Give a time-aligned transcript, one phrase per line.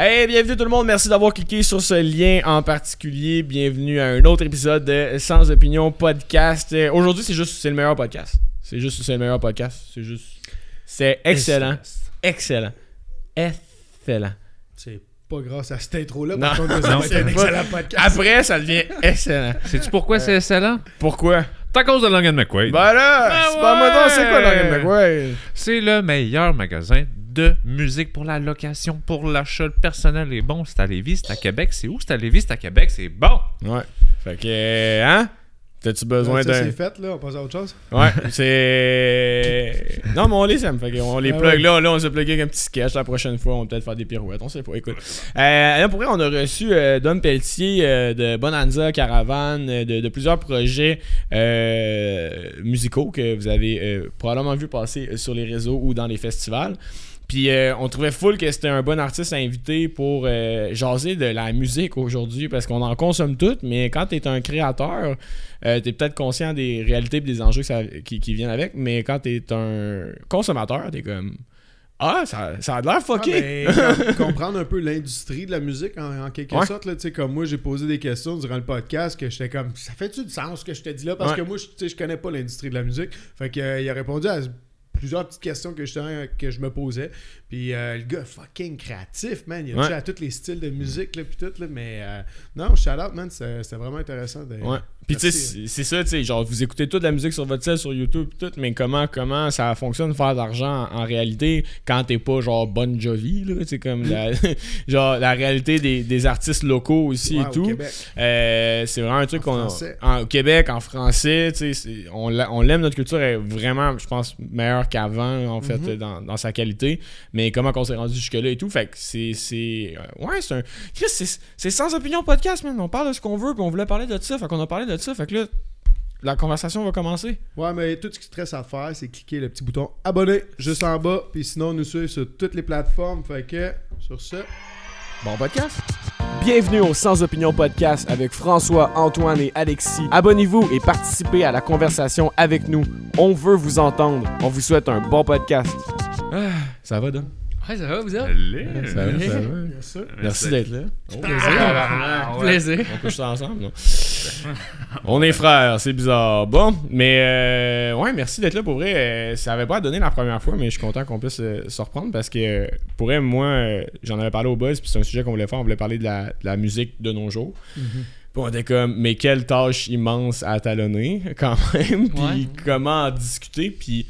[0.00, 0.86] Hey, bienvenue tout le monde.
[0.86, 3.42] Merci d'avoir cliqué sur ce lien en particulier.
[3.42, 6.72] Bienvenue à un autre épisode de Sans Opinion Podcast.
[6.72, 8.36] Euh, Aujourd'hui, c'est juste, c'est le meilleur podcast.
[8.62, 9.86] C'est juste, c'est le meilleur podcast.
[9.92, 10.24] C'est juste,
[10.86, 11.78] c'est excellent.
[12.22, 12.70] Excellent.
[13.34, 14.32] Excellent.
[14.76, 16.48] C'est pas grâce à cette intro-là, Non.
[16.50, 17.96] que c'est un excellent podcast.
[17.96, 19.54] Après, ça devient excellent.
[19.64, 20.78] Sais-tu pourquoi c'est excellent?
[21.00, 21.44] Pourquoi?
[21.74, 22.72] C'est à cause de Logan McQuaid.
[22.72, 24.62] Ben là, Ah c'est pas moi donc, c'est quoi ouais.
[24.64, 25.34] Logan McQuaid?
[25.54, 30.64] C'est le meilleur magasin de musique pour la location, pour l'achat le personnel est bon.
[30.64, 31.70] C'est à Lévis, c'est à Québec.
[31.72, 31.98] C'est où?
[32.00, 32.90] C'est à Lévis, c'est à Québec.
[32.90, 33.38] C'est bon.
[33.64, 33.82] Ouais.
[34.24, 35.28] Fait que, euh, hein?
[35.80, 36.64] T'as-tu besoin ça, d'un.
[36.64, 37.10] c'est fait, là.
[37.14, 37.72] On passe à autre chose.
[37.92, 40.00] Ouais, c'est.
[40.16, 40.76] Non, mais on les aime.
[40.80, 41.58] Fait qu'on les Ah plug ouais.
[41.58, 41.80] là.
[41.80, 42.94] Là, on s'est plugué avec un petit sketch.
[42.94, 44.42] La prochaine fois, on va peut-être faire des pirouettes.
[44.42, 44.74] On sait pas.
[44.74, 44.96] Écoute.
[45.36, 50.00] Euh, là, pour vrai, on a reçu euh, Don Pelletier euh, de Bonanza, Caravane, de,
[50.00, 50.98] de plusieurs projets
[51.32, 56.16] euh, musicaux que vous avez euh, probablement vu passer sur les réseaux ou dans les
[56.16, 56.74] festivals.
[57.28, 61.14] Puis euh, on trouvait full que c'était un bon artiste à inviter pour euh, jaser
[61.14, 65.14] de la musique aujourd'hui parce qu'on en consomme toutes, mais quand tu es un créateur,
[65.66, 68.72] euh, tu es peut-être conscient des réalités et des enjeux ça- qui, qui viennent avec,
[68.74, 71.36] mais quand tu es un consommateur, tu es comme
[71.98, 73.66] Ah, ça, ça a l'air fucké.
[73.66, 76.64] Ah, comprendre un peu l'industrie de la musique en, en quelque Ouais.
[76.64, 76.86] sorte.
[76.86, 79.72] Là, Tu sais, comme moi, j'ai posé des questions durant le podcast que j'étais comme
[79.74, 81.14] ça fait-tu du sens ce que je te dis là?
[81.16, 81.38] Parce Ouais.
[81.38, 83.10] que moi, je, je connais pas l'industrie de la musique.
[83.36, 84.38] Fait que, euh, il a répondu à
[84.98, 87.10] plusieurs petites questions que, justement, que je me posais.
[87.48, 89.66] Puis euh, le gars, fucking créatif, man.
[89.66, 91.52] Il a touché à tous les styles de musique, là, puis tout.
[91.58, 92.22] Là, mais euh,
[92.56, 93.30] non, shout out, man.
[93.30, 94.44] c'est- C'était vraiment intéressant.
[94.44, 94.56] De...
[94.56, 94.78] Ouais.
[95.08, 97.64] Puis tu sais, c'est ça, tu sais, genre vous écoutez toute la musique sur votre
[97.64, 101.64] cell, sur YouTube, tout, mais comment comment ça fonctionne faire de l'argent en, en réalité
[101.86, 104.32] quand t'es pas genre Bon Jovi, là, c'est comme la,
[104.88, 107.70] genre la réalité des, des artistes locaux aussi Ouais, et tout.
[108.18, 109.66] Euh, c'est vraiment un truc qu'on
[110.02, 113.96] en- au Québec en français, tu sais, on l'a- on l'aime notre culture est vraiment,
[113.98, 115.96] je pense, meilleure qu'avant en fait Mhm.
[115.96, 117.00] dans, dans sa qualité,
[117.32, 120.40] mais comment qu'on s'est rendu jusque là et tout, fait que c'est c'est euh, ouais
[120.42, 120.62] c'est un
[121.56, 122.78] c'est sans opinion podcast, man.
[122.78, 124.36] On parle de ce qu'on veut, puis on voulait parler de ça.
[124.38, 125.14] Fait qu'on a parlé de ça.
[125.14, 125.46] Fait que là,
[126.22, 127.38] la conversation va commencer.
[127.56, 130.42] Ouais, mais tout ce qui te reste à faire, c'est cliquer le petit bouton abonner
[130.58, 131.22] juste en bas.
[131.32, 133.22] Puis sinon, nous suivre sur toutes les plateformes.
[133.24, 134.36] Fait que, sur ce,
[135.24, 135.80] Bon podcast.
[136.44, 140.06] Bienvenue au Sans Opinion Podcast avec François, Antoine et Alexis.
[140.12, 142.84] Abonnez-vous et participez à la conversation avec nous.
[143.18, 144.30] On veut vous entendre.
[144.42, 145.74] On vous souhaite un bon podcast.
[146.32, 146.50] Ah,
[146.84, 147.08] ça va?
[147.08, 148.26] Ouais, ça va, vous autres?
[148.26, 148.68] Allez.
[148.86, 149.48] Ça va, ça va.
[149.48, 150.06] bien sûr.
[150.22, 150.80] Merci d'être là.
[151.24, 152.40] Ah, ouais.
[152.44, 152.86] Plaisir.
[152.94, 153.72] On couche ça ensemble, non?
[155.04, 156.46] On est frères, c'est bizarre.
[156.46, 158.94] Bon, mais euh, ouais, merci d'être là pour vrai.
[158.94, 161.62] Euh, ça avait pas donné la première fois, mais je suis content qu'on puisse euh,
[161.68, 164.98] se reprendre parce que euh, pour vrai, moi, j'en avais parlé au buzz, puis c'est
[164.98, 165.58] un sujet qu'on voulait faire.
[165.58, 167.52] On voulait parler de la, de la musique de nos jours.
[167.74, 172.08] Puis on était comme, mais quelle tâche immense à talonner, quand même.
[172.10, 172.48] Puis Ouais.
[172.64, 173.70] comment en discuter.
[173.70, 174.06] Puis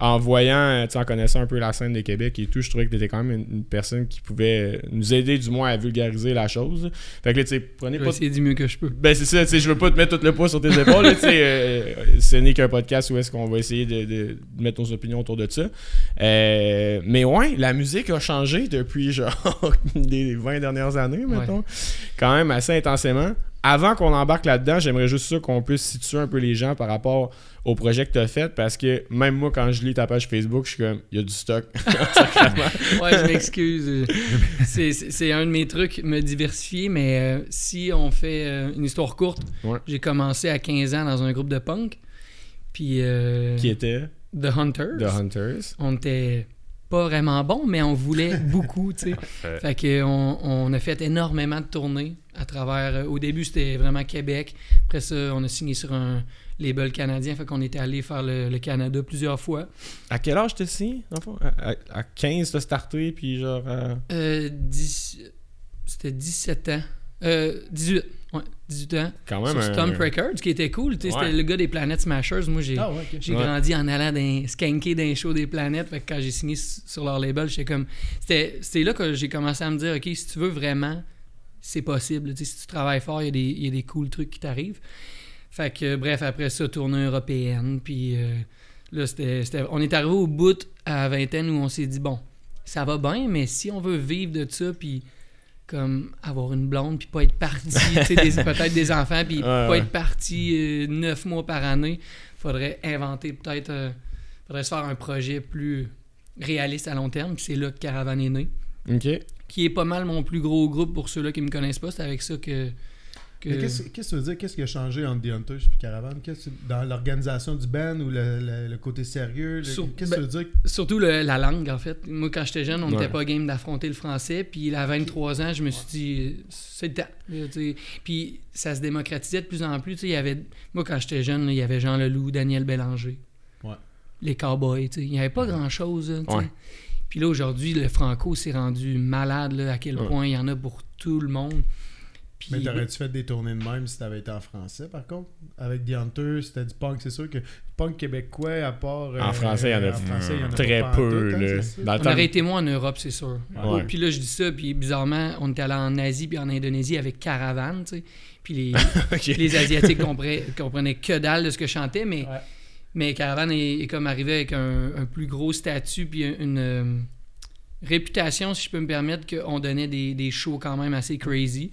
[0.00, 2.70] en voyant, tu sais, en connaissant un peu la scène de Québec et tout, je
[2.70, 5.76] trouvais que t'étais quand même une, une personne qui pouvait nous aider, du moins, à
[5.76, 6.90] vulgariser la chose.
[7.22, 8.88] Fait que là, tu sais, prenez Je vais pas essayer du mieux que je peux.
[8.88, 10.72] ben c'est ça, tu sais, je veux pas te mettre tout le poids sur tes
[10.78, 14.36] épaules, tu sais, euh, ce n'est qu'un podcast où est-ce qu'on va essayer de, de-
[14.56, 15.68] de mettre nos opinions autour de ça.
[16.20, 21.62] Euh, mais ouais, la musique a changé depuis genre les 20 dernières années, mettons,
[22.18, 23.32] quand même assez intensément.
[23.62, 26.88] Avant qu'on embarque là-dedans, j'aimerais juste ça qu'on puisse situer un peu les gens par
[26.88, 27.30] rapport
[27.66, 30.28] au projet que tu as fait, parce que même moi, quand je lis ta page
[30.28, 31.66] Facebook, je suis comme, il y a du stock.
[33.02, 34.06] Ouais, je m'excuse.
[34.64, 39.14] C'est- un de mes trucs, me diversifier, mais euh, si on fait euh, une histoire
[39.16, 39.78] courte, Ouais.
[39.86, 41.98] j'ai commencé à 15 ans dans un groupe de punk.
[42.72, 44.08] Puis euh, qui était?
[44.40, 44.98] The Hunters.
[44.98, 45.74] The Hunters.
[45.78, 46.46] On était
[46.90, 49.58] pas vraiment bons, mais on voulait beaucoup, tu sais.
[49.60, 52.94] Fait que on, a fait énormément de tournées à travers.
[52.94, 54.54] euh, au début, c'était vraiment Québec.
[54.86, 56.22] Après ça, on a signé sur un
[56.58, 57.34] label canadien.
[57.36, 59.68] Fait qu'on était allé faire le, le Canada plusieurs fois.
[60.10, 61.38] À quel âge t'es signé, dans le fond?
[61.40, 63.62] À, à- à 15, t'as starté, puis genre...
[63.66, 65.18] euh, Euh, dix-
[65.86, 66.82] C'était 17 ans.
[67.22, 68.02] Euh, 18.
[68.70, 69.12] Ouais, 18 ans.
[69.26, 70.92] quand même Sur un- Stomp Records, qui était cool.
[70.94, 70.98] Ouais.
[71.10, 72.42] C'était le gars des Planet Smashers.
[72.48, 73.34] Moi, j'ai Ah, ouais, Ouais.
[73.34, 75.88] grandi en allant d'un skanker d'un show des planètes.
[75.88, 77.86] Fait que quand j'ai signé sur leur label, j'étais comme.
[78.20, 81.02] C'était c'était là que j'ai commencé à me dire, OK, si tu veux vraiment,
[81.60, 82.34] c'est possible.
[82.36, 84.40] Si tu travailles fort, il y, a des- il y a des cool trucs qui
[84.40, 84.80] t'arrivent.
[85.50, 87.80] Fait que, bref, après ça, tournée européenne.
[87.82, 88.34] Puis euh,
[88.92, 89.44] là, c'était.
[89.44, 92.18] c'était- On est arrivé au bout à la vingtaine où on s'est dit, bon,
[92.64, 95.02] ça va bien, mais si on veut vivre de ça, puis
[95.70, 99.36] comme avoir une blonde, puis pas être parti, tu sais, des- peut-être des enfants, puis
[99.36, 99.78] Ouais, pas ouais.
[99.78, 102.00] être parti euh, neuf mois par année,
[102.36, 103.70] faudrait inventer peut-être.
[103.70, 103.90] euh,
[104.48, 105.88] faudrait se faire un projet plus
[106.40, 108.48] réaliste à long terme, puis c'est là que Caravane est né.
[109.46, 111.90] Qui est pas mal mon plus gros groupe pour ceux-là qui me connaissent pas.
[111.92, 112.70] C'est avec ça que
[113.40, 114.38] que- Mais Qu'est-ce qu'est-ce que tu veux dire?
[114.38, 118.38] Qu'est-ce qui a changé entre The Hunters et que- dans l'organisation du band ou le,
[118.40, 119.58] le- le côté sérieux?
[119.58, 120.52] le- Sur- Qu'est-ce que tu ben- veux dire?
[120.66, 122.06] Surtout le- la langue, en fait.
[122.06, 123.08] Moi, quand j'étais jeune, on n'était Ouais.
[123.08, 124.44] pas game d'affronter le français.
[124.44, 127.70] Puis à 23 ans, je me suis dit, c'est le temps.
[128.04, 129.94] Puis ça se démocratisait de plus en plus.
[129.94, 130.38] tu sais, Il y avait,
[130.74, 133.18] moi, quand j'étais jeune, il y avait Jean Leloup, Daniel Bélanger,
[133.64, 133.74] Ouais.
[134.22, 134.88] les Cowboys.
[134.96, 136.24] Il n'y avait pas grand-chose.
[137.08, 140.06] Puis là, aujourd'hui, le franco s'est rendu malade, là, à quel Ouais.
[140.06, 141.62] point il y en a pour tout le monde.
[142.40, 145.28] Puis, Mais t'aurais-tu fait des tournées de même si t'avais été en français, par contre?
[145.58, 147.44] Avec The Hunters, c'était du punk, c'est sûr que du
[147.76, 149.10] punk québécois, à part...
[149.14, 150.90] euh, En français, il y en a en français, il y en a Très pas
[150.96, 151.34] peu.
[151.34, 151.60] hein?
[151.84, 153.38] Dans on temps- aurait été moins en Europe, c'est sûr.
[153.62, 153.84] Ouais.
[153.84, 156.96] Puis là, je dis ça, puis bizarrement, on était allé en Asie puis en Indonésie
[156.96, 158.04] avec Caravane, tu sais.
[158.42, 158.72] Puis les,
[159.36, 162.38] les Asiatiques comprenaient, comprenaient que dalle de ce que je chantais, mais, Ouais.
[162.94, 166.58] mais Caravane est, est comme arrivé avec un, un plus gros statut puis une, une,
[166.58, 166.84] euh,
[167.82, 171.70] réputation, si je peux me permettre, qu'on donnait des, des shows quand même assez crazy.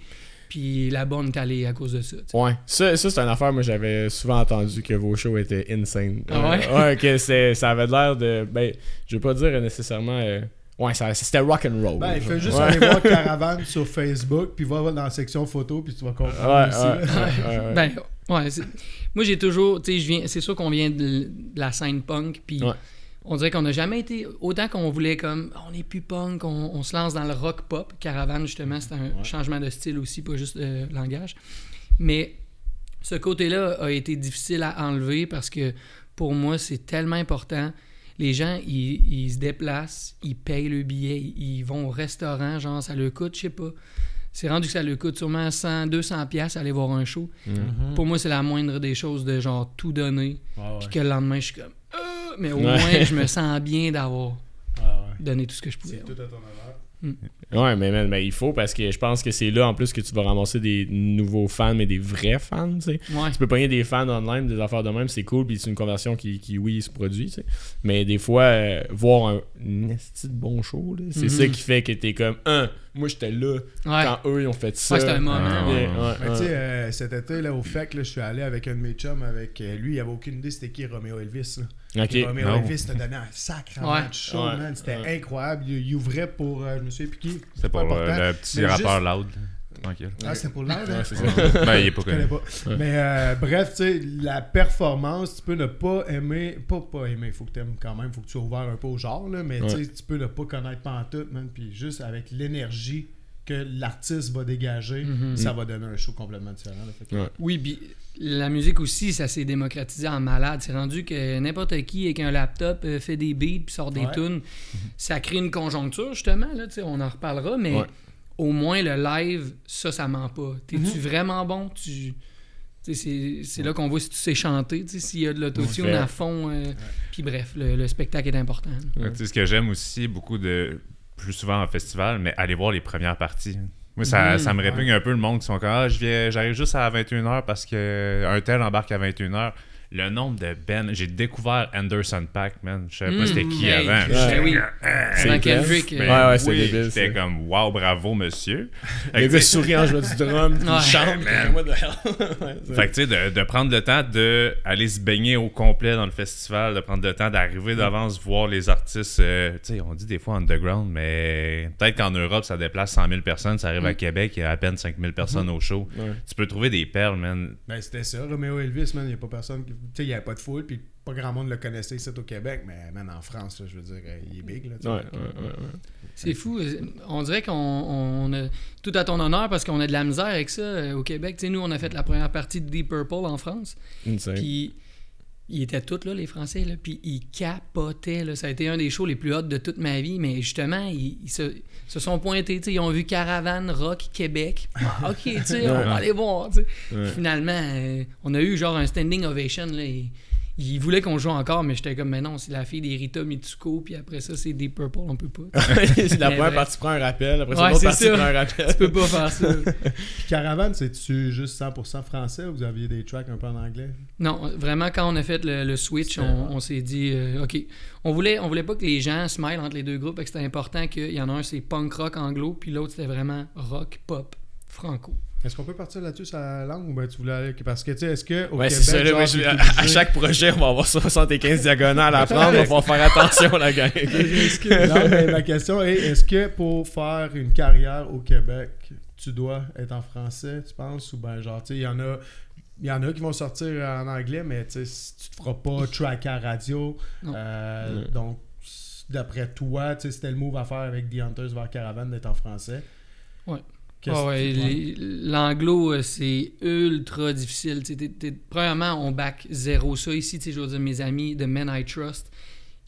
[0.48, 2.16] Puis là-bas, on est allé à cause de ça.
[2.16, 2.36] tu sais.
[2.38, 6.22] Ouais, ça, ça c'est une affaire, moi j'avais souvent entendu que vos shows étaient insane.
[6.30, 6.60] Ah ouais?
[6.68, 8.46] Euh, ouais, que c'est- ça avait l'air de.
[8.50, 8.72] Ben,
[9.06, 10.18] je veux pas dire nécessairement.
[10.20, 10.40] euh,
[10.78, 11.98] ouais, ça- c'était rock and roll.
[11.98, 12.62] Ben, il fait juste ouais.
[12.64, 16.68] aller voir Caravane sur Facebook, puis va dans la section photo, puis tu vas comprendre
[16.68, 16.78] aussi.
[16.78, 17.48] ouais, là.
[17.48, 17.74] ouais, ouais.
[17.74, 17.90] Ben,
[18.34, 18.48] ouais.
[19.14, 19.82] Moi, j'ai toujours.
[19.82, 20.20] Tu sais, je viens.
[20.26, 22.72] C'est sûr qu'on vient de, la scène punk, puis Ouais.
[23.28, 24.26] On dirait qu'on n'a jamais été.
[24.40, 25.52] Autant qu'on voulait, comme.
[25.68, 27.92] On est plus punk, on, on se lance dans le rock pop.
[28.00, 31.36] Caravane, justement, c'est un changement de style aussi, pas juste de langage.
[31.98, 32.34] Mais
[33.02, 35.72] ce côté-là a été difficile à enlever parce que
[36.16, 37.72] pour moi, c'est tellement important.
[38.18, 42.82] Les gens, ils, ils se déplacent, ils payent le billet, ils, vont au restaurant, genre,
[42.82, 43.70] ça leur coûte, je sais pas.
[44.32, 47.30] C'est rendu que ça leur coûte sûrement 100, 200 pièces aller voir un show.
[47.46, 47.94] Mhm.
[47.94, 50.40] Pour moi, c'est la moindre des choses de genre tout donner.
[50.80, 51.72] Puis que le lendemain, je suis comme.
[52.38, 52.40] Ah!
[52.40, 52.62] mais au Ouais.
[52.62, 54.30] moins, je me sens bien d'avoir
[54.78, 54.84] ouais.
[55.20, 56.02] donné tout ce que je pouvais.
[56.06, 56.44] C'est tout à ton honneur.
[57.52, 60.00] Ouais, mais, mais il faut parce que je pense que c'est là en plus que
[60.00, 63.00] tu vas ramasser des nouveaux fans, mais des vrais fans, tu sais.
[63.14, 63.30] Ouais.
[63.30, 65.76] Tu peux pogner des fans online, des affaires de même, c'est cool, puis c'est une
[65.76, 67.44] conversion qui, qui, oui, se produit, tu sais.
[67.84, 69.96] Mais des fois, euh, voir un de
[70.28, 71.28] bon show, là, c'est Mhm.
[71.28, 74.04] ça qui fait que t'es comme, un, moi j'étais là Ouais.
[74.04, 74.96] quand eux ils ont fait ça.
[74.96, 75.38] Ouais, c'était un moment.
[75.40, 75.86] Ah, Ouais, ouais.
[75.86, 76.36] ouais, Mais ouais.
[76.36, 78.80] tu sais, euh, cet été, là, au FEC, là, je suis allé avec un de
[78.80, 81.58] mes chums, avec euh, lui, il avait aucune idée c'était qui Romeo Elvis.
[81.60, 81.64] Là.
[81.96, 82.14] Ok.
[82.14, 82.56] Et Romeo Non.
[82.62, 84.08] Elvis t'a donné un sacrement Ouais.
[84.08, 84.56] de show, Ouais.
[84.56, 84.76] man.
[84.76, 85.16] C'était Ouais.
[85.16, 85.64] incroyable.
[85.66, 87.40] Il, il ouvrait pour, euh, je me souviens plus qui.
[87.54, 88.18] C'est pour euh, important.
[88.26, 89.26] le petit Mais rappeur juste- loud.
[89.80, 90.10] Tranquille.
[90.26, 91.02] Ah, c'était pour Ouais, hein?
[91.04, 91.24] c'est ça.
[91.64, 92.26] ben, il est pas connu.
[92.26, 92.40] pas.
[92.76, 97.30] Mais euh, bref, tu sais, la performance, tu peux ne pas aimer, pas pas aimer,
[97.30, 99.28] faut que tu aimes quand même, faut que tu sois ouvert un peu au genre,
[99.28, 103.06] là, mais tu sais, tu peux ne pas connaître pantoute, man, puis juste avec l'énergie
[103.48, 105.36] que l'artiste va dégager, Mhm.
[105.36, 106.84] ça va donner un show complètement différent.
[106.86, 106.92] là.
[106.98, 107.28] Fait que- Ouais.
[107.38, 107.78] Oui, puis
[108.20, 110.60] la musique aussi, ça s'est démocratisé en malade.
[110.62, 114.00] C'est rendu que n'importe qui avec un laptop euh, fait des beats puis sort des
[114.00, 114.12] Ouais.
[114.12, 114.40] tunes.
[114.96, 116.52] Ça crée une conjoncture, justement.
[116.54, 117.86] Là, tu sais, on en reparlera, mais Ouais.
[118.38, 120.56] au moins le live, ça, ça ment pas.
[120.66, 121.00] T'es-tu Mhm.
[121.00, 121.68] vraiment bon?
[121.70, 122.14] Tu...
[122.82, 125.92] C'est là qu'on voit si tu sais chanter, s'il y a de l'autotune Ouais.
[125.94, 126.48] à fond.
[126.50, 126.72] euh,
[127.12, 128.70] Puis bref, le, le spectacle est important.
[129.14, 130.80] Sais, ce que j'aime aussi beaucoup de
[131.18, 133.58] plus souvent en festival, mais aller voir les premières parties.
[133.96, 135.98] Moi, ça, Mhm, ça me répugne un peu le monde qui sont comme Ah, je
[135.98, 139.52] viens- j'arrive juste à 21h parce que un tel embarque à 21h.
[139.90, 142.86] Le nombre de Ben, j'ai découvert Anderson Pack, man.
[142.90, 143.26] Je savais pas Mhm.
[143.26, 144.04] c'était qui Hey, avant.
[144.06, 144.56] J'étais oui.
[144.82, 145.40] Ah, C'est.
[145.40, 145.92] Kendrick.
[145.94, 146.58] euh, ben Ouais, ouais, c'est oui.
[146.58, 148.70] débile, J'étais comme Wow, bravo, monsieur.
[149.14, 150.58] Fait Le que, gars souriant, joue du drum, Ouais.
[150.60, 151.24] il chante.
[151.24, 151.54] Man.
[151.54, 152.26] What the hell?
[152.42, 155.94] Ouais, Fait que tu sais, de, de prendre le temps d'aller se baigner au complet
[155.94, 159.80] dans le festival, de prendre le temps d'arriver d'avance, voir les artistes, euh, tu sais,
[159.80, 163.68] on dit des fois underground, mais peut-être qu'en Europe, ça déplace 100 000 personnes, ça
[163.68, 165.88] arrive à Québec, il y a à peine 5 000 personnes au show.
[165.96, 166.12] Ouais.
[166.28, 167.56] Tu peux trouver des perles, man.
[167.66, 169.04] Ben, c'était ça, Romeo Elvis, man.
[169.04, 169.64] Il n'y a pas personne.
[169.64, 172.22] qui- il n'y avait pas de foule, puis pas grand monde le connaissait ici au
[172.22, 174.76] Québec, mais man, en France, là, je veux dire, euh, il est big, là.
[174.76, 174.88] tu sais.
[174.88, 175.72] Ouais, ouais, ouais, ouais.
[176.14, 176.60] C'est fou.
[177.06, 178.48] On dirait qu'on on a
[178.82, 181.36] tout à ton honneur parce qu'on a de la misère avec ça euh, au Québec.
[181.38, 183.76] Tu sais, nous, on a fait la première partie de Deep Purple en France.
[184.06, 184.34] Insane.
[184.34, 184.74] Puis
[185.48, 188.24] ils étaient tous là, les Français, là, puis ils capotaient.
[188.24, 188.36] Là.
[188.36, 190.86] Ça a été un des shows les plus hot de toute ma vie, mais justement,
[190.88, 191.52] ils, ils se,
[191.86, 192.60] se sont pointés.
[192.66, 194.68] Ils ont vu Caravane, Rock, Québec.
[194.74, 196.50] Ah, ok, on va aller voir.
[196.92, 197.08] Ouais.
[197.14, 199.66] Finalement, euh, on a eu genre un standing ovation.
[199.66, 200.10] Là, et-
[200.58, 203.22] ils voulaient qu'on joue encore, mais j'étais comme, mais non, c'est la fille des Rita
[203.22, 205.60] Mitsuko, puis après ça, c'est Deep Purple, on peut pas.
[205.94, 208.12] c'est la première partie prend un rappel, après Ouais, c'est l'autre partie ça.
[208.12, 208.66] prend un rappel.
[208.66, 209.54] tu peux pas faire ça.
[209.54, 213.90] Puis Caravane, c'est-tu juste 100% français ou vous aviez des tracks un peu en anglais?
[214.18, 217.56] Non, vraiment, quand on a fait le, le switch, on, on s'est dit, euh, OK,
[218.02, 220.24] on voulait, on voulait pas que les gens se mêlent entre les deux groupes, fait
[220.24, 223.06] que c'était important qu'il y en a un, c'est punk rock anglo, puis l'autre, c'était
[223.06, 224.34] vraiment rock, pop,
[224.66, 225.14] franco.
[225.44, 227.52] Est-ce qu'on peut partir là-dessus sur la langue ou ben tu voulais aller?
[227.64, 228.50] Parce que, tu sais, est-ce que.
[228.50, 228.98] Au Ouais, Québec, c'est ça.
[229.04, 232.26] Là, genre, mais je- t'es à, à chaque projet, on va avoir 75 diagonales à
[232.26, 232.58] prendre.
[232.58, 233.90] On va faire attention, la gang.
[234.88, 238.70] non, mais ma question est est-ce que pour faire une carrière au Québec,
[239.16, 241.12] tu dois être en français, tu penses?
[241.12, 242.16] Ou ben, genre, tu sais, il y en a.
[242.80, 245.36] Il y en a qui vont sortir en anglais, mais tu sais, si tu te
[245.36, 246.96] feras pas track à radio.
[247.26, 248.08] Euh, Ouais.
[248.12, 248.38] Donc,
[249.10, 252.26] d'après toi, tu sais, c'était le move à faire avec The Hunters vers Caravan d'être
[252.26, 252.82] en français.
[253.46, 253.58] Ouais.
[254.06, 257.80] Ah ouais, L'anglo, euh, c'est ultra difficile.
[257.80, 259.96] Tu sais, t'es- t'es- premièrement, on back zéro.
[259.96, 262.30] Ça ici, je veux dire, mes amis de Men I Trust,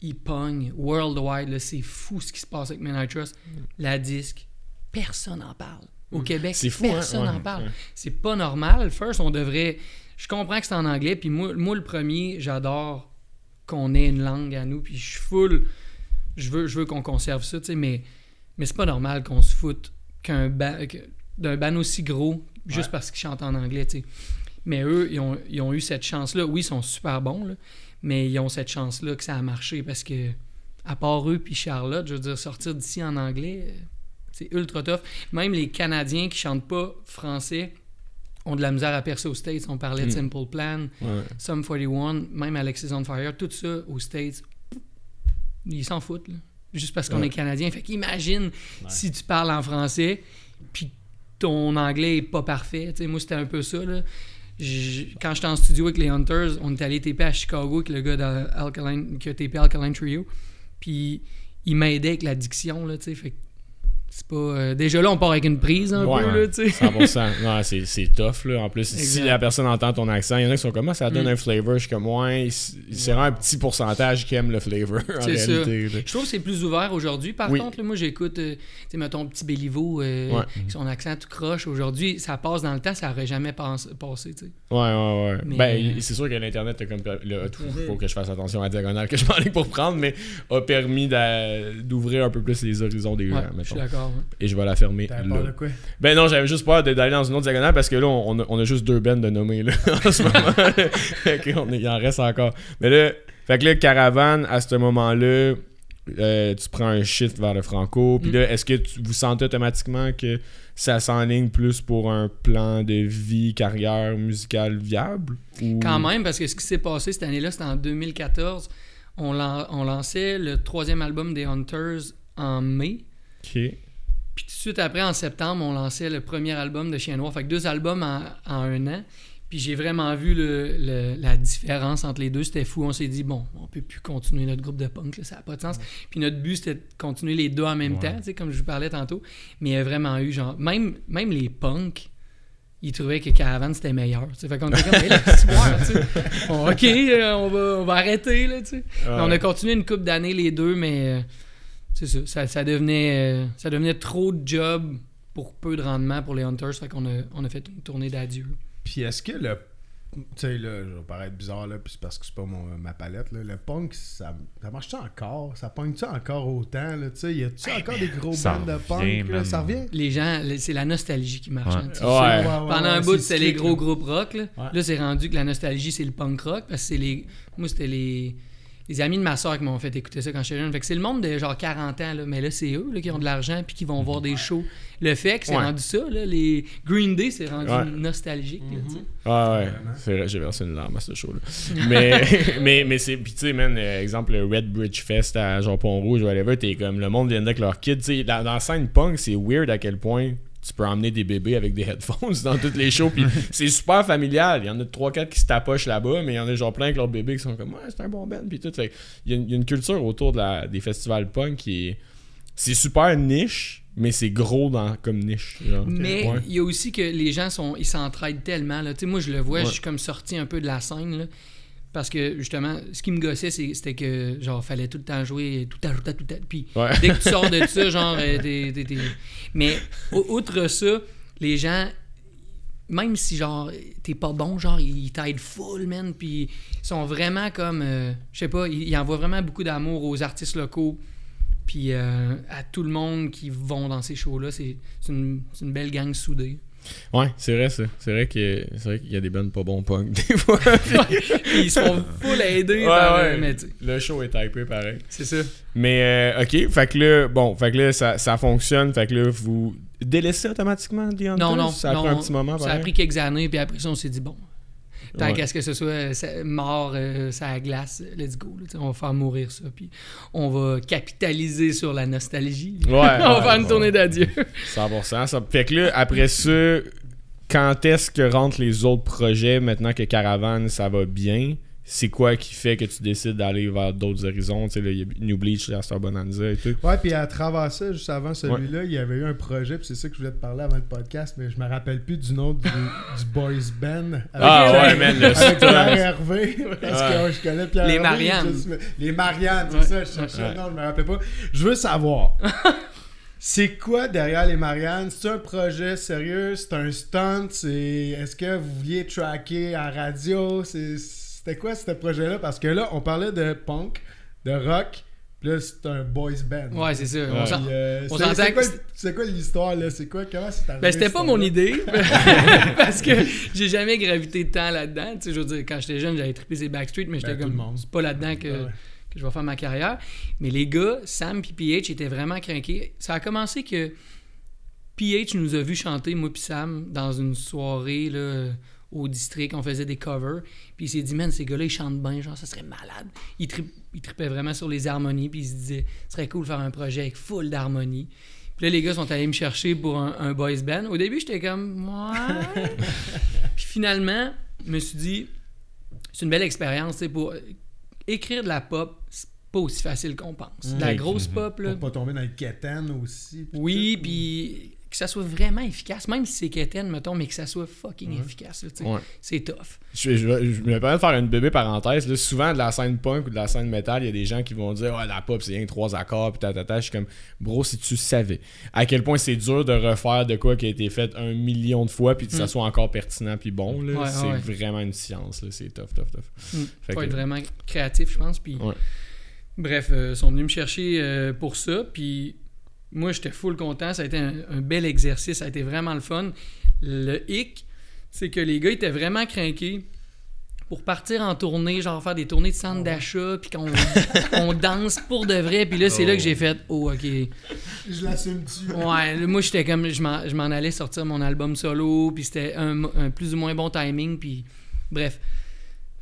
[0.01, 1.57] ils pognent worldwide.
[1.59, 3.37] C'est fou ce qui se passe avec Men I Trust.
[3.77, 4.47] La disque,
[4.91, 5.85] personne n'en parle.
[6.11, 6.93] Au Québec, C'est fou, hein?
[6.93, 7.63] personne n'en Ouais, parle.
[7.65, 7.71] ouais.
[7.95, 8.89] C'est pas normal.
[8.89, 9.77] First, on devrait.
[10.17, 13.11] Je comprends que c'est en anglais, puis moi, moi le premier, j'adore
[13.65, 15.67] qu'on ait une langue à nous, puis je suis full.
[16.37, 18.03] Je veux, je veux qu'on conserve ça, mais,
[18.57, 20.97] mais c'est pas normal qu'on se foute qu'un ba- que-
[21.37, 22.91] d'un ban aussi gros juste Ouais.
[22.91, 24.05] parce qu'ils chantent en anglais, tu sais.
[24.65, 26.45] Mais eux, ils ont, ils ont eu cette chance-là.
[26.45, 27.55] Oui, ils sont super bons, là,
[28.03, 30.29] mais ils ont cette chance-là que ça a marché parce que,
[30.85, 33.71] à part eux puis Charlotte, je veux dire, sortir d'ici en anglais, euh,
[34.31, 34.99] c'est ultra tough.
[35.31, 37.73] Même les Canadiens qui chantent pas français
[38.45, 39.65] ont de la misère à percer aux States.
[39.69, 40.29] On parlait de Mm.
[40.29, 41.23] Simple Plan, Ouais.
[41.39, 44.41] Sum 41, même Alexis on Fire, tout ça aux States,
[45.65, 46.35] ils s'en foutent, là.
[46.73, 47.27] Juste parce qu'on Ouais.
[47.27, 47.69] est Canadien.
[47.71, 48.49] Fait qu'imagine
[48.87, 50.23] si tu parles en français,
[50.73, 50.91] puis
[51.39, 52.93] ton anglais est pas parfait.
[52.95, 54.01] Tu sais, moi, c'était un peu ça, là.
[54.59, 57.89] J- Quand j'étais en studio avec les Hunters, on est allé TP à Chicago avec
[57.89, 60.25] le gars d'Alkaline, qui a TP Alkaline Trio.
[60.79, 61.21] Puis
[61.65, 62.97] il m'aidait avec la diction, là.
[62.99, 63.33] Fait
[64.13, 64.35] c'est pas...
[64.35, 66.85] euh, déjà là, on part avec une prise un Ouais, peu, là, tu sais.
[66.85, 67.43] 100%.
[67.43, 68.59] Non, c'est, c'est tough, là.
[68.61, 70.89] En plus, si la personne entend ton accent, il y en a qui sont comme,
[70.89, 71.27] Ah, ça donne Mm.
[71.29, 71.73] un flavor.
[71.75, 75.45] Je suis comme, ouais, c'est vraiment un petit pourcentage qui aime le flavor, en C'est
[75.45, 75.87] réalité.
[76.05, 77.31] Je trouve que c'est plus ouvert aujourd'hui.
[77.31, 77.59] Par Oui.
[77.59, 80.43] contre, là, moi, j'écoute, euh, tu sais, mettons, Petit Béliveau, euh, Ouais.
[80.67, 81.65] son accent tout croche.
[81.67, 84.51] Aujourd'hui, ça passe dans le temps, ça aurait jamais pas- passé, tu sais.
[84.71, 85.37] Ouais, ouais, ouais.
[85.45, 86.99] Mais- Ben, c'est sûr que l'Internet a comme.
[87.23, 89.97] le- tout, faut que je fasse attention à la diagonale que je m'enligne pour prendre,
[89.97, 90.13] mais
[90.49, 93.91] a permis d'a- d'ouvrir un peu plus les horizons des Ouais, gens, je suis mettons.
[94.09, 94.15] D'accord.
[94.17, 94.23] ouais.
[94.39, 95.07] Et je vais la fermer.
[95.07, 95.67] T'avais peur de quoi?
[95.99, 98.45] Ben non, j'avais juste peur d'aller dans une autre diagonale parce que là, on a,
[98.49, 99.73] on a juste deux bands de nommer là,
[100.05, 100.55] en ce moment.
[101.73, 102.53] est- il en reste encore.
[102.79, 103.11] Mais là,
[103.47, 105.55] fait que là, Caravane, à ce moment-là,
[106.17, 108.19] euh, tu prends un shift vers le Franco.
[108.19, 108.33] Puis Mm.
[108.35, 110.39] là, est-ce que tu, vous sentez automatiquement que
[110.75, 115.37] ça s'enligne plus pour un plan de vie, carrière musicale viable?
[115.61, 115.79] Ou...
[115.79, 118.67] Quand même, parce que ce qui s'est passé cette année-là, c'était en 2014.
[119.17, 122.01] On, lan- on lançait le troisième album des Hunters
[122.37, 122.99] en mai.
[123.43, 123.59] Ok.
[124.45, 127.31] Puis tout de suite après, en septembre, on lançait le premier album de Chien Noir.
[127.33, 129.03] Fait que deux albums en, en un an.
[129.49, 132.43] Puis j'ai vraiment vu le- le- la différence entre les deux.
[132.43, 132.85] C'était fou.
[132.85, 135.41] On s'est dit, bon, on peut plus continuer notre groupe de punk, là, ça n'a
[135.41, 135.77] pas de sens.
[136.09, 137.99] Puis notre but, c'était de continuer les deux en même Ouais.
[137.99, 139.21] temps, tu sais, comme je vous parlais tantôt.
[139.59, 142.09] Mais il y a vraiment eu, genre, même, même les punks,
[142.81, 144.25] ils trouvaient que Caravan, c'était meilleur.
[144.29, 144.47] tu sais.
[144.47, 145.99] Fait qu'on était comme, Hey, là, c'est soir, tu sais.
[146.47, 148.75] Bon, OK, euh, on, va, on va arrêter, là, tu sais.
[148.77, 148.83] Ouais.
[149.19, 151.21] On a continué une couple d'années les deux, mais euh,
[151.93, 154.97] c'est ça, ça, ça devenait, euh, ça devenait trop de job
[155.33, 156.73] pour peu de rendement pour les Hunters.
[156.75, 158.45] Fait qu'on a, on a fait une tournée d'adieu.
[158.83, 159.57] Puis est-ce que le.
[160.13, 162.65] Tu sais, là, je vais paraître bizarre, là, puis c'est parce que c'est pas mon,
[162.77, 163.43] ma palette, là.
[163.43, 165.55] Le punk, ça, ça marche-tu encore?
[165.55, 169.21] Ça pogne-tu encore autant, là Tu sais, y a-tu encore des gros bands de revient,
[169.23, 169.45] punk, là?
[169.45, 169.85] Ça revient?
[169.93, 171.75] Les gens, c'est la nostalgie qui marche.
[171.75, 171.91] Ouais.
[172.01, 172.41] hein.
[172.41, 172.43] Ouais.
[172.43, 174.33] Pendant un bout, c'était les gros groupes rock.
[174.33, 174.65] Là, Ouais.
[174.73, 176.65] Là, c'est rendu que la nostalgie, c'est le punk rock.
[176.67, 177.25] Parce que c'est les.
[177.57, 178.35] Moi, c'était les.
[178.91, 180.69] Les amis de ma soeur qui m'ont fait écouter ça quand j'étais jeune.
[180.73, 182.25] Fait que c'est le monde de genre 40 ans, là.
[182.25, 184.65] mais là, c'est eux là, qui ont de l'argent puis qui vont voir des shows.
[184.99, 185.63] Le fait que c'est Ouais.
[185.63, 187.85] rendu ça, là, les Green Day, c'est rendu Ouais.
[187.85, 188.61] nostalgique.
[188.89, 188.97] sais.
[189.23, 191.39] Ah ouais, c'est vrai, j'ai versé une larme à ce show-là.
[191.89, 192.21] mais,
[192.59, 193.15] mais, mais c'est.
[193.15, 196.99] Puis tu sais, man, exemple, le Red Bridge Fest à genre Pont-Rouge, whatever, t'es comme
[196.99, 197.97] le monde vient avec leurs kids.
[197.99, 200.31] Tu sais, dans, dans la scène punk, c'est weird à quel point
[200.61, 203.09] tu peux emmener des bébés avec des headphones dans toutes les shows.
[203.09, 204.61] Puis c'est super familial.
[204.63, 206.71] Il y en a 3-4 qui se tapochent là-bas, mais il y en a genre
[206.73, 208.41] plein avec leurs bébés qui sont comme, ouais, c'est un bon band.
[208.47, 208.71] Puis tout.
[208.73, 208.91] Fait
[209.25, 211.55] il y, a une- il y a une culture autour de la, des festivals punk
[211.57, 211.97] qui est.
[212.55, 215.57] C'est super niche, mais c'est gros dans, comme niche.
[215.67, 215.85] genre.
[215.87, 216.39] Mais Ouais.
[216.45, 218.81] il y a aussi que les gens sont, ils s'entraident tellement.
[218.81, 218.93] Là.
[218.93, 219.65] Tu sais, Moi, je le vois, Ouais.
[219.65, 221.17] je suis comme sorti un peu de la scène.
[221.17, 221.25] Là,
[221.93, 225.67] parce que justement, ce qui me gossait, c'était que genre fallait tout le temps jouer
[225.69, 226.35] tout à tout à tout à.
[226.47, 226.89] Puis Ouais.
[227.01, 228.73] dès que tu sors de ça, genre, euh, t'es-
[229.53, 229.77] Mais
[230.11, 231.01] outre ça,
[231.39, 231.89] les gens,
[232.89, 233.71] même si genre
[234.03, 238.39] t'es pas bon, genre ils t'aident full, man, puis ils sont vraiment comme, euh, je
[238.39, 240.99] sais pas, ils, ils envoient vraiment beaucoup d'amour aux artistes locaux,
[241.65, 244.51] puis euh, à tout le monde qui vont dans ces shows-là.
[244.51, 246.59] C'est c'est une, c'est une belle gang soudée.
[247.13, 247.83] Ouais, c'est vrai ça.
[247.99, 250.59] C'est vrai que c'est vrai qu'il y a des bands pas bons punk des fois.
[251.55, 253.37] Ils se font full aider Ouais, par ouais.
[253.37, 254.97] mais Le show est typé pareil.
[255.09, 255.37] c'est ça.
[255.75, 259.15] Mais euh, ok, fait que là, bon, fait que là, ça, ça fonctionne, fait que
[259.15, 261.37] là, vous délaissez automatiquement The Hunters?
[261.37, 263.57] Non, non, Ça a non, pris un petit moment, Ça a pris quelques années, puis
[263.59, 264.35] après ça, on s'est dit, bon,
[265.17, 265.33] tant Ouais.
[265.33, 268.55] qu'à ce que ce soit euh, ça- mort, euh, ça glace, let's go.
[268.59, 269.89] là, on va faire mourir ça, puis
[270.33, 272.77] on va capitaliser sur la nostalgie.
[272.87, 274.27] Ouais, on va ouais, faire une tournée d'adieu.
[274.75, 275.27] 100%.
[275.27, 275.43] Ça...
[275.49, 276.79] Fait que là, après ça,
[277.49, 281.55] quand est-ce que rentrent les autres projets maintenant que Caravane, ça va bien?
[281.93, 284.65] C'est quoi qui fait que tu décides d'aller vers d'autres horizons?
[284.69, 286.73] Tu sais, là, il y a New Bleach, Star Bonanza et tout.
[286.83, 289.87] Ouais, puis à travers ça, juste avant celui-là, il y avait eu un projet, puis
[289.87, 292.15] c'est ça que je voulais te parler avant le podcast, mais je me rappelle plus
[292.15, 294.13] du nom du, du boys band.
[294.13, 295.57] Avec Ah ouais, man, le Avec.
[295.59, 297.27] Pierre Hervé, parce Ouais.
[297.27, 298.55] que je connais Pierre Les Hervé, Marianne.
[298.97, 299.83] Les Marianne, c'est Ouais.
[299.83, 300.49] ça, je cherchais Ouais.
[300.51, 301.19] le nom, je me rappelais pas.
[301.51, 302.37] Je veux savoir,
[303.37, 305.09] c'est quoi derrière les Marianne?
[305.11, 306.55] C'est un projet sérieux?
[306.55, 307.47] C'est un stunt?
[307.49, 308.15] C'est...
[308.17, 310.63] Est-ce que vous vouliez tracker en radio?
[310.63, 310.95] C'est...
[311.43, 312.37] C'était quoi ce projet-là?
[312.37, 313.99] Parce que là, on parlait de punk,
[314.45, 315.03] de rock,
[315.39, 316.69] puis là, c'est un boys band.
[316.73, 317.17] Ouais, c'est ça.
[317.17, 317.29] Ouais.
[317.31, 319.89] On euh, on c'est- s'entend quoi, que c'est quoi l'histoire là?
[319.89, 320.25] C'est quoi?
[320.25, 320.81] Comment c'est arrivé?
[320.81, 321.83] Ben, c'était pas mon idée.
[322.77, 323.11] parce que
[323.55, 325.13] j'ai jamais gravité temps là-dedans.
[325.15, 327.49] Tu sais, je veux dire, quand j'étais jeune, j'avais trippé ces Backstreet, mais j'étais Ben,
[327.57, 328.71] comme, c'est pas là-dedans que, Ouais.
[329.09, 329.97] que je vais faire ma carrière.
[330.39, 332.93] Mais les gars, Sam et PH étaient vraiment craqués.
[332.99, 333.91] Ça a commencé que
[334.95, 338.49] PH nous a vu chanter, moi puis Sam, dans une soirée là,
[338.91, 339.53] au district.
[339.53, 340.41] On faisait des covers.
[340.77, 343.07] Puis il s'est dit, man, ces gars-là, ils chantent bien, genre, ça serait malade.
[343.39, 345.29] Il, trip- il trippait vraiment sur les harmonies.
[345.29, 348.07] Puis il se disait, ce serait cool de faire un projet avec full d'harmonies.
[348.57, 350.85] Puis là, les gars sont allés me chercher pour un, un boys band.
[350.85, 352.67] Au début, j'étais comme, ouais.
[353.55, 354.33] Puis finalement,
[354.65, 355.27] je me suis dit,
[356.13, 357.33] c'est une belle expérience, tu sais, pour
[358.07, 360.75] écrire de la pop, c'est pas aussi facile qu'on pense.
[360.75, 361.71] De la grosse pop, là.
[361.71, 363.47] Pour pas tomber dans le quétaine aussi.
[363.53, 367.45] Oui, puis que ça soit vraiment efficace, même si c'est quétaine, mettons, mais que ça
[367.47, 368.65] soit fucking efficace.
[368.81, 368.99] Ouais.
[369.21, 369.79] C'est tough.
[369.93, 372.07] Je, je, je me permets de faire une bébé parenthèse.
[372.09, 374.25] Là, souvent, de la scène punk ou de la scène métal, il y a des
[374.25, 376.75] gens qui vont dire Ouais, la pop, c'est rien que trois accords, puis tatata.
[376.77, 377.05] Je suis comme
[377.39, 378.41] Bro, si tu savais
[378.73, 381.85] à quel point c'est dur de refaire de quoi qui a été fait un million
[381.85, 382.47] de fois, puis que ça Mm.
[382.47, 384.37] soit encore pertinent, puis bon, Ouais, c'est ouais.
[384.39, 385.43] vraiment une science.
[385.51, 386.53] C'est tough, tough, tough.
[386.53, 386.65] Mm.
[386.81, 388.39] Fait Faut que- être vraiment créatif, je pense.
[388.39, 388.57] Puis,
[389.57, 391.83] bref, euh, ils sont venus me chercher euh, pour ça.
[391.93, 392.35] Puis,
[392.91, 393.93] moi, j'étais full content.
[393.93, 395.39] Ça a été un, un bel exercice.
[395.39, 396.31] Ça a été vraiment le fun.
[396.81, 397.65] Le hic,
[398.09, 399.85] c'est que les gars étaient vraiment craqués
[400.71, 403.65] pour partir en tournée, genre faire des tournées de centre d'achat, puis qu'on
[404.33, 405.65] on danse pour de vrai.
[405.65, 407.05] Puis là, c'est là que j'ai fait, oh, ok.
[407.89, 408.71] Je l'assume-tu?
[408.73, 413.09] Ouais, moi j'étais comme je m'en, allais sortir mon album solo, puis c'était un, un
[413.09, 414.45] plus ou moins bon timing, puis
[414.89, 415.19] bref.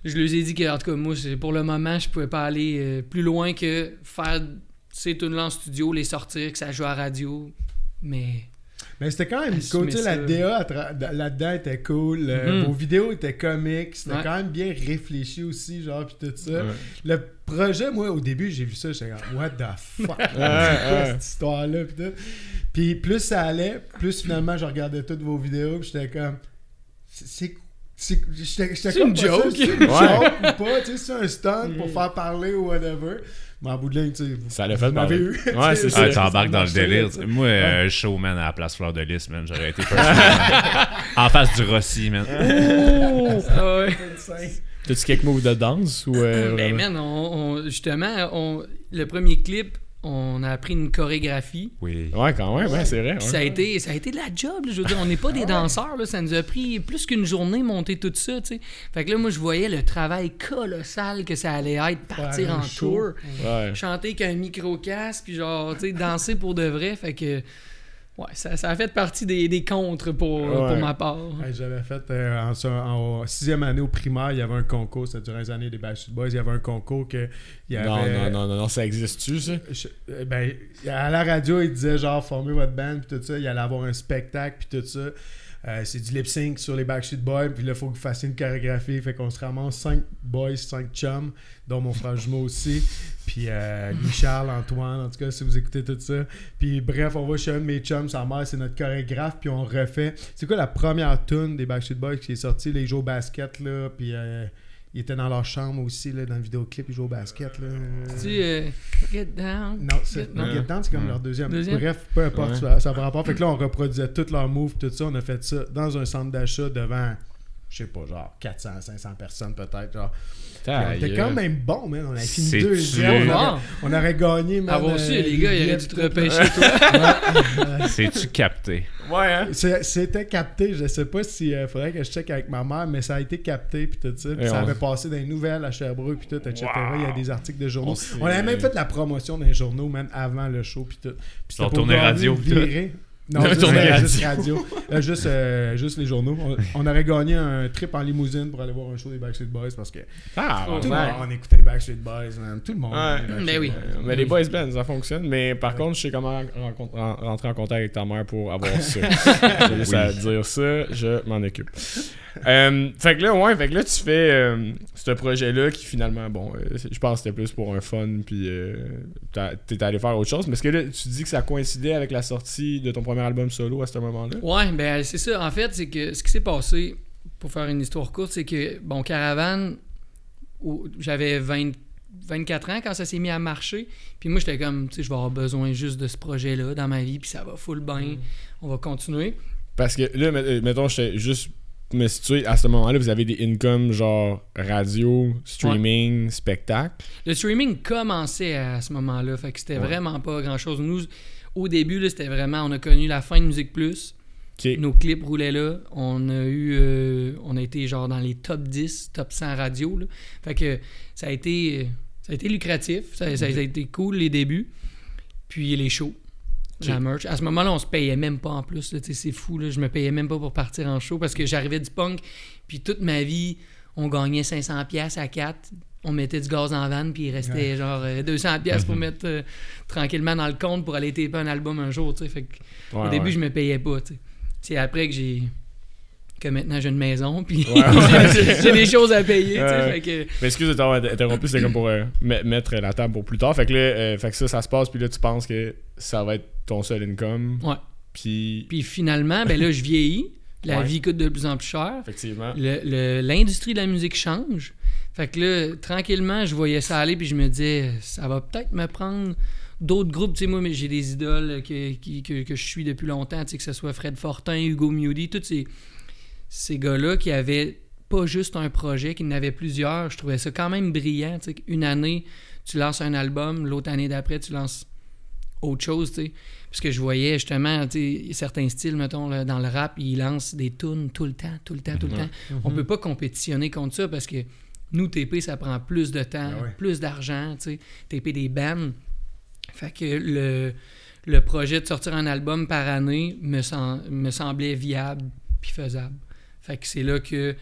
[0.06, 2.46] Je leur ai dit que en tout cas moi pour le moment je pouvais pas
[2.46, 4.40] aller euh, plus loin que faire
[5.02, 7.52] ces tunes-là en studio, les sortir, que ça joue à radio,
[8.02, 8.44] mais
[9.00, 9.92] Mais c'était quand même Assumer cool.
[9.92, 10.18] Tu sais, la.
[10.18, 12.30] DA là-dedans était cool.
[12.30, 12.66] euh, Mhm.
[12.66, 13.96] Vos vidéos étaient comiques.
[13.96, 14.24] C'était Ouais.
[14.24, 16.66] quand même bien réfléchi aussi, genre, puis tout ça.
[16.66, 16.72] Ouais.
[17.06, 20.16] Le projet, moi, au début, j'ai vu ça, j'étais comme, what the fuck?
[20.20, 21.06] C'est quoi ouais.
[21.14, 21.86] cette histoire-là?
[21.86, 22.12] Puis, tout?
[22.74, 26.38] Puis plus ça allait, plus finalement, je regardais toutes vos vidéos, puis j'étais comme,
[27.08, 27.56] c'est- c'est.
[28.00, 29.52] C'est- une joke.
[29.56, 29.88] C'est une Ouais.
[29.88, 33.18] joke ou pas, tu sais, c'est un stunt pour faire parler ou whatever.
[33.62, 35.18] Mais en bout de ligne, tu sais, Ça l'a fait parler.
[35.18, 35.32] eu.
[35.54, 36.04] Ouais, c'est ça.
[36.06, 37.10] Ah, t'embarques dans le délire.
[37.28, 40.02] Moi, euh, showman à la place Fleur de Lys, man, j'aurais été first.
[41.18, 42.26] En face du Rossi, man.
[42.30, 43.90] Ah ouais.
[44.88, 46.16] T'as-tu quelques moves de danse ou.
[46.16, 47.02] euh, Ben man, on,
[47.58, 51.74] on- justement, on, le premier clip, on a appris une chorégraphie.
[51.82, 52.10] Oui.
[52.16, 53.20] Ouais, quand même, ouais, c'est vrai.
[53.20, 55.18] Ça, a été, ça a été de la job, là, je veux dire, on n'est
[55.18, 58.56] pas des danseurs, là, ça nous a pris plus qu'une journée monter tout ça, tu
[58.56, 58.62] sais.
[58.94, 62.62] Fait que là, moi, je voyais le travail colossal que ça allait être, partir en
[62.62, 62.92] show.
[62.92, 63.12] tour,
[63.46, 63.72] Ouais.
[63.76, 67.42] chanter qu'un micro-casque, puis genre, tu sais, danser pour de vrai, fait que,
[68.20, 71.18] ouais, ça, ça a fait partie des, des contres pour, pour ma part.
[71.52, 75.08] J'avais fait euh, en, en- en sixième année au primaire, il y avait un concours,
[75.08, 77.28] c'était durant les années des Backstreet Boys, il y avait un concours que
[77.70, 77.88] il y avait.
[77.88, 79.54] Non, non, non, non, non, ça existe-tu, ça?
[79.72, 80.52] Je- euh, ben,
[80.88, 83.84] à la radio, il disait genre formez votre band puis tout ça, il allait avoir
[83.84, 85.10] un spectacle puis tout ça.
[85.68, 88.00] Euh, c'est du lip sync sur les Backstreet Boys, puis là, il faut que vous
[88.00, 89.02] fassiez une chorégraphie.
[89.02, 91.32] Fait qu'on se ramasse 5 boys, 5 chums,
[91.68, 92.82] dont mon frère jumeau aussi.
[93.26, 96.26] Puis euh, Louis-Charles, Antoine, en tout cas, si vous écoutez tout ça.
[96.58, 99.50] Puis bref, on va chez un de mes chums, sa mère, c'est notre chorégraphe, puis
[99.50, 100.16] on refait.
[100.36, 103.60] C'est quoi la première tune des Backstreet Boys qui est sortie Les jouent au basket,
[103.60, 104.46] là, puis euh,
[104.94, 107.68] ils étaient dans leur chambre aussi, là, dans le vidéoclip, ils jouent au basket, là.
[108.22, 108.70] Tu euh,
[109.12, 109.78] get down?
[109.80, 110.52] Non, c'est Non.
[110.52, 111.52] Get Down, c'est comme leur deuxième.
[111.52, 111.78] Deuxième?
[111.80, 112.60] Bref, peu importe, Ouais.
[112.60, 113.26] ça, ça par rapport.
[113.26, 115.06] Fait que là, on reproduisait tous leurs moves, tout ça.
[115.06, 117.16] On a fait ça dans un centre d'achat devant
[117.70, 119.94] je sais pas, genre 400, 500 personnes peut-être.
[119.94, 120.12] Genre.
[120.64, 121.18] Puis Ta on était gueule.
[121.18, 122.06] quand même bon, man.
[122.10, 123.30] On avait fini deuxième.
[123.30, 123.34] On Wow.
[123.34, 124.82] aurait, on aurait gagné, man.
[124.98, 126.44] Su, euh, les gars, ils auraient dû te repêcher.
[127.88, 128.86] C'est-tu capté?
[129.12, 129.48] Ouais, hein?
[129.54, 133.02] C'était capté, je sais pas si euh, faudrait que je check avec ma mère, mais
[133.02, 134.30] ça a été capté puis tout ça.
[134.36, 136.66] Puis ça on- avait passé dans les nouvelles à Sherbrooke puis tout, etc.
[136.96, 137.92] Il y a des articles de journaux.
[137.94, 140.62] On s'est- On, avait même fait de la promotion dans les journaux, même avant le
[140.64, 141.10] show puis tout.
[141.48, 142.92] Puis c'était Ils ont pour radio, viré.
[143.32, 143.98] Non, juste, euh, radio.
[144.08, 144.66] juste radio.
[144.92, 146.36] Euh, juste, euh, juste les journaux.
[146.42, 149.46] On, on aurait gagné un trip en limousine pour aller voir un show des Backstreet
[149.46, 150.00] Boys parce que
[150.36, 152.60] Ah, tout le monde on écoutait les Backstreet Boys, man.
[152.66, 152.94] Tout le monde.
[152.94, 153.44] Ouais.
[153.46, 153.70] Ben oui.
[153.70, 154.02] Boys.
[154.04, 155.28] Mais les boys bands, ça fonctionne.
[155.28, 156.42] Mais par contre, je sais comment
[156.94, 159.00] rentrer en contact avec ta mère pour avoir ça.
[159.70, 161.70] J'ai juste à dire ça, je m'en occupe.
[162.48, 166.30] Euh, fait que là, ouais, fait que là, tu fais euh, ce projet-là qui finalement,
[166.30, 168.76] bon, euh, je pense que c'était plus pour un fun, puis euh,
[169.68, 170.48] t'es allé faire autre chose.
[170.48, 173.19] Mais est-ce que là, tu dis que ça coïncidait avec la sortie de ton premier
[173.20, 174.38] album solo à ce moment-là?
[174.42, 175.46] Ouais, ben c'est ça.
[175.46, 176.96] En fait, c'est que ce qui s'est passé,
[177.40, 179.78] pour faire une histoire courte, c'est que, bon, Caravane,
[181.00, 181.72] j'avais 20
[182.28, 183.88] 24 ans quand ça s'est mis à marcher.
[184.20, 186.88] Puis moi, j'étais comme, tu sais, je vais avoir besoin juste de ce projet-là dans
[186.88, 188.18] ma vie, puis ça va full bien.
[188.62, 189.36] On va continuer.
[189.76, 191.50] Parce que là, euh, mettons, j'étais juste
[191.94, 196.96] me situer, à ce moment-là, vous avez des incomes genre radio, streaming, spectacle?
[197.26, 199.86] Le streaming commençait à ce moment-là, fait que c'était Ouais.
[199.88, 200.80] vraiment pas grand-chose.
[200.82, 201.02] Nous,
[201.56, 204.16] au début, là, c'était vraiment, on a connu la fin de Musique Plus.
[204.78, 205.80] Nos clips roulaient là.
[205.92, 209.98] On a eu, euh, on a été genre dans les top 10, top 100 radio.
[209.98, 210.06] là.
[210.44, 210.80] Fait que
[211.16, 211.88] ça a été,
[212.22, 213.16] ça a été lucratif.
[213.16, 214.70] Ça, ça a été cool les débuts.
[215.48, 216.14] Puis les shows,
[216.86, 217.02] la Ok.
[217.02, 217.26] merch.
[217.26, 218.94] À ce moment-là, on se payait même pas en plus.
[219.02, 219.58] C'est fou.
[219.60, 219.70] Là.
[219.70, 222.20] Je me payais même pas pour partir en show parce que j'arrivais du punk.
[222.68, 223.58] Puis toute ma vie,
[223.96, 225.72] on gagnait 500 pièces à 4
[226.04, 229.26] on mettait du gaz en vanne, puis il restait genre euh, 200 pièces pour mettre
[229.26, 229.42] euh,
[229.88, 232.30] tranquillement dans le compte pour aller taper un album un jour, tu sais.
[232.30, 232.56] Fait que
[232.96, 233.32] Ouais, au début, ouais.
[233.32, 234.20] je me payais pas, tu sais.
[234.62, 235.44] C'est après que j'ai
[236.40, 238.62] que maintenant j'ai une maison, puis Ouais, ouais.
[238.64, 239.62] j'ai- des choses à payer, tu sais.
[239.64, 239.92] Ouais.
[239.92, 243.12] Fait que Mais excuse de t'avoir interrompu, c'est comme pour euh, me- mettre la table
[243.14, 243.54] pour plus tard.
[243.54, 245.76] Fait que là, euh, fait que ça, ça se passe, puis là, tu penses que
[245.98, 247.60] ça va être ton seul income.
[247.62, 247.76] Ouais.
[248.14, 250.28] Puis, Puis finalement, ben là, je vieillis.
[250.66, 250.86] La Ouais.
[250.86, 251.94] vie coûte de plus en plus cher.
[252.02, 252.54] effectivement.
[252.58, 254.74] Le- le- L'industrie de la musique change.
[255.14, 258.72] Fait que là, tranquillement, je voyais ça aller, puis je me disais, ça va peut-être
[258.72, 259.36] me prendre
[259.82, 260.34] d'autres groupes.
[260.36, 263.44] Tu sais, moi, mais j'ai des idoles que, qui- que, que je suis depuis longtemps,
[263.44, 265.68] tu sais, que ce soit Fred Fortin, Hugo Mewdy, tous ces,
[266.48, 270.10] ces gars-là qui avaient pas juste un projet, qui en avaient plusieurs.
[270.10, 271.38] Je trouvais ça quand même brillant.
[271.40, 272.26] Tu sais, une année,
[272.66, 274.88] tu lances un album, l'autre année d'après, tu lances
[275.62, 276.34] autre chose, tu sais.
[276.72, 280.18] Parce que je voyais justement, tu sais, certains styles, mettons, là, dans le rap, ils
[280.18, 282.30] lancent des tunes tout le temps, tout le temps, tout le temps.
[282.64, 284.38] On peut pas compétitionner contre ça parce que
[284.92, 286.72] nous, TP, ça prend plus de temps, Ah ouais.
[286.78, 287.80] plus d'argent, tu sais.
[288.10, 288.92] TP des bands.
[289.74, 290.74] Fait que le,
[291.26, 295.26] le projet de sortir un album par année me, sem- me semblait viable
[295.62, 296.16] puis faisable.
[296.62, 297.56] Fait que c'est là que,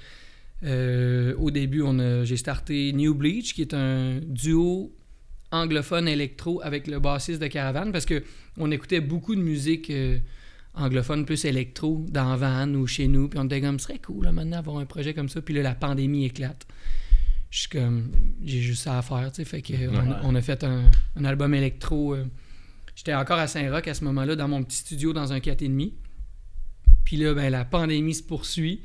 [0.63, 4.93] euh, au début, on j'ai starté New Bleach, qui est un duo
[5.51, 8.23] anglophone électro avec le bassiste de Caravane, parce que
[8.57, 10.17] on écoutait beaucoup de musique euh,
[10.73, 14.25] anglophone plus électro dans Van ou chez nous, puis on était comme, ce serait cool
[14.25, 16.65] là, maintenant d'avoir un projet comme ça, puis là, la pandémie éclate.
[17.49, 18.11] Je suis comme,
[18.43, 20.83] j'ai juste ça à faire, tu sais, fait que on, a- on a fait un,
[21.15, 22.13] un album électro.
[22.13, 22.25] euh,
[22.95, 25.91] J'étais encore à Saint-Roch à ce moment-là, dans mon petit studio dans un 4,5.
[27.05, 28.81] Puis là, ben, la pandémie se poursuit.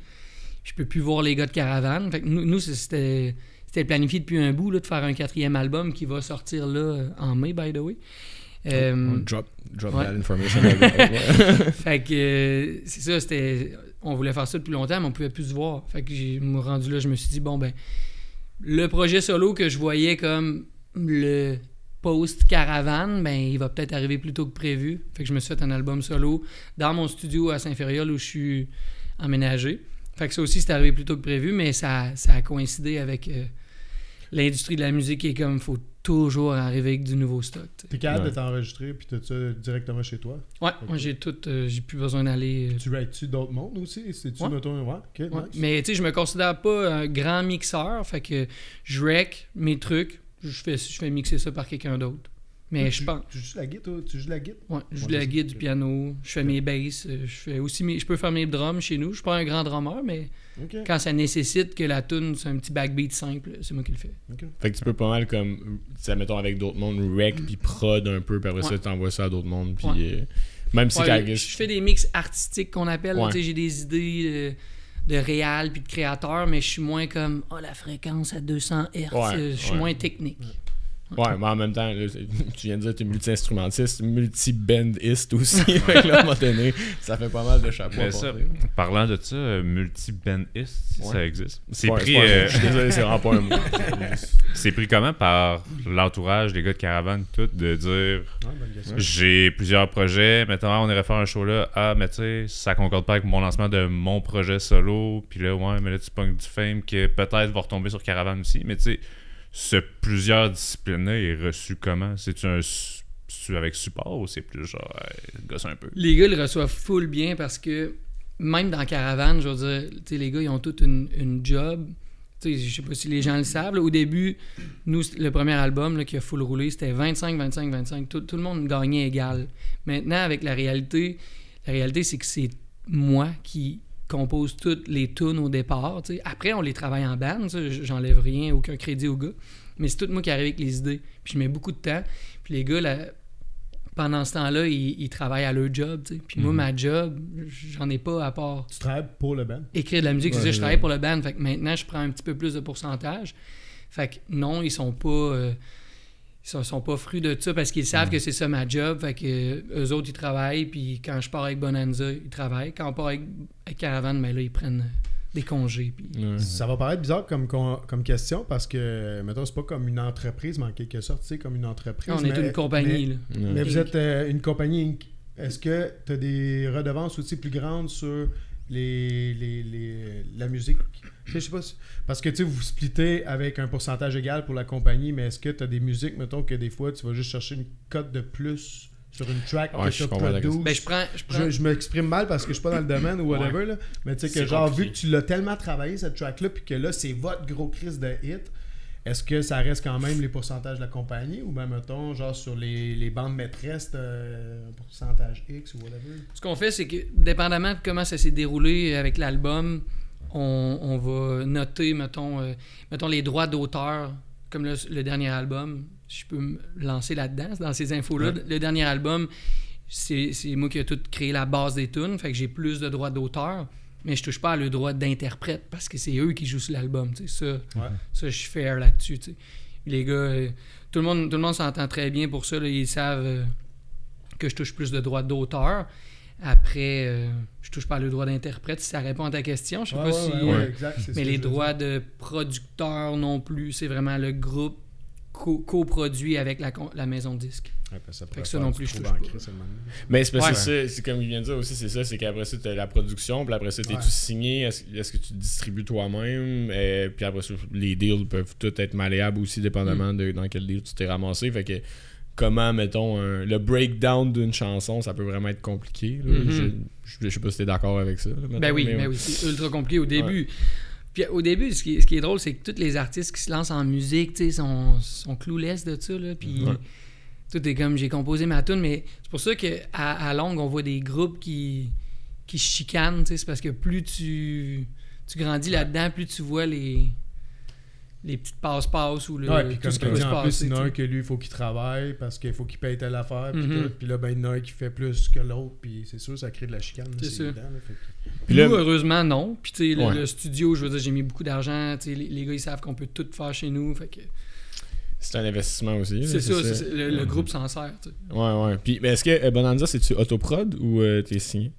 [0.63, 2.09] Je peux plus voir les gars de Caravane.
[2.11, 5.55] Fait que nous, nous, c'était c'était planifié depuis un bout là, de faire un quatrième
[5.55, 7.97] album qui va sortir là euh, en mai, by the way.
[8.67, 10.05] Euh, On drop, drop ouais.
[10.05, 10.61] that information.
[11.73, 13.73] Fait que euh, c'est ça, c'était.
[14.01, 15.83] On voulait faire ça depuis longtemps, mais on pouvait plus se voir.
[15.89, 17.73] Fait que j'ai me rendu là, je me suis dit, bon ben,
[18.63, 21.57] le projet solo que je voyais comme le
[22.01, 25.01] post-caravane, ben il va peut-être arriver plus tôt que prévu.
[25.13, 26.43] Fait que je me suis fait un album solo
[26.77, 28.69] dans mon studio à Saint-Fériol où je suis
[29.19, 29.81] emménagé.
[30.15, 33.27] Fait que ça aussi, c'est arrivé plus tôt que prévu, mais ça, a coïncidé avec
[33.27, 33.45] euh,
[34.31, 37.67] l'industrie de la musique qui est comme, faut toujours arriver avec du nouveau stock.
[37.89, 38.29] T'es capable Ouais.
[38.29, 40.37] de t'enregistrer puis tout ça directement chez toi.
[40.61, 42.71] Ouais, moi j'ai tout, euh, j'ai plus besoin d'aller.
[42.73, 44.13] euh, Tu rates-tu d'autres mondes aussi?
[44.13, 44.49] C'est-tu, Ouais.
[44.49, 44.95] mettons, ouais?
[44.97, 45.27] Ok, Ouais.
[45.29, 45.55] nice.
[45.59, 48.47] Mais tu sais, je me considère pas un grand mixeur, fait que
[48.83, 52.29] je rec mes trucs, je fais, je fais mixer ça par quelqu'un d'autre.
[52.73, 53.21] Mais je tu, pense.
[53.29, 54.01] Tu joues la guitare, toi?
[54.09, 54.57] Tu joues la guitare?
[54.69, 57.59] Ouais, je joue la c'est- guide, du piano, je fais mes basses, euh, je fais
[57.59, 59.09] aussi mes, je peux faire mes drums chez nous.
[59.11, 60.29] Je suis pas un grand drummer, mais
[60.85, 63.97] quand ça nécessite que la tune soit un petit backbeat simple, c'est moi qui le
[63.97, 64.11] fais.
[64.31, 64.45] ok.
[64.59, 68.07] Fait que tu peux pas mal comme, sais, mettons avec d'autres mondes, rec, puis prod
[68.07, 68.77] un peu, puis après ça, Ouais.
[68.79, 70.13] t'envoies ça à d'autres mondes, puis Ouais.
[70.21, 70.25] euh,
[70.73, 73.15] même si Ouais, je fais des mix artistiques qu'on appelle.
[73.17, 73.31] là, Ouais.
[73.31, 74.51] tu sais, J'ai des idées euh,
[75.07, 78.85] de réal puis de créateur, mais je suis moins comme oh la fréquence à 200
[78.95, 79.13] Hz.
[79.13, 79.77] Ouais, je suis ouais.
[79.77, 80.37] moins technique.
[81.17, 82.05] Ouais, mais en même temps, là,
[82.55, 85.63] tu viens de dire que tu es multi-instrumentiste, multi-bandiste aussi.
[85.79, 87.99] fait que là, à un moment donné, ça fait pas mal de chapeaux.
[88.01, 88.45] à Mais ça, porter.
[88.75, 91.07] parlant de ça, euh, multi-bandist, si Ouais.
[91.11, 91.61] ça existe.
[91.71, 93.55] C'est Ouais, pris, euh, Je suis désolé, c'est vraiment pas un mot.
[94.53, 95.13] c'est pris comment?
[95.13, 100.89] Par l'entourage des gars de caravane, tout, de dire Ouais, j'ai plusieurs projets, maintenant on
[100.89, 103.69] irait faire un show là, ah, mais tu sais, ça concorde pas avec mon lancement
[103.69, 107.51] de mon projet solo, puis là, ouais, mais là, tu pognes du fame que peut-être
[107.51, 108.99] va retomber sur caravane aussi, mais tu sais,
[109.53, 112.17] ce plusieurs disciplines-là est reçu comment?
[112.17, 112.59] C'est-tu un.
[113.55, 115.89] avec support ou c'est plus genre, euh, gosse un peu?
[115.93, 117.93] Les gars le reçoivent full bien parce que
[118.39, 121.87] même dans Caravane, je veux dire, les gars, ils ont toute une, une job.
[122.43, 123.75] Je sais pas si les gens le savent.
[123.75, 124.35] au début,
[124.85, 128.09] nous, le premier album là, qui a full roulé, c'était 25, 25, 25.
[128.09, 129.47] Tout, tout le monde gagnait égal.
[129.85, 131.19] Maintenant, avec la réalité,
[131.67, 132.49] la réalité, c'est que c'est
[132.87, 136.01] moi qui compose toutes les tunes au départ.
[136.25, 137.47] Après, on les travaille en band.
[137.49, 139.31] J'enlève rien, aucun crédit aux gars.
[139.77, 141.01] Mais c'est tout moi qui arrive avec les idées.
[141.23, 142.03] Puis je mets beaucoup de temps.
[142.43, 142.97] Puis les gars, là,
[143.95, 146.03] pendant ce temps-là, ils, ils travaillent à leur job.
[146.27, 149.61] Puis moi, ma job, j'en ai pas à part Tu travailles pour le band?
[149.73, 150.33] écrire de la musique.
[150.35, 151.21] c'est ça, je travaille pour le band.
[151.21, 153.33] Fait que maintenant, je prends un petit peu plus de pourcentage.
[153.89, 155.09] Fait que non, ils sont pas.
[155.09, 155.53] euh,
[156.45, 158.99] ils sont, sont pas fruits de ça parce qu'ils savent que c'est ça ma job.
[159.01, 160.65] Fait que euh, eux autres, ils travaillent.
[160.65, 162.73] Puis quand je pars avec Bonanza, ils travaillent.
[162.73, 163.21] Quand on part avec,
[163.65, 165.93] avec Caravan, ben là, ils prennent euh, des congés.
[165.95, 166.09] Puis...
[166.39, 170.59] Ça va paraître bizarre comme, comme question parce que, mettons, c'est pas comme une entreprise,
[170.59, 172.13] mais en quelque sorte, c'est comme une entreprise.
[172.15, 173.05] on est mais- une compagnie.
[173.07, 173.15] là.
[173.29, 173.51] Mais, Ouais.
[173.53, 175.05] mais vous êtes euh, une compagnie Inc.
[175.37, 178.27] Est-ce que tu as des redevances aussi plus grandes sur
[178.69, 180.77] les, les, les- la musique?
[181.25, 184.53] Je sais pas si- Parce que tu sais, vous splittez avec un pourcentage égal pour
[184.53, 187.13] la compagnie, mais est-ce que tu as des musiques, mettons, que des fois, tu vas
[187.13, 190.03] juste chercher une cote de plus sur une track Ouais, que je?
[190.63, 191.03] Ben, je prends.
[191.15, 193.25] Je prends Je, je m'exprime mal parce que je suis pas dans le domaine ou
[193.29, 193.75] whatever, là.
[194.05, 194.83] mais tu sais que genre, compliqué.
[194.89, 197.99] vu que tu l'as tellement travaillé, cette track-là, puis que là, c'est votre gros crise
[197.99, 198.51] de hit,
[199.05, 202.35] est-ce que ça reste quand même les pourcentages de la compagnie ou ben mettons, genre
[202.35, 205.99] sur les, les bandes maîtresses, t'as un pourcentage X ou whatever?
[206.33, 209.83] Ce qu'on fait, c'est que, dépendamment de comment ça s'est déroulé avec l'album,
[210.33, 212.53] on, on va noter, mettons, euh,
[212.91, 214.13] mettons les droits d'auteur,
[214.49, 215.85] comme le, le dernier album.
[216.07, 218.31] Si je peux me lancer là-dedans, dans ces infos-là.
[218.31, 218.43] Ouais.
[218.47, 219.27] Le dernier album,
[219.87, 222.89] c'est moi qui ai tout créé la base des tunes, fait que j'ai plus de
[222.89, 223.67] droits d'auteur,
[224.03, 226.73] mais je touche pas à le droit d'interprète parce que c'est eux qui jouent sur
[226.73, 227.11] l'album.
[227.25, 227.59] Ça, Ouais.
[228.11, 229.19] ça, je suis fair là-dessus.
[229.85, 230.49] Les gars, euh,
[230.91, 232.59] tout le monde, tout le monde s'entend très bien pour ça.
[232.59, 232.67] là.
[232.67, 233.43] ils savent euh,
[234.39, 235.87] que je touche plus de droits d'auteur.
[236.45, 237.29] Après, euh,
[237.61, 238.81] je touche pas le droit d'interprète.
[238.81, 240.45] Si ça répond à ta question, je sais Ouais, pas ouais, si.
[240.45, 243.71] ouais, euh, exact, mais les droits de producteur non plus.
[243.71, 244.77] C'est vraiment le groupe
[245.31, 247.73] co- coproduit avec la, maison de disque.
[247.91, 249.15] Ouais, ça Fait que ça non plus, je touche pas.
[250.09, 250.53] Mais c'est parce Ouais.
[250.55, 252.67] c'est ça, c'est comme il vient de dire aussi, c'est ça, c'est qu'après ça, tu
[252.67, 254.01] as la production, puis après ça, t'es Ouais.
[254.01, 258.73] tout signé, est-ce que tu distribues toi-même, et puis après ça, les deals peuvent tous
[258.77, 260.17] être malléables aussi, dépendamment Mm.
[260.17, 261.73] de dans quel deal tu t'es ramassé, fait que
[262.35, 266.39] comment, mettons, un- le breakdown d'une chanson, ça peut vraiment être compliqué, là.
[266.39, 266.49] Mhm.
[266.51, 266.63] je,
[267.05, 268.29] je, je sais pas si t'es d'accord avec ça.
[268.29, 270.47] là, mettons, Ben oui, mais ben oui, c'est ultra compliqué au début.
[271.13, 273.35] Puis au début, ce qui est, ce qui est drôle, c'est que tous les artistes
[273.35, 276.33] qui se lancent en musique, tu sais, sont, sont clouless de ça, là.
[276.33, 276.73] Puis Ouais.
[277.51, 280.67] tout est comme, j'ai composé ma tune, mais c'est pour ça qu'à à longue, on
[280.67, 281.91] voit des groupes qui,
[282.47, 283.23] qui se chicanent.
[283.27, 284.87] C'est parce que plus tu,
[285.27, 287.05] tu grandis là-dedans, plus tu vois les,
[288.25, 290.41] les petites passe-passe ou le, Ouais, puis tout comme ce qui peut dis, se en
[290.43, 292.63] plus, il y en a un que lui, il faut qu'il travaille parce qu'il faut
[292.63, 293.83] qu'il paye telle affaire, puis Mhm.
[293.83, 293.89] tout.
[293.99, 296.19] Puis là, ben, il y en a un qui fait plus que l'autre, puis c'est
[296.19, 297.07] sûr, ça crée de la chicane.
[297.21, 297.43] C'est ça.
[297.43, 299.57] évident, là, fait que- Puis là- Nous, heureusement, non.
[299.61, 300.15] Puis, tu sais, le, Ouais.
[300.15, 301.97] le studio, je veux dire, j'ai mis beaucoup d'argent.
[301.99, 303.93] Tu sais, les, les gars, ils savent qu'on peut tout faire chez nous.
[303.95, 304.21] Fait que
[305.19, 306.25] C'est un investissement aussi.
[306.27, 306.53] c'est ça,
[306.91, 307.91] le, le groupe s'en sert.
[308.01, 308.15] tu sais.
[308.33, 308.77] Ouais, ouais.
[308.81, 311.71] Puis, mais est-ce que euh, Bonanza, c'est-tu autoprod ou euh, t'es signé?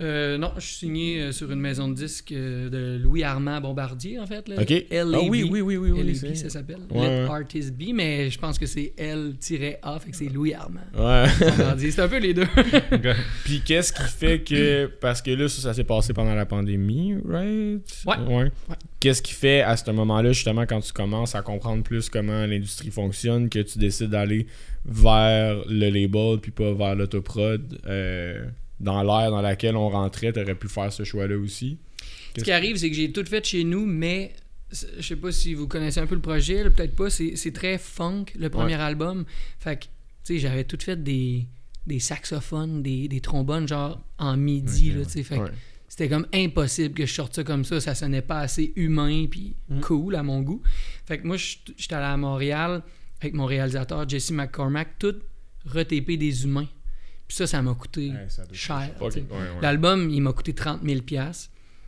[0.00, 3.60] Euh, non, je suis signé euh, sur une maison de disques euh, de Louis Armand
[3.60, 4.48] Bombardier, en fait.
[4.48, 4.56] Là.
[4.60, 4.70] Ok.
[4.90, 5.14] LAB.
[5.14, 6.02] Ah oui, oui, oui, oui, oui.
[6.02, 6.80] LAB, ça s'appelle.
[6.90, 7.30] Ouais, Let ouais.
[7.30, 10.80] Artist Be, mais je pense que c'est L-A, fait que c'est Louis Armand.
[10.96, 11.26] Ouais.
[11.56, 11.92] Bombardier.
[11.92, 12.46] C'est un peu les deux.
[13.44, 14.86] Puis qu'est-ce qui fait que.
[15.00, 17.80] Parce que là, ça, ça s'est passé pendant la pandémie, right?
[18.04, 18.34] Ouais.
[18.34, 18.50] Ouais.
[18.98, 22.90] Qu'est-ce qui fait à ce moment-là, justement, quand tu commences à comprendre plus comment l'industrie
[22.90, 24.46] fonctionne, que tu décides d'aller
[24.84, 28.44] vers le label puis pas vers l'autoprod euh,
[28.84, 31.78] dans l'ère dans laquelle on rentrait, t'aurais pu faire ce choix-là aussi?
[32.38, 34.32] Ce qui arrive, c'est que j'ai tout fait chez nous, mais
[34.72, 37.08] je sais pas si vous connaissez un peu le projet, peut-être pas.
[37.10, 39.24] C'est très funk, le premier album.
[39.58, 39.88] Fait que, tu
[40.24, 41.46] sais, j'avais tout fait des,
[41.86, 45.22] des saxophones, des, des trombones, genre en midi, Ok, là, tu sais.
[45.22, 45.50] Fait que Ouais.
[45.88, 47.80] c'était comme impossible que je sorte ça comme ça.
[47.80, 49.80] Ça sonnait pas assez humain puis Mm.
[49.80, 50.60] cool à mon goût.
[51.06, 52.82] Fait que moi, je- j'étais allé à Montréal
[53.20, 55.14] avec mon réalisateur Jesse McCormack, tout
[55.66, 56.68] retépé des humains.
[57.26, 58.90] Puis ça, ça m'a coûté Ouais, ça doit- cher.
[59.62, 61.00] L'album, il m'a coûté 30 000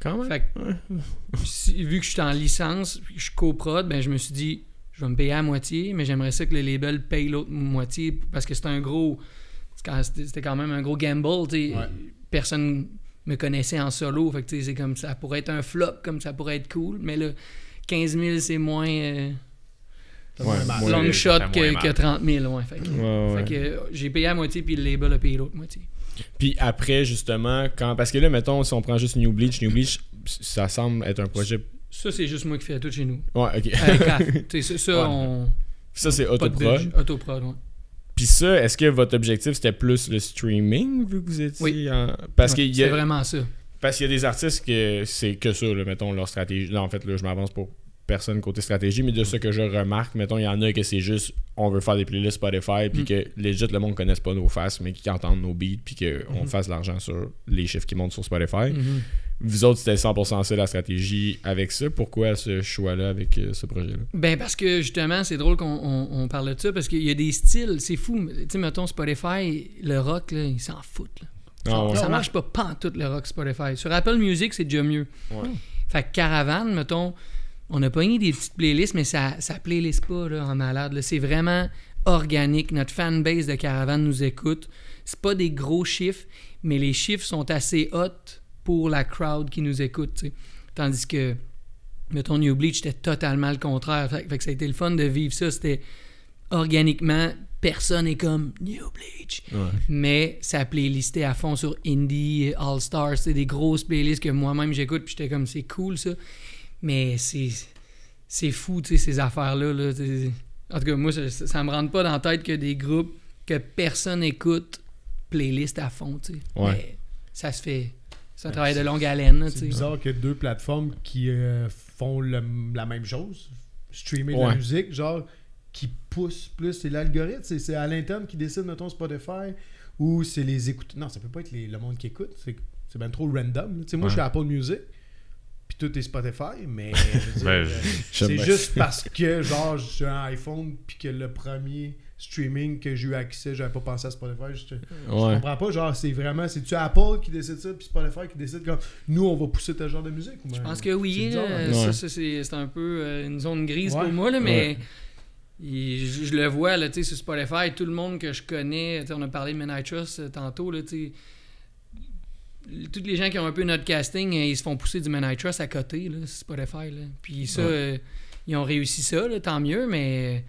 [0.00, 0.28] Quand même?
[0.28, 0.60] fait que,
[1.44, 5.04] si- vu que je suis en licence, je coprod, ben je me suis dit, je
[5.04, 8.46] vais me payer à moitié, mais j'aimerais ça que le label paye l'autre moitié parce
[8.46, 9.18] que c'est un gros.
[10.02, 11.26] C'était quand même un gros gamble.
[11.26, 11.74] Ouais.
[12.30, 12.88] Personne
[13.26, 14.30] me connaissait en solo.
[14.32, 16.98] Fait que c'est comme ça pourrait être un flop, comme ça pourrait être cool.
[17.00, 17.30] Mais là,
[17.86, 19.32] 15 000, c'est moins euh,
[20.40, 21.82] Ouais, moins long shot que, mal.
[21.82, 22.54] que 30 000.
[22.56, 22.62] Ouais.
[22.64, 23.38] Fait que, Ouais, ouais.
[23.44, 25.82] fait que, euh, j'ai payé à moitié, puis le label a payé l'autre moitié.
[26.38, 27.94] Puis après, justement, quand.
[27.96, 31.20] Parce que là, mettons, si on prend juste New Bleach, New Bleach, ça semble être
[31.20, 31.60] un projet.
[31.90, 33.20] Ça, c'est juste moi qui fais tout chez nous.
[33.34, 33.70] Ouais, ok.
[33.82, 35.06] Avec sais, ça, ça Ouais.
[35.08, 35.48] on.
[35.94, 36.92] ça, c'est autoprod.
[36.98, 37.52] Autoprod, ouais.
[38.14, 41.90] Puis ça, est-ce que votre objectif c'était plus le streaming vu que vous étiez Oui.
[41.90, 43.38] en- Parce Ouais, qu'il y C'est a vraiment ça.
[43.80, 46.72] parce qu'il y a des artistes que c'est que ça, là, mettons leur stratégie.
[46.72, 47.68] Là, en fait, là, je m'avance pour
[48.06, 50.82] personne côté stratégie, mais de ce que je remarque, mettons, il y en a que
[50.82, 53.04] c'est juste on veut faire des playlists Spotify, puis Mm.
[53.06, 56.42] que legit le monde connaisse pas nos faces, mais qui entendent nos beats, puis qu'on
[56.42, 56.46] Mhm.
[56.48, 58.72] fasse de l'argent sur les chiffres qui montent sur Spotify.
[58.72, 59.00] Mhm.
[59.40, 61.90] Vous autres, c'était 100% ça la stratégie avec ça.
[61.90, 63.96] Pourquoi ce choix-là avec euh, ce projet-là?
[64.14, 67.10] Ben parce que justement, c'est drôle qu'on on, on parle de ça parce qu'il y
[67.10, 68.28] a des styles, c'est fou.
[68.28, 71.20] Tu sais, mettons Spotify, le rock, là, ils s'en foutent.
[71.22, 71.28] là.
[71.68, 71.96] Ah ouais.
[71.96, 72.08] Ça ouais.
[72.10, 73.76] marche pas pantoute le rock Spotify.
[73.76, 75.06] Sur Apple Music, c'est déjà mieux.
[75.30, 75.48] Ouais.
[75.88, 77.12] Fait que Caravane, mettons,
[77.68, 81.00] on a pas mis des petites playlists, mais ça, ça playlist pas là, en malade.
[81.00, 81.68] C'est vraiment
[82.04, 82.72] organique.
[82.72, 84.68] Notre fanbase de Caravane nous écoute.
[85.04, 86.26] C'est pas des gros chiffres,
[86.62, 90.24] mais les chiffres sont assez hauts pour la crowd qui nous écoute.
[90.74, 91.36] Tandis que,
[92.10, 94.10] mettons, New Bleach, c'était totalement le contraire.
[94.10, 95.50] Fait, fait que ça a été le fun de vivre ça.
[95.50, 95.80] C'était
[96.50, 99.42] organiquement, personne est comme New Bleach.
[99.52, 99.70] Ouais.
[99.88, 104.72] Mais ça playlistait à fond sur Indie, All Stars, c'est des grosses playlists que moi-même
[104.72, 106.10] j'écoute, puis j'étais comme c'est cool ça.
[106.86, 107.48] Mais c'est
[108.28, 109.72] c'est fou, tu sais, ces affaires-là.
[109.72, 109.92] Là,
[110.70, 113.14] en tout cas, moi, ça, ça me rentre pas dans la tête que des groupes
[113.44, 114.80] que personne écoute,
[115.30, 116.40] playlist à fond, tu sais.
[116.56, 116.72] Ouais.
[116.72, 116.98] Mais
[117.32, 117.94] ça se fait.
[118.34, 122.42] C'est un travail de longue haleine, C'est bizarre que deux plateformes qui euh, font le-
[122.74, 123.48] la même chose,
[123.92, 125.26] streamer de la musique, genre,
[125.72, 126.72] qui poussent plus.
[126.74, 129.54] C'est l'algorithme, c'est, c'est à l'interne qui décide, mettons, Spotify,
[129.98, 130.94] ou c'est les écoutes.
[130.96, 132.54] Non, ça peut pas être les- le monde qui écoute, c'est,
[132.88, 133.78] c'est bien trop random.
[133.78, 133.84] là.
[133.84, 134.80] Tu sais, moi, je suis Apple Music,
[135.68, 136.92] puis tout est Spotify, mais
[137.42, 137.68] Ben, euh,
[138.12, 143.08] c'est juste parce que, genre, j'ai un iPhone, puis que le premier streaming que j'ai
[143.08, 144.44] eu accès, j'avais pas pensé à Spotify.
[144.54, 144.74] Je,
[145.06, 148.78] comprends pas, genre, c'est vraiment, c'est-tu Apple qui décide ça, puis Spotify qui décide comme,
[149.08, 150.38] nous, on va pousser tel genre de musique?
[150.44, 151.92] ou Je pense que oui, c'est hein?
[151.92, 152.08] C'est
[152.42, 154.02] c'est un peu euh, une zone grise Ouais.
[154.04, 154.78] pour moi, là, mais Ouais.
[155.60, 158.42] il- je, je le vois là, tu sais, sur Spotify, tout le monde que je
[158.42, 161.12] connais, tu on a parlé de Men I Trust euh, tantôt, là, tu sais,
[162.92, 165.08] tous les gens qui ont un peu notre casting, euh, ils se font pousser du
[165.08, 166.90] Men I Trust à côté, là, Spotify.
[166.90, 167.02] Là.
[167.22, 167.68] Puis ça, Ouais.
[167.70, 167.98] euh,
[168.46, 170.44] ils ont réussi ça, là, tant mieux, mais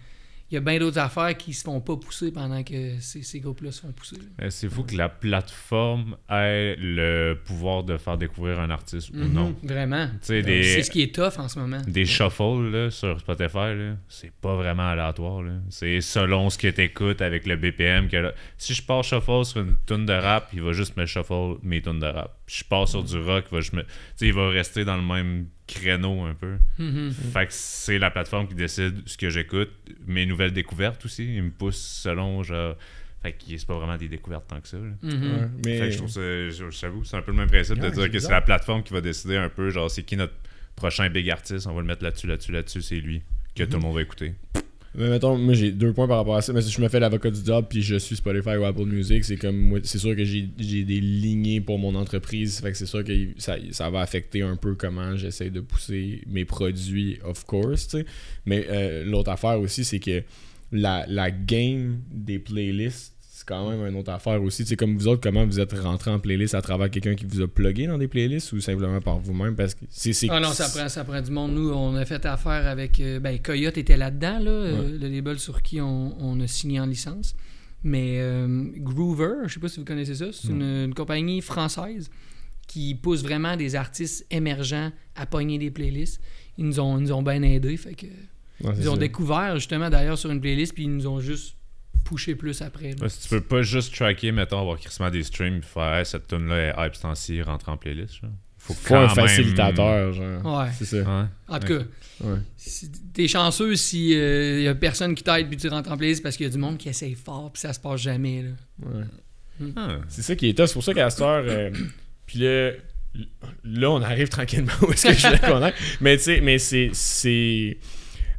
[0.50, 3.40] il y a bien d'autres affaires qui se font pas pousser pendant que ces, ces
[3.40, 4.16] groupes-là se font pousser.
[4.42, 9.18] Euh, C'est fou que la plateforme ait le pouvoir de faire découvrir un artiste ou
[9.18, 9.56] Mhm, non.
[9.64, 10.08] Vraiment.
[10.26, 11.82] Tu C'est ce qui est tough en ce moment.
[11.88, 15.42] des shuffles là, sur Spotify, là, c'est pas vraiment aléatoire.
[15.44, 15.54] là.
[15.70, 18.08] C'est selon ce que t'écoutes avec le BPM.
[18.08, 21.06] Que, là- si je pars shuffle sur une tune de rap, il va juste me
[21.06, 22.37] shuffle mes tunes de rap.
[22.48, 23.86] Je pars sur du rock, il va, juste me-
[24.22, 26.56] il va rester dans le même créneau un peu.
[26.80, 27.12] Mhm.
[27.12, 29.70] Fait que c'est la plateforme qui décide ce que j'écoute.
[30.06, 32.76] Mes nouvelles découvertes aussi, ils me poussent selon genre.
[33.22, 34.78] Fait que c'est pas vraiment des découvertes tant que ça.
[34.78, 34.94] Mhm.
[35.04, 37.80] Ouais, mais Fait que je trouve ça, je- j'avoue, c'est un peu le même principe
[37.80, 40.36] de dire que c'est la plateforme qui va décider un peu, genre, c'est qui notre
[40.76, 43.24] prochain big artiste, on va le mettre là-dessus, là-dessus, là-dessus, c'est lui
[43.56, 44.36] que tout le monde va écouter.
[44.98, 46.52] Mais mettons, moi j'ai deux points par rapport à ça.
[46.54, 49.24] Mais si je me fais l'avocat du job puis je suis Spotify ou Apple Music,
[49.24, 52.60] c'est comme c'est sûr que j'ai des lignées pour mon entreprise.
[52.60, 56.24] Fait que c'est sûr que ça, ça va affecter un peu comment j'essaie de pousser
[56.28, 57.96] mes produits, of course.
[58.48, 60.24] Mais euh, l'autre affaire aussi, c'est que
[60.72, 63.14] la, la game des playlists,
[63.48, 64.66] quand même une autre affaire aussi.
[64.66, 67.42] C'est comme vous autres, comment vous êtes rentré en playlist à travers quelqu'un qui vous
[67.42, 69.56] a plugué dans des playlists ou simplement par vous-même?
[69.56, 71.54] Parce que c'est Ah non, ça prend, ça prend du monde.
[71.54, 73.00] Nous, on a fait affaire avec.
[73.00, 76.80] euh, ben, Coyote était là-dedans, là, euh, le label sur qui on, on a signé
[76.80, 77.36] en licence.
[77.84, 82.10] Mais euh, Groover, je sais pas si vous connaissez ça, c'est une, une compagnie française
[82.68, 86.20] qui pousse vraiment des artistes émergents à pogner des playlists.
[86.58, 87.78] Ils nous ont, ils nous ont bien aidés.
[87.78, 88.08] Fait que,
[88.64, 89.00] Ouais, c'est ils ont ça.
[89.00, 91.57] découvert justement d'ailleurs sur une playlist, puis ils nous ont juste
[92.08, 92.94] poussé plus après.
[93.00, 93.10] là.
[93.10, 96.28] Si tu peux pas juste tracker, mettons, avoir crissement des streams, puis faire Hey, cette
[96.28, 98.22] tune là est hype, c'est ci rentre en playlist.
[98.22, 98.32] genre.
[98.60, 100.60] Faut, Faut un quand même- facilitateur, genre.
[100.60, 100.68] Ouais.
[100.78, 100.98] C'est ça.
[100.98, 101.26] Ouais.
[101.48, 101.84] En tout cas,
[102.22, 102.38] Ouais.
[102.58, 106.22] si- t'es chanceux si il y a personne qui t'aide puis tu rentres en playlist
[106.24, 108.44] parce qu'il y a du monde qui essaye fort puis ça se passe jamais.
[108.44, 108.90] Là.
[108.90, 109.72] Ouais.
[109.76, 109.98] Ah.
[110.10, 110.68] C'est ça qui est tough.
[110.68, 111.72] C'est pour ça qu'à cette heure, euh,
[112.26, 112.72] puis là,
[113.64, 115.74] là, on arrive tranquillement où est-ce que je voulais qu'on aille.
[116.02, 117.78] Mais tu sais, mais c'est.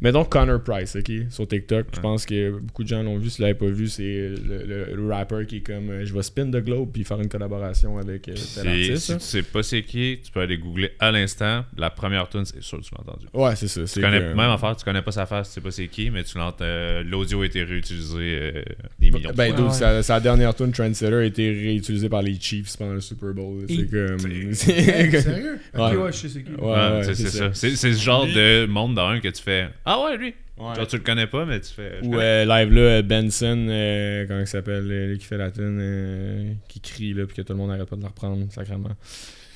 [0.00, 1.86] Mettons Connor Price, ok, sur TikTok.
[1.94, 3.30] Je pense que beaucoup de gens l'ont vu.
[3.30, 6.14] Si vous l'avez pas vu, c'est le, le- le rapper qui est comme euh, je
[6.14, 8.96] vais spin the globe puis faire une collaboration avec euh, tel Si, artiste.
[9.06, 11.64] si tu sais pas c'est qui, tu peux aller googler à l'instant.
[11.76, 13.26] La première tune, c'est sûr que tu l'as entendu.
[13.34, 13.82] Ouais, c'est ça.
[13.84, 16.10] Tu connais, que- Même affaire, tu connais pas sa face, tu sais pas c'est qui,
[16.10, 16.58] mais tu l'entends.
[16.64, 18.62] euh, L'audio a été réutilisé euh,
[19.00, 19.66] des millions de Ben, fois.
[19.66, 19.72] Ouais.
[19.72, 23.64] sa, sa dernière tune Trendsetter a été réutilisée par les Chiefs pendant le Super Bowl.
[23.68, 24.18] C'est comme.
[24.52, 25.58] Sérieux?
[25.74, 25.96] Ok, Ouais.
[25.96, 26.52] ouais, je sais c'est qui.
[26.52, 27.50] Ouais, Ouais, ouais, c'est ça.
[27.52, 30.34] C'est ce genre de monde dans un que tu fais Ah ouais, lui.
[30.58, 30.74] Ouais.
[30.74, 32.00] Genre, tu le connais pas, mais tu fais.
[32.02, 35.78] Ou euh, live là, Benson, euh, comment il s'appelle, euh, lui qui fait la tune,
[35.80, 38.90] euh, qui crie là, puis que tout le monde n'arrête pas de la reprendre, sacrément.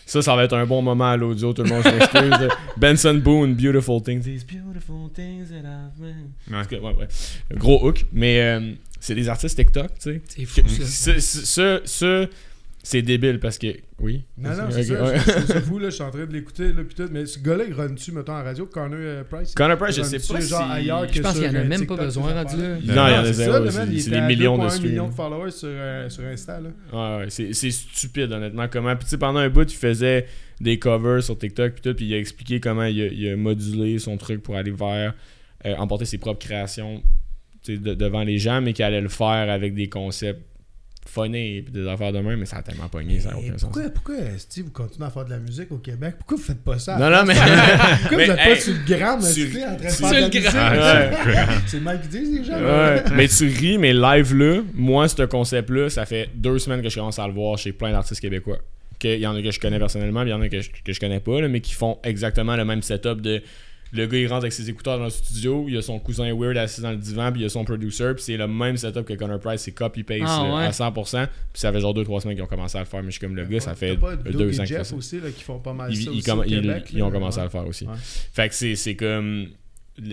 [0.06, 2.48] Ça, ça va être un bon moment à l'audio, tout le monde s'excuse.
[2.76, 4.22] Benson Boone, Beautiful Things.
[4.22, 6.30] These beautiful things that I've made.
[6.50, 6.66] Ouais.
[6.68, 7.08] Cas, ouais, ouais.
[7.56, 10.20] Gros hook, mais euh, c'est des artistes TikTok, tu sais.
[10.28, 10.84] C'est fou, ça.
[10.84, 12.26] Ce- ce- Ça, ça,
[12.82, 13.68] c'est débile parce que.
[14.00, 14.24] Oui.
[14.36, 15.04] Non, non, c'est ça.
[15.04, 15.18] ouais.
[15.64, 15.88] Fou, là.
[15.90, 16.82] Je suis en train de l'écouter, là.
[17.12, 19.54] Mais ce gars-là, il run-tu, mettons, en radio, Connor euh, Price?
[19.54, 21.64] Connor Price, je sais pas genre si- ailleurs que Je pense qu'il y en a
[21.64, 22.68] même pas besoin rendu là.
[22.68, 24.90] Non, il y en a zéro, c'est- des millions de 2,1 streams.
[24.90, 26.68] millions de followers sur, euh, sur Insta, là.
[26.92, 28.66] Ouais, ouais, c'est, c'est stupide, honnêtement.
[28.68, 28.96] Comment.
[28.96, 30.26] Puis, tu sais, pendant un bout, il faisait
[30.60, 33.36] des covers sur TikTok, puis tout, puis il a expliqué comment il a, il a
[33.36, 35.14] modulé son truc pour aller vers.
[35.64, 37.00] euh, emporter ses propres créations
[37.64, 40.42] tu sais, de- devant les gens, mais qu'il allait le faire avec des concepts
[41.08, 43.58] funnés, puis des affaires de même, mais ça a tellement pogné, ça n'a Et aucun
[43.58, 43.60] sens.
[43.72, 46.14] pourquoi, pourquoi Steve, vous continuez à faire de la musique au Québec?
[46.18, 46.96] Pourquoi vous faites pas ça?
[46.98, 47.34] Non, non, mais.
[47.34, 50.10] Pourquoi mais, vous êtes hey, pas sur le gramme, sur- tu en train de faire
[50.10, 51.26] de la musique?
[51.26, 51.44] Ouais.
[51.66, 52.60] C'est mal qu'ils disent, les gens.
[52.60, 56.88] Ouais, mais tu ris, mais live là, moi, ce concept-là, ça fait deux semaines que
[56.88, 58.58] je commence à le voir chez plein d'artistes québécois.
[58.98, 60.60] Que- Il y en a que je connais personnellement, puis il y en a que
[60.60, 63.42] je, que je connais pas, là, mais qui font exactement le même setup de.
[63.94, 66.32] Le gars, il rentre avec ses écouteurs dans le studio, il y a son cousin
[66.34, 68.78] Weird assis dans le divan, puis il y a son producer, puis c'est le même
[68.78, 70.64] setup que Connor Price, c'est copy-paste Ah, ouais.
[70.64, 71.26] à 100%.
[71.26, 73.20] Puis ça fait genre 2-3 semaines qu'ils ont commencé à le faire, mais je suis
[73.20, 75.30] comme le gars, ça fait T'as pas Doug 2 et ans Jeff que aussi, là,
[75.30, 76.84] qui font pas mal ils, ça ils aussi comm- au ils- Québec.
[76.94, 77.84] ils ont commencé à le faire aussi.
[77.84, 77.92] Ouais.
[77.98, 79.48] Fait que c'est, c'est comme.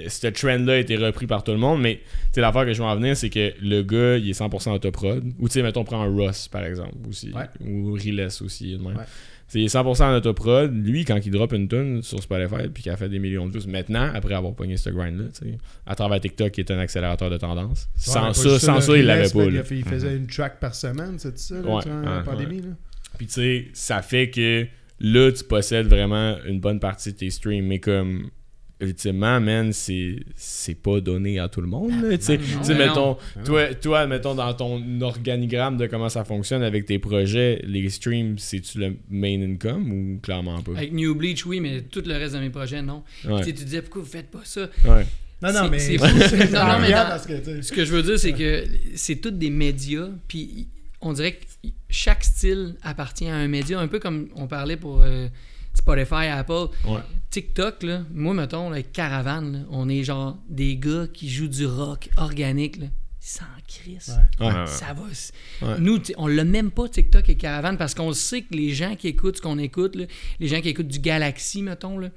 [0.10, 2.02] Ce trend-là a été repris par tout le monde, mais tu
[2.34, 5.24] sais, l'affaire que je veux en venir, c'est que le gars, il est 100% autoprod.
[5.40, 7.32] Ou tu sais, mettons, on prend un Ross, par exemple, aussi.
[7.32, 7.46] Ouais.
[7.66, 8.74] Ou Riles aussi.
[8.74, 8.98] de même.
[8.98, 9.04] Ouais.
[9.50, 10.72] Tu sais, il est 100% en autoprod.
[10.86, 13.52] Lui, quand il drop une tune sur Spotify, puis qu'il a fait des millions de
[13.58, 16.78] views, maintenant, après avoir pogné ce grind-là, tu sais, à travers TikTok, qui est un
[16.78, 17.90] accélérateur de tendance.
[17.96, 19.46] Ouais, sans ça, sans ça, il l'avait pas.
[19.46, 21.82] Il, faisait une track par semaine, c'est ça, là, Ouais.
[21.86, 22.24] la Ouais.
[22.24, 22.70] pandémie, là?
[23.18, 24.68] Puis tu sais, ça fait que
[25.00, 27.66] là, tu possèdes vraiment une bonne partie de tes streams.
[27.66, 28.30] Mais comme,
[28.82, 31.92] ultimement, man, c'est c'est pas donné à tout le monde.
[32.12, 33.44] Tu sais, mettons, non.
[33.46, 38.38] toi, toi, mettons, dans ton organigramme de comment ça fonctionne avec tes projets, les streams,
[38.38, 40.72] c'est-tu le main income ou clairement pas?
[40.78, 43.04] Avec New Bleach, oui, mais tout le reste de mes projets, non.
[43.26, 43.40] Ouais.
[43.40, 44.62] Tu sais, tu disais, pourquoi vous faites pas ça?
[44.86, 45.06] Ouais.
[45.42, 45.98] Non, non, C'est- mais
[46.52, 48.64] Non, non, mais dans- que, Ce que je veux dire, c'est que
[48.96, 50.68] c'est tous des médias, puis
[51.02, 55.02] on dirait que chaque style appartient à un média, un peu comme on parlait pour
[55.02, 55.28] euh,
[55.80, 56.68] Spotify, Apple.
[56.86, 57.02] Ouais.
[57.30, 61.66] TikTok, là, moi, mettons, avec Caravane, là, on est genre des gars qui jouent du
[61.66, 62.88] rock organique, là.
[63.22, 64.18] Sans crise.
[64.40, 64.48] Ouais.
[64.48, 64.66] Ouais.
[64.66, 65.78] Ça va.
[65.78, 69.10] Nous, on l'a même pas TikTok et Caravane parce qu'on sait que les gens qui
[69.10, 70.06] écoutent ce qu'on écoute, là,
[70.40, 72.10] les gens qui écoutent du Galaxy, mettons, là,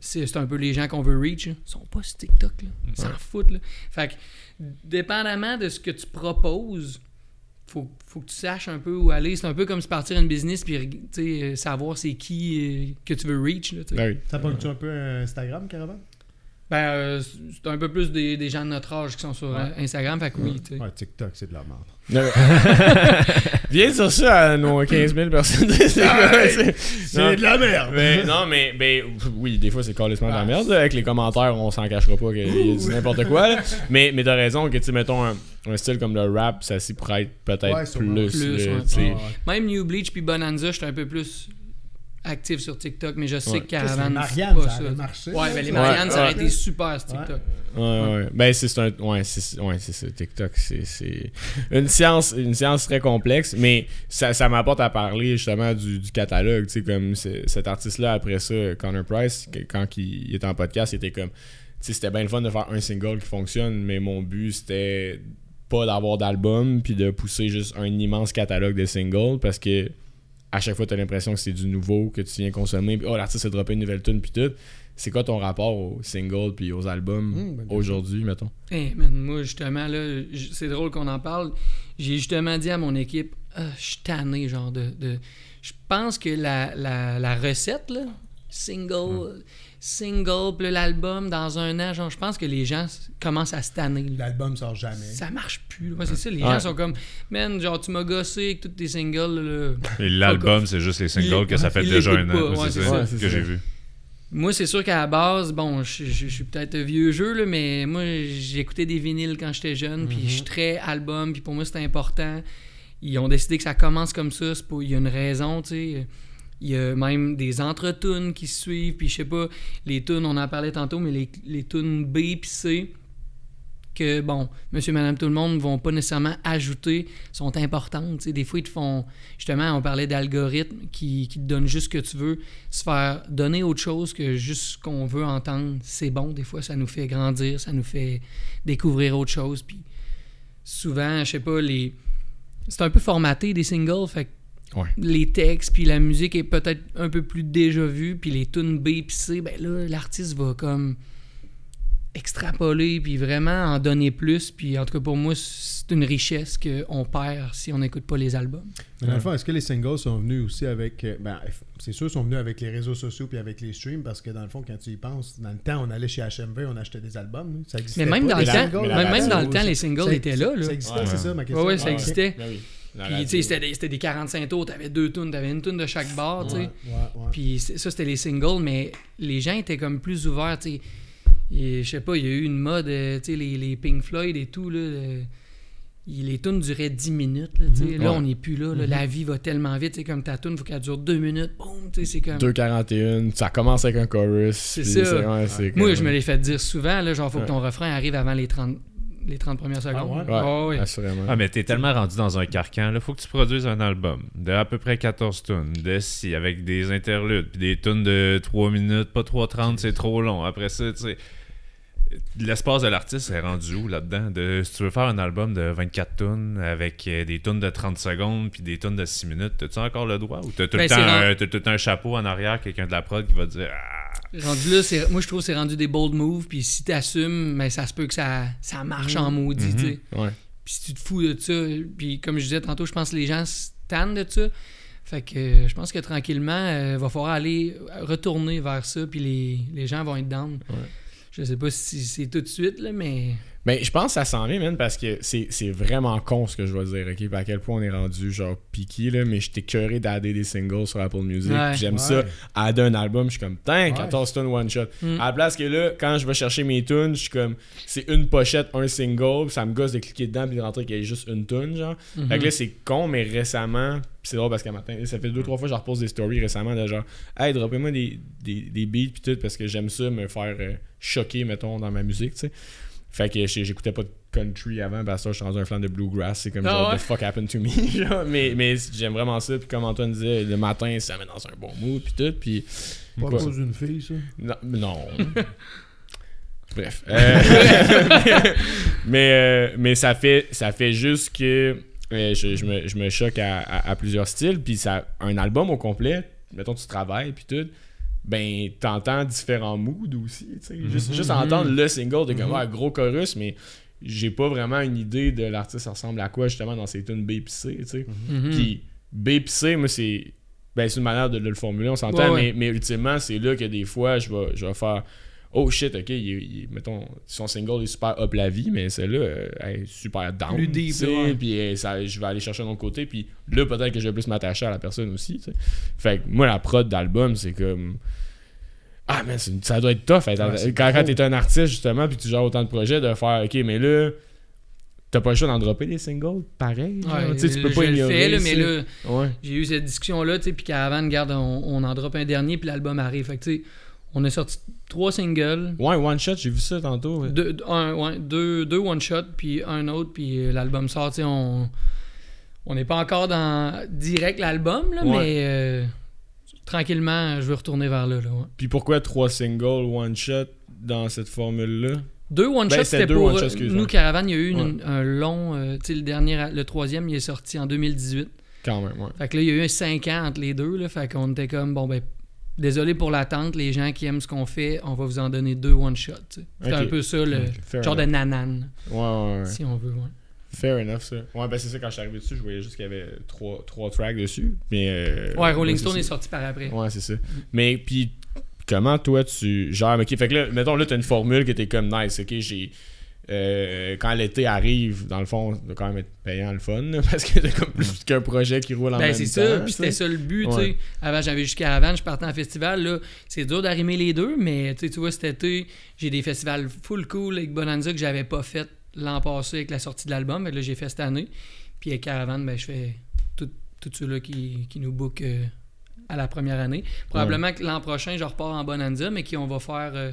[0.00, 2.62] c'est c'est un peu les gens qu'on veut reach, là, ils sont pas sur TikTok.
[2.62, 2.68] Là.
[2.88, 3.52] Ils s'en foutent.
[3.52, 3.60] Là.
[3.90, 4.14] Fait que,
[4.84, 7.00] dépendamment de ce que tu proposes,
[7.68, 9.36] faut, faut que tu saches un peu où aller.
[9.36, 12.90] C'est un peu comme se partir une business puis tu sais, euh, savoir c'est qui
[12.90, 13.72] euh, que tu veux reach.
[13.72, 13.96] Là, tu sais.
[13.96, 14.18] Ben oui.
[14.28, 15.98] Ça pogne-tu un peu un Instagram, Caravan?
[16.70, 19.56] Ben, euh, c'est un peu plus des, des gens de notre âge qui sont sur
[19.56, 20.20] euh, Instagram.
[20.20, 20.80] Fait que oui, tu sais.
[20.82, 21.84] Ouais, TikTok, c'est de la merde.
[23.70, 25.68] Viens dire ça à nos 15 000 personnes.
[25.70, 27.90] C'est de la merde!
[27.94, 29.04] Mais, non, mais ben,
[29.36, 30.68] oui, des fois c'est carrément de la merde.
[30.68, 30.80] là.
[30.80, 33.48] Avec les commentaires, on s'en cachera pas qu'il y a dit n'importe quoi.
[33.48, 33.62] là.
[33.90, 35.36] Mais, mais t'as raison que, tu sais, mettons, un,
[35.68, 38.30] un style comme le rap, ça s'y prête peut-être Ouais, plus.
[38.30, 38.78] Plus, ouais.
[38.78, 39.14] Ah, ouais.
[39.46, 41.48] Même New Bleach puis Bonanza, j'étais un peu plus
[42.24, 43.60] actif sur TikTok, mais je sais Ouais.
[43.60, 43.76] que
[44.10, 44.90] Marianne, pas ça ça.
[44.90, 45.30] marché.
[45.32, 45.78] Ouais, ben les ça.
[45.80, 47.40] Marianne, ça aurait été super sur TikTok.
[47.76, 48.28] Ouais, ouais.
[48.32, 48.90] Ben, c'est un.
[48.98, 50.10] Ouais, c'est ouais, c'est ça.
[50.10, 51.32] TikTok, c'est- c'est
[51.70, 56.10] une science, une science très complexe, mais ça, ça m'apporte à parler justement du, du
[56.10, 56.66] catalogue.
[56.66, 60.54] Tu sais, comme cet artiste-là, après ça, Connor Price, que- quand il, il était en
[60.54, 61.30] podcast, il était comme.
[61.30, 61.34] Tu
[61.80, 65.20] sais, c'était bien le fun de faire un single qui fonctionne, mais mon but, c'était
[65.68, 69.90] pas d'avoir d'album puis de pousser juste un immense catalogue de singles parce que
[70.52, 73.06] à chaque fois tu as l'impression que c'est du nouveau que tu viens consommer puis
[73.08, 74.52] oh l'artiste a droppé une nouvelle tune puis tout
[74.96, 77.76] c'est quoi ton rapport aux singles puis aux albums Mmh, question.
[77.76, 78.50] aujourd'hui mettons?
[78.70, 80.22] Hey, man, moi, justement, là,
[80.52, 81.52] c'est drôle qu'on en parle.
[82.00, 84.90] J'ai justement dit à mon équipe, Ah, je suis tanné, genre, de.
[84.90, 85.18] de-
[85.62, 88.06] Je pense que la, la, la recette, là,
[88.48, 89.44] single,
[89.80, 92.86] single, puis l'album dans un an, genre, je pense que les gens
[93.20, 94.06] commencent à se tanner.
[94.18, 94.96] L'album sort jamais.
[95.12, 95.90] Ça marche plus.
[95.90, 95.96] là.
[95.96, 96.42] Ouais, c'est ça, les Ouais.
[96.50, 96.94] gens sont comme,
[97.30, 99.74] man, genre, tu m'as gossé avec tous tes singles, là.
[100.04, 102.54] Et l'album, c'est juste les singles que ça fait déjà un an.
[102.56, 103.60] Ouais, c'est ça que j'ai vu.
[104.30, 107.46] Moi, c'est sûr qu'à la base, bon, je, je- je suis peut-être vieux jeu, là,
[107.46, 111.54] mais moi, j'écoutais des vinyles quand j'étais jeune, puis je suis très album, puis pour
[111.54, 112.42] moi, c'était important.
[113.00, 114.52] Ils ont décidé que ça commence comme ça,
[114.82, 116.06] il y a une raison, tu sais.
[116.60, 119.48] Il y a même des entre-tunes qui suivent, puis je sais pas,
[119.86, 122.92] les tunes, on en parlait tantôt, mais les, les tunes B puis C,
[123.98, 128.28] que, bon, monsieur, madame, tout le monde vont pas nécessairement ajouter, sont importantes.
[128.28, 129.04] Des fois, ils te font.
[129.36, 132.38] Justement, on parlait d'algorithmes qui, qui te donnent juste ce que tu veux.
[132.70, 136.28] Se faire donner autre chose que juste ce qu'on veut entendre, c'est bon.
[136.28, 138.20] Des fois, ça nous fait grandir, ça nous fait
[138.64, 139.62] découvrir autre chose.
[139.62, 139.82] Puis
[140.62, 141.94] souvent, je sais pas, les.
[142.68, 144.30] C'est un peu formaté des singles, fait que
[144.76, 144.88] Ouais.
[144.98, 148.78] les textes puis la musique est peut-être un peu plus déjà vue puis les tunes
[148.78, 150.96] B puis C ben là l'artiste va comme
[152.14, 156.58] extrapoler puis vraiment en donner plus puis en tout cas pour moi c'est une richesse
[156.58, 158.64] qu'on perd si on n'écoute pas les albums
[159.00, 161.04] Mais dans le fond, est-ce que les singles sont venus aussi avec.
[161.04, 161.38] euh, Ben,
[161.78, 164.30] c'est sûr, ils sont venus avec les réseaux sociaux puis avec les streams parce que
[164.30, 166.76] dans le fond, quand tu y penses, dans le temps, on allait chez HMV, on
[166.76, 167.62] achetait des albums.
[167.68, 169.64] Ça existait mais même pas, dans le les temps singles, même, dans le temps ça-
[169.64, 170.62] les singles ça- étaient là, là.
[170.62, 171.18] Ça existait, Ouais, c'est ouais.
[171.18, 171.62] ça ma question.
[171.64, 172.34] Ouais, ouais, ça Ah, existait.
[172.36, 172.60] Ben oui.
[173.04, 175.76] Puis tu sais c'était des, c'était des 45 tours t'avais deux tunes t'avais une tune
[175.76, 177.28] de chaque bar tu sais Ouais, ouais, ouais.
[177.32, 180.80] Puis ça, c'était les singles, mais les gens étaient comme plus ouverts, tu sais.
[181.50, 184.02] Je sais pas, il y a eu une mode, euh, tu sais, les, les Pink
[184.02, 184.78] Floyd et tout, là.
[184.78, 185.22] euh,
[186.06, 187.98] il- les tunes duraient 10 minutes, là, tu sais.
[187.98, 188.16] Là, Ouais.
[188.18, 188.86] on n'est plus là, là.
[188.86, 191.90] La vie va tellement vite, c'est comme ta tune, faut qu'elle dure 2 minutes, boum,
[191.92, 192.38] tu sais, c'est comme...
[192.38, 194.56] 2.41, ça commence avec un chorus.
[194.56, 195.00] C'est ça.
[195.20, 197.44] ouais, c'est Moi, comme- je me l'ai fait dire souvent, là, genre, faut Ouais.
[197.44, 198.78] que ton refrain arrive avant les 30,
[199.28, 200.10] les 30 premières secondes.
[200.10, 200.32] ouais?
[200.32, 200.78] Ouais, Ah ouais.
[200.78, 201.22] assurément.
[201.28, 202.90] Ah, mais t'es tellement rendu dans un carcan.
[202.90, 206.34] Là, faut que tu produises un album de à peu près 14 tonnes, de si,
[206.34, 210.44] avec des interludes, puis des tunes de 3 minutes, pas 3.30, c'est trop long.
[210.44, 211.18] Après ça, tu sais,
[212.40, 214.30] l'espace de l'artiste est rendu où là-dedans?
[214.30, 217.68] De, si tu veux faire un album de 24 tonnes avec euh, des tunes de
[217.68, 220.40] 30 secondes puis des tunes de 6 minutes, as-tu encore le droit?
[220.42, 220.94] Ou t'as tout, Ben, le temps
[221.38, 223.97] c'est un, tout un chapeau en arrière, quelqu'un de la prod qui va dire Ah,
[224.42, 227.54] Rendu là, c'est- moi, je trouve que c'est rendu des bold moves, puis si t'assumes,
[227.54, 230.00] mais ça se peut que ça, ça marche en maudit, tu sais.
[230.16, 230.30] Ouais.
[230.64, 231.52] Puis si tu te fous de ça,
[231.96, 234.48] puis comme je disais tantôt, je pense que les gens se tannent de ça.
[235.04, 239.06] Fait que euh, je pense que tranquillement, il va falloir aller euh, retourner vers ça,
[239.06, 240.58] puis les, les gens vont être down.
[240.68, 240.76] Ouais.
[241.30, 243.34] Je sais pas si c'est tout de suite, là, mais.
[243.66, 246.56] Mais je pense que ça s'en vient, man, parce que c'est c'est vraiment con ce
[246.56, 247.16] que je vais dire, ok?
[247.16, 250.44] Puis à quel point on est rendu, genre, piqué, là, mais j'étais curé d'adder des
[250.44, 251.52] singles sur Apple Music.
[251.52, 251.70] Ouais.
[251.72, 251.98] puis J'aime Ouais.
[251.98, 252.22] ça.
[252.54, 253.92] Adder un album, je suis comme, Ouais.
[253.94, 254.86] 14 tunes one shot.
[255.02, 255.20] Mm.
[255.20, 258.08] À la place que là, quand je vais chercher mes tunes, je suis comme, c'est
[258.08, 260.96] une pochette, un single, puis ça me gosse de cliquer dedans puis de rentrer qu'il
[260.96, 261.96] y ait juste une tune, genre.
[262.16, 262.28] Mhm.
[262.28, 265.30] Fait que là, c'est con, mais récemment, pis c'est drôle parce qu'à matin, ça fait
[265.30, 267.04] deux, trois fois que je repose des stories récemment de genre,
[267.38, 270.72] hey, droppez-moi des, des, des beats pis tout parce que j'aime ça me faire euh,
[271.00, 272.52] choquer, mettons, dans ma musique, tu sais.
[273.10, 275.88] Fait que j'écoutais pas de country avant, parce que je suis rendu un fan de
[275.88, 276.96] bluegrass, c'est comme Ah genre, ouais?
[276.96, 278.24] the fuck happened to me, genre.
[278.26, 281.56] Mais, mais j'aime vraiment ça, puis comme Antoine disait, le matin, ça met dans un
[281.58, 282.64] bon mood pis tout, pis.
[283.20, 284.14] Pas à cause d'une fille, ça?
[284.38, 284.54] Non.
[284.62, 285.06] non.
[286.76, 287.02] Bref.
[287.08, 287.40] Euh,
[289.06, 291.76] mais, euh, mais ça fait ça fait juste que
[292.12, 294.60] euh, je, je me, je me choque à, à- à plusieurs styles.
[294.60, 297.68] Puis ça un album au complet, mettons tu travailles puis tout,
[298.28, 300.46] ben t'entends différents moods aussi.
[300.60, 300.76] tu sais.
[300.88, 303.54] Juste, juste entendre le single, t'es comme ah, gros chorus, mais
[304.02, 307.24] j'ai pas vraiment une idée de l'artiste ça ressemble à quoi justement dans ses tunes
[307.24, 307.76] B pis C.
[307.80, 308.06] tu sais.
[308.28, 308.50] Mhm.
[308.50, 310.32] Puis B pis C, moi, c'est.
[310.76, 312.42] Ben, c'est une manière de, de le formuler, on s'entend, Ouais, ouais.
[312.42, 315.02] Mais, mais ultimement, c'est là que des fois, je vais, je vais faire.
[315.52, 319.18] Oh shit, ok, il, il mettons, son single est super up la vie, mais celle-là,
[319.18, 320.54] euh, elle est super down.
[320.56, 321.34] Plus deep, ouais.
[321.34, 324.08] Puis euh, ça, je vais aller chercher un autre côté, puis là, peut-être que je
[324.08, 325.38] vais plus m'attacher à la personne aussi.
[325.38, 325.52] tu sais.
[325.96, 327.96] Fait que moi, la prod d'album, c'est comme.
[329.06, 330.26] Ah, mais ça doit être tough.
[330.26, 330.34] Ouais,
[330.74, 333.78] quand t'es un artiste, justement, puis tu gères autant de projets, de faire, ok, mais
[333.78, 334.10] là.
[335.10, 337.00] T'as pas le choix d'en dropper des singles, pareil.
[337.06, 338.12] Ouais, tu peux je pas le ignorer.
[338.14, 339.30] fais, là, mais là, Ouais.
[339.42, 342.58] j'ai eu cette discussion-là, tu sais, puis qu'avant, regarde, on, on en drop un dernier,
[342.58, 343.24] puis l'album arrive.
[343.24, 343.62] Fait que, tu sais,
[344.20, 344.58] on a sorti
[344.88, 347.20] trois singles, Ouais, one shot, j'ai vu ça tantôt.
[347.22, 347.30] ouais.
[347.30, 351.68] deux, un, ouais, deux, deux one-shot, puis un autre, puis euh, l'album sort, on...
[352.70, 355.18] On n'est pas encore dans direct l'album, là, Ouais.
[355.18, 355.84] mais euh,
[356.66, 358.16] tranquillement, je veux retourner vers là.
[358.16, 358.30] là.
[358.56, 360.44] Puis pourquoi trois singles, one shot
[360.82, 362.00] dans cette formule-là?
[362.30, 363.24] Deux one-shots, Ben, c'était c'était deux pour...
[363.28, 363.80] one-shots, euh, excuse-moi.
[363.80, 364.84] nous, Caravane, il y a eu une- Ouais.
[364.84, 365.54] un long...
[365.54, 368.28] euh, tu sais, le dernier, le troisième, il est sorti en 2018.
[368.66, 369.08] Quand même, ouais.
[369.16, 370.76] Fait que là, il y a eu un 5 ans entre les deux.
[370.76, 372.02] Là, fait qu'on était comme, bon, ben,
[372.58, 375.54] désolé pour l'attente, les gens qui aiment ce qu'on fait, on va vous en donner
[375.54, 376.12] deux one-shots.
[376.64, 376.72] Ok.
[376.72, 377.44] un peu ça, le
[377.82, 377.96] genre enough.
[378.06, 379.46] de nanan, Ouais, ouais, ouais.
[379.46, 379.90] si on veut.
[379.92, 380.08] Ouais.
[380.50, 381.16] Fair enough, ça.
[381.34, 383.06] Ouais, ben c'est ça, quand je suis arrivé dessus, je voyais juste qu'il y avait
[383.26, 384.54] trois, trois tracks dessus.
[384.70, 384.86] Mais.
[384.88, 386.70] euh, Ouais, Rolling c'est Stone est sorti par après.
[386.70, 387.14] Ouais, c'est ça.
[387.52, 388.10] Mais, puis,
[388.66, 389.98] comment toi tu gères?
[390.00, 392.70] Ok, fait que là, mettons, là, t'as une formule que t'es comme nice, ok, j'ai.
[393.30, 396.80] Euh, quand l'été arrive, dans le fond, ça doit quand même être payant le fun,
[396.82, 399.46] là, parce que c'est comme plus qu'un projet qui roule en Ben, même c'est temps.
[399.56, 400.64] ça, puis c'était ça le but, tu Ouais.
[400.70, 400.76] sais.
[401.02, 402.98] Avant, j'avais juste Caravane, je partais en festival, là.
[403.28, 405.66] C'est dur d'arrimer les deux, mais tu vois, cet été,
[405.96, 409.78] j'ai des festivals full cool avec Bonanza que j'avais pas fait l'an passé avec la
[409.78, 411.28] sortie de l'album, mais là, j'ai fait cette année.
[411.80, 412.94] Puis avec Caravane, ben, je fais
[413.36, 413.50] tout-
[413.80, 415.44] tous ceux-là qui, qui nous bookent euh,
[416.08, 416.82] à la première année.
[417.10, 420.12] Probablement que l'an prochain, je repars en Bonanza, mais qu'on va faire euh,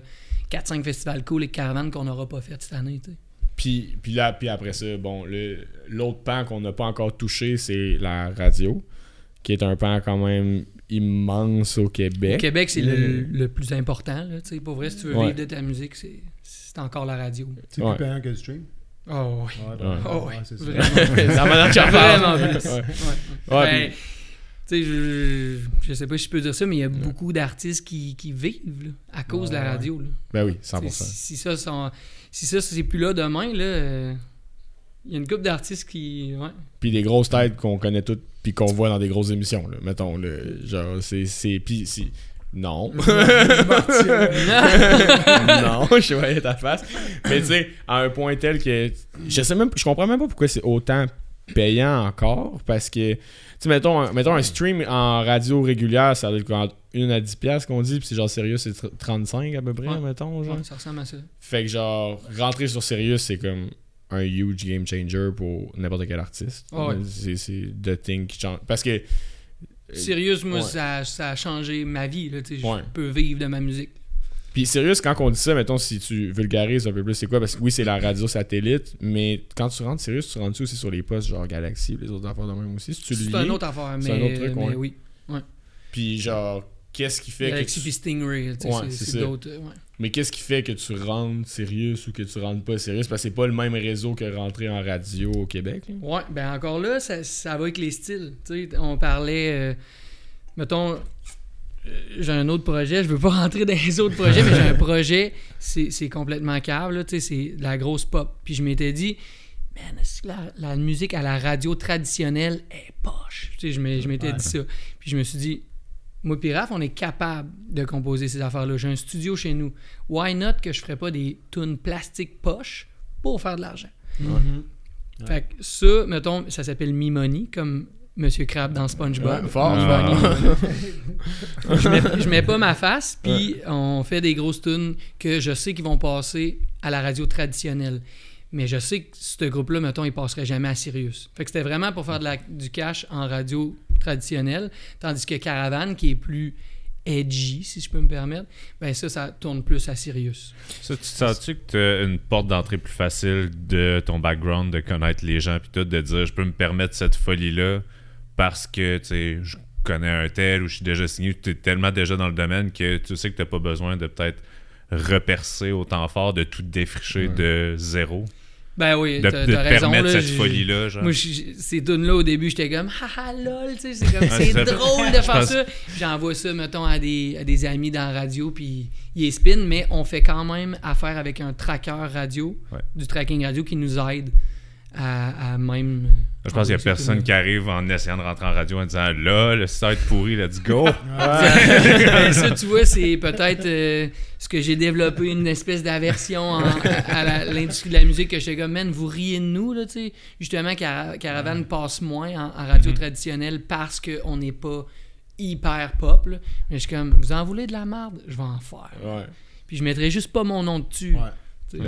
[0.52, 3.18] 4-5 festivals cool avec Caravane qu'on n'aura pas fait cette année, tu sais.
[3.56, 7.56] Puis, puis là, puis après ça, bon, le- l'autre pan qu'on n'a pas encore touché,
[7.58, 8.84] c'est la radio,
[9.44, 12.36] qui est un pan quand même immense au Québec.
[12.36, 14.26] Au Québec, c'est Le- le, le plus important.
[14.26, 14.60] Là, tu sais.
[14.60, 15.28] pour vrai, si tu veux Ouais.
[15.28, 17.48] vivre de ta musique, c'est, c'est encore la radio.
[17.70, 17.96] C'est Ouais.
[17.96, 18.66] plus payant que le stream.
[19.10, 19.54] Oh, oui.
[19.80, 19.96] Ouais, Ouais.
[20.10, 20.36] Oh, ouais.
[20.44, 20.66] c'est ça.
[20.66, 21.70] Vraiment.
[21.92, 23.96] Vraiment plus.
[24.66, 27.32] Sais, je, je sais pas si je peux dire ça, mais il y a beaucoup
[27.32, 30.00] d'artistes qui, qui vivent là, à cause de la radio.
[30.00, 30.08] Là.
[30.34, 30.90] Ben oui, Tu sais, 100%.
[30.90, 31.92] Si, si ça, sont-
[32.32, 34.14] si ça, c'est plus là demain, là, euh,
[35.06, 36.34] il y a une couple d'artistes qui.
[36.36, 36.50] Ouais.
[36.80, 39.78] Puis des grosses têtes qu'on connaît toutes, puis qu'on voit dans des grosses émissions, là.
[39.82, 41.26] Mettons, le genre, c'est...
[41.26, 42.12] c'est puis si...
[42.54, 42.92] Non.
[42.96, 43.04] non,
[46.00, 46.84] je voyais ta face.
[47.26, 48.90] Mais tu sais, à un point tel que...
[49.28, 49.70] Je sais même...
[49.76, 51.06] Je comprends même pas pourquoi c'est autant
[51.54, 53.14] payant encore, parce que...
[53.14, 53.20] Tu
[53.60, 57.20] sais, mettons, un- mettons un stream en radio régulière, ça doit être entre 1 à
[57.22, 60.00] 10 piastres qu'on dit, puis c'est genre sérieux, c'est tr- 35 à peu près, Ouais.
[60.00, 60.58] mettons, genre.
[60.58, 61.18] Ouais, ça ressemble à ça.
[61.40, 63.70] Fait que genre, rentrer sur Sirius, c'est comme
[64.12, 66.66] un huge game changer pour n'importe quel artiste.
[66.72, 66.96] Ouais.
[67.06, 68.60] C'est, c'est the thing qui change.
[68.68, 69.02] Parce que.
[69.94, 70.66] Sérieux, moi, Ouais.
[70.66, 72.30] ça, ça a changé ma vie.
[72.30, 72.40] Là.
[72.50, 73.90] Je peux vivre de ma musique.
[74.56, 77.42] Puis Sirius, quand on dit ça, mettons, si tu vulgarises un peu plus, c'est quoi?
[77.42, 80.78] Parce que oui, c'est la radio satellite, mais quand tu rentres Sirius, tu rentres aussi
[80.78, 82.94] sur les postes genre Galaxy, les autres affaires de même aussi?
[82.94, 84.76] Si tu le C'est une autre affaire, mais, c'est un autre truc, mais ouais.
[84.76, 84.94] oui.
[85.92, 87.84] Puis genre, qu'est-ce qui fait Galaxy que.
[87.84, 87.92] Tu...
[87.92, 89.50] Stingray, tu sais, Ouais, c'est, d'autres.
[89.50, 89.60] euh.
[90.00, 93.24] Mais qu'est-ce qui fait que tu rentres Sirius ou que tu rentres pas Sirius Parce
[93.24, 95.84] que c'est pas le même réseau que rentrer en radio au Québec.
[95.90, 95.96] là.
[96.02, 98.36] Ouais, ben encore là, ça, ça va avec les styles.
[98.46, 99.74] Tu sais, on parlait, euh,
[100.56, 100.98] mettons,
[102.20, 104.74] j'ai un autre projet, je veux pas rentrer dans les autres projets, mais j'ai un
[104.90, 106.60] projet, c'est c'est complètement
[107.08, 108.40] sais, c'est de la grosse pop.
[108.44, 109.18] Puis je m'étais dit,
[109.76, 113.52] man, est-ce que la, la musique à la radio traditionnelle est poche?
[113.58, 114.34] Tu sais, je m'étais Ouais.
[114.34, 114.60] dit ça.
[115.00, 115.64] Puis je me suis dit,
[116.24, 118.78] moi et Raph, on est capable de composer ces affaires-là.
[118.78, 119.74] J'ai un studio chez nous.
[120.10, 122.88] Why not que je ferais pas des tunes plastique poche
[123.22, 123.90] pour faire de l'argent?
[124.20, 124.64] Mhm.
[125.28, 129.44] Fait que ça, mettons, ça s'appelle Me-Money, comme Monsieur Crab dans SpongeBob.
[129.44, 129.76] Ouais, fort.
[129.76, 130.16] Money.
[131.78, 135.54] je, mets, je mets pas ma face, puis on fait des grosses tunes que je
[135.54, 138.02] sais qu'ils vont passer à la radio traditionnelle.
[138.54, 141.30] Mais je sais que ce groupe-là, mettons, il passerait jamais à Sirius.
[141.36, 144.72] Fait que c'était vraiment pour faire de la- du cash en radio traditionnelle.
[145.02, 146.56] Tandis que Caravane, qui est plus
[147.06, 148.46] edgy, si je peux me permettre,
[148.80, 150.56] ben ça, ça tourne plus à Sirius.
[150.82, 154.72] Ça, tu te sens-tu que tu as une porte d'entrée plus facile de ton background,
[154.72, 157.82] de connaître les gens, puis tout, de dire je peux me permettre cette folie-là
[158.38, 161.54] parce que tu sais, je connais un tel ou je suis déjà signé, tu es
[161.56, 164.42] tellement déjà dans le domaine que tu sais que tu n'as pas besoin de peut-être
[164.92, 168.26] repercer autant fort, de tout défricher de zéro.
[168.78, 169.80] Ben oui, De, t'as de t'as te raison.
[169.92, 170.90] permettre là, cette j'ai- folie-là.
[170.90, 171.04] Genre.
[171.04, 174.54] Moi, je- ces tunes-là, au début, j'étais comme, haha, lol, tu sais, c'est comme, c'est
[174.66, 175.66] drôle de faire pense- ça.
[175.98, 179.88] J'envoie ça, mettons, à des, à des amis dans la radio, puis ils spin, mais
[179.92, 182.80] on fait quand même affaire avec un tracker radio, Ouais.
[182.98, 184.30] du tracking radio qui nous aide
[184.98, 186.10] à, à même.
[186.46, 188.86] Je pense qu'il n'y a personne qui arrive en essayant de rentrer en radio en
[188.86, 190.88] disant là, le site pourri, let's go.
[191.18, 196.64] Ben, ça, tu vois, c'est peut-être euh, ce que j'ai développé, une espèce d'aversion en-
[197.08, 199.94] à, l'industrie de la musique que j'étais comme, man, vous riez de nous, là, tu
[199.94, 200.14] sais.
[200.40, 202.98] Justement, Cara- Caravane passe moins en, en radio Mhm.
[202.98, 204.86] traditionnelle parce qu'on n'est pas
[205.40, 206.38] hyper pop, là.
[206.70, 208.22] Mais je suis comme, vous en voulez de la merde?
[208.28, 208.92] Je vais en faire.
[209.04, 209.26] Ouais.
[209.68, 211.16] Puis je mettrai juste pas mon nom dessus.
[211.16, 211.80] Ouais.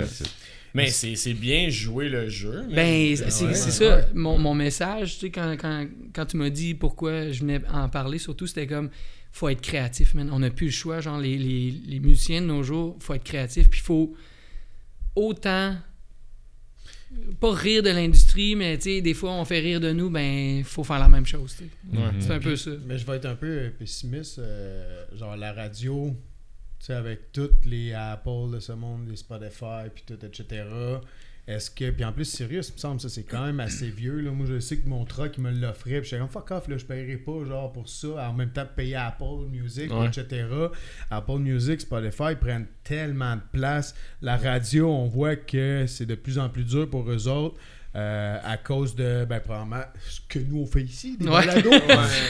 [0.78, 2.64] Mais c'est, c'est bien jouer le jeu.
[2.68, 3.54] mais- Ben, c'est Ouais.
[3.54, 4.06] ça.
[4.14, 7.88] Mon, mon message, tu sais, quand, quand, quand tu m'as dit pourquoi je venais en
[7.88, 8.90] parler, surtout, c'était comme,
[9.32, 10.30] faut être créatif, man.
[10.32, 11.00] On n'a plus le choix.
[11.00, 13.68] Genre, les, les, les musiciens de nos jours, faut être créatif.
[13.68, 14.14] Puis, faut
[15.14, 15.76] autant.
[17.40, 20.62] Pas rire de l'industrie, mais tu sais, des fois, on fait rire de nous, ben,
[20.62, 21.54] faut faire la même chose.
[21.56, 21.96] tu sais.
[21.98, 22.10] Ouais.
[22.20, 22.70] C'est un peu ça.
[22.86, 24.38] Mais je vais être un peu pessimiste.
[24.40, 26.14] euh, genre la radio,
[26.80, 30.64] tu sais, avec toutes les Apple de ce monde, les Spotify, puis tout, etc.
[31.46, 31.90] Est-ce que.
[31.90, 34.20] Puis en plus, Sirius, il me semble, ça, c'est quand même assez vieux.
[34.20, 34.30] Là.
[34.32, 36.00] Moi, je sais que mon truck, il me l'offrait.
[36.00, 38.28] Puis j'étais comme, fuck off, là, je paierai pas, genre, pour ça.
[38.28, 40.08] En même temps, payer Apple Music, Ouais.
[40.08, 40.44] etc.
[41.10, 43.94] Apple Music, Spotify, ils prennent tellement de place.
[44.20, 47.58] La radio, on voit que c'est de plus en plus dur pour eux autres.
[47.98, 51.44] Euh, à cause de, ben, probablement, ce que nous on fait ici, des Ouais.
[51.46, 51.70] balados,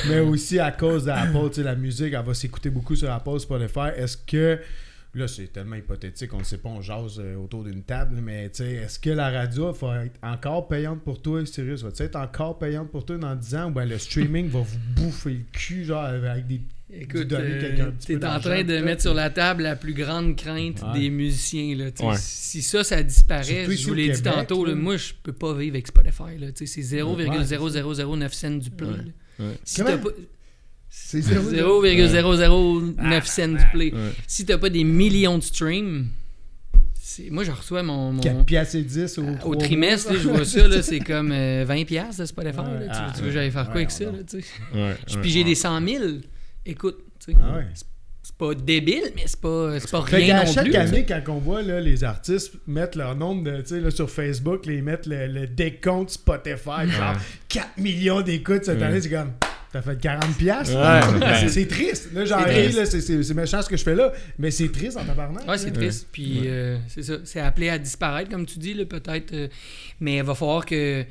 [0.08, 3.38] mais aussi à cause d'Apple, tu sais, la musique, elle va s'écouter beaucoup sur Apple,
[3.38, 3.90] Spotify.
[3.96, 4.58] Est-ce que
[5.14, 8.48] là, c'est tellement hypothétique, on ne sait pas, on jase euh, autour d'une table, mais
[8.50, 11.76] tu sais, est-ce que la radio va être encore payante pour toi, sérieux?
[11.76, 14.78] Va-tu être encore payante pour toi dans 10 ans ou ben le streaming va vous
[14.96, 16.60] bouffer le cul, genre, avec des.
[16.90, 19.76] Écoute, euh, quelqu'un un petit t'es peu en train de mettre sur la table la
[19.76, 20.98] plus grande crainte Ouais.
[21.00, 21.76] des musiciens.
[21.76, 22.02] Là, tu.
[22.02, 22.14] Ouais.
[22.16, 25.52] Si ça, ça disparaît, Surtout je vous l'ai dit tantôt, là, moi, je peux pas
[25.52, 26.52] vivre avec Spotify.
[26.54, 28.86] tu C'est 0,0009 cents du là.
[29.38, 29.58] Ouais.
[29.64, 29.98] Si Comment?
[31.00, 33.92] C'est zéro- 0,009 cents du play.
[33.94, 34.10] Ouais.
[34.26, 36.08] Si t'as pas des millions de streams,
[37.30, 38.12] moi, je reçois mon...
[38.12, 41.00] mon- 4 piastres et 10 au, Au trois trimestre, là, je vois ça, là, c'est
[41.00, 42.56] comme euh, 20$ piastres de Spotify.
[42.58, 42.62] là.
[42.64, 44.04] Ouais, Tu- ah, tu, veux que j'aille faire quoi ouais, avec ça?
[44.04, 44.46] Là, tu sais?
[45.06, 45.22] Puis ouais.
[45.24, 46.04] j'ai des 100 000.
[46.66, 47.66] Écoute, tu sais, Ah ouais.
[48.22, 50.76] c'est pas débile, mais c'est pas, c'est pas Fait rien qu'à non chaque plus.
[50.76, 54.08] année, quand on voit là, les artistes mettre leur nombre de, tu sais, là, sur
[54.10, 57.16] Facebook, les mettre le, le décompte Spotify, genre
[57.48, 59.32] 4 millions d'écoutes cette année, c'est comme.
[59.72, 60.74] T'as fait 40 piastres?
[60.74, 61.48] Ouais.
[61.48, 62.10] C'est- triste.
[62.14, 64.70] Là, j'en C'est ris, c'est- c'est c'est méchant ce que je fais là, mais c'est
[64.72, 65.46] triste en tabarnak.
[65.46, 66.08] Ouais, c'est triste.
[66.10, 67.18] Puis euh, c'est ça.
[67.24, 69.32] C'est appelé à disparaître, comme tu dis, là, peut-être.
[69.34, 69.48] euh,
[70.00, 71.02] mais il va falloir que.
[71.02, 71.08] Tu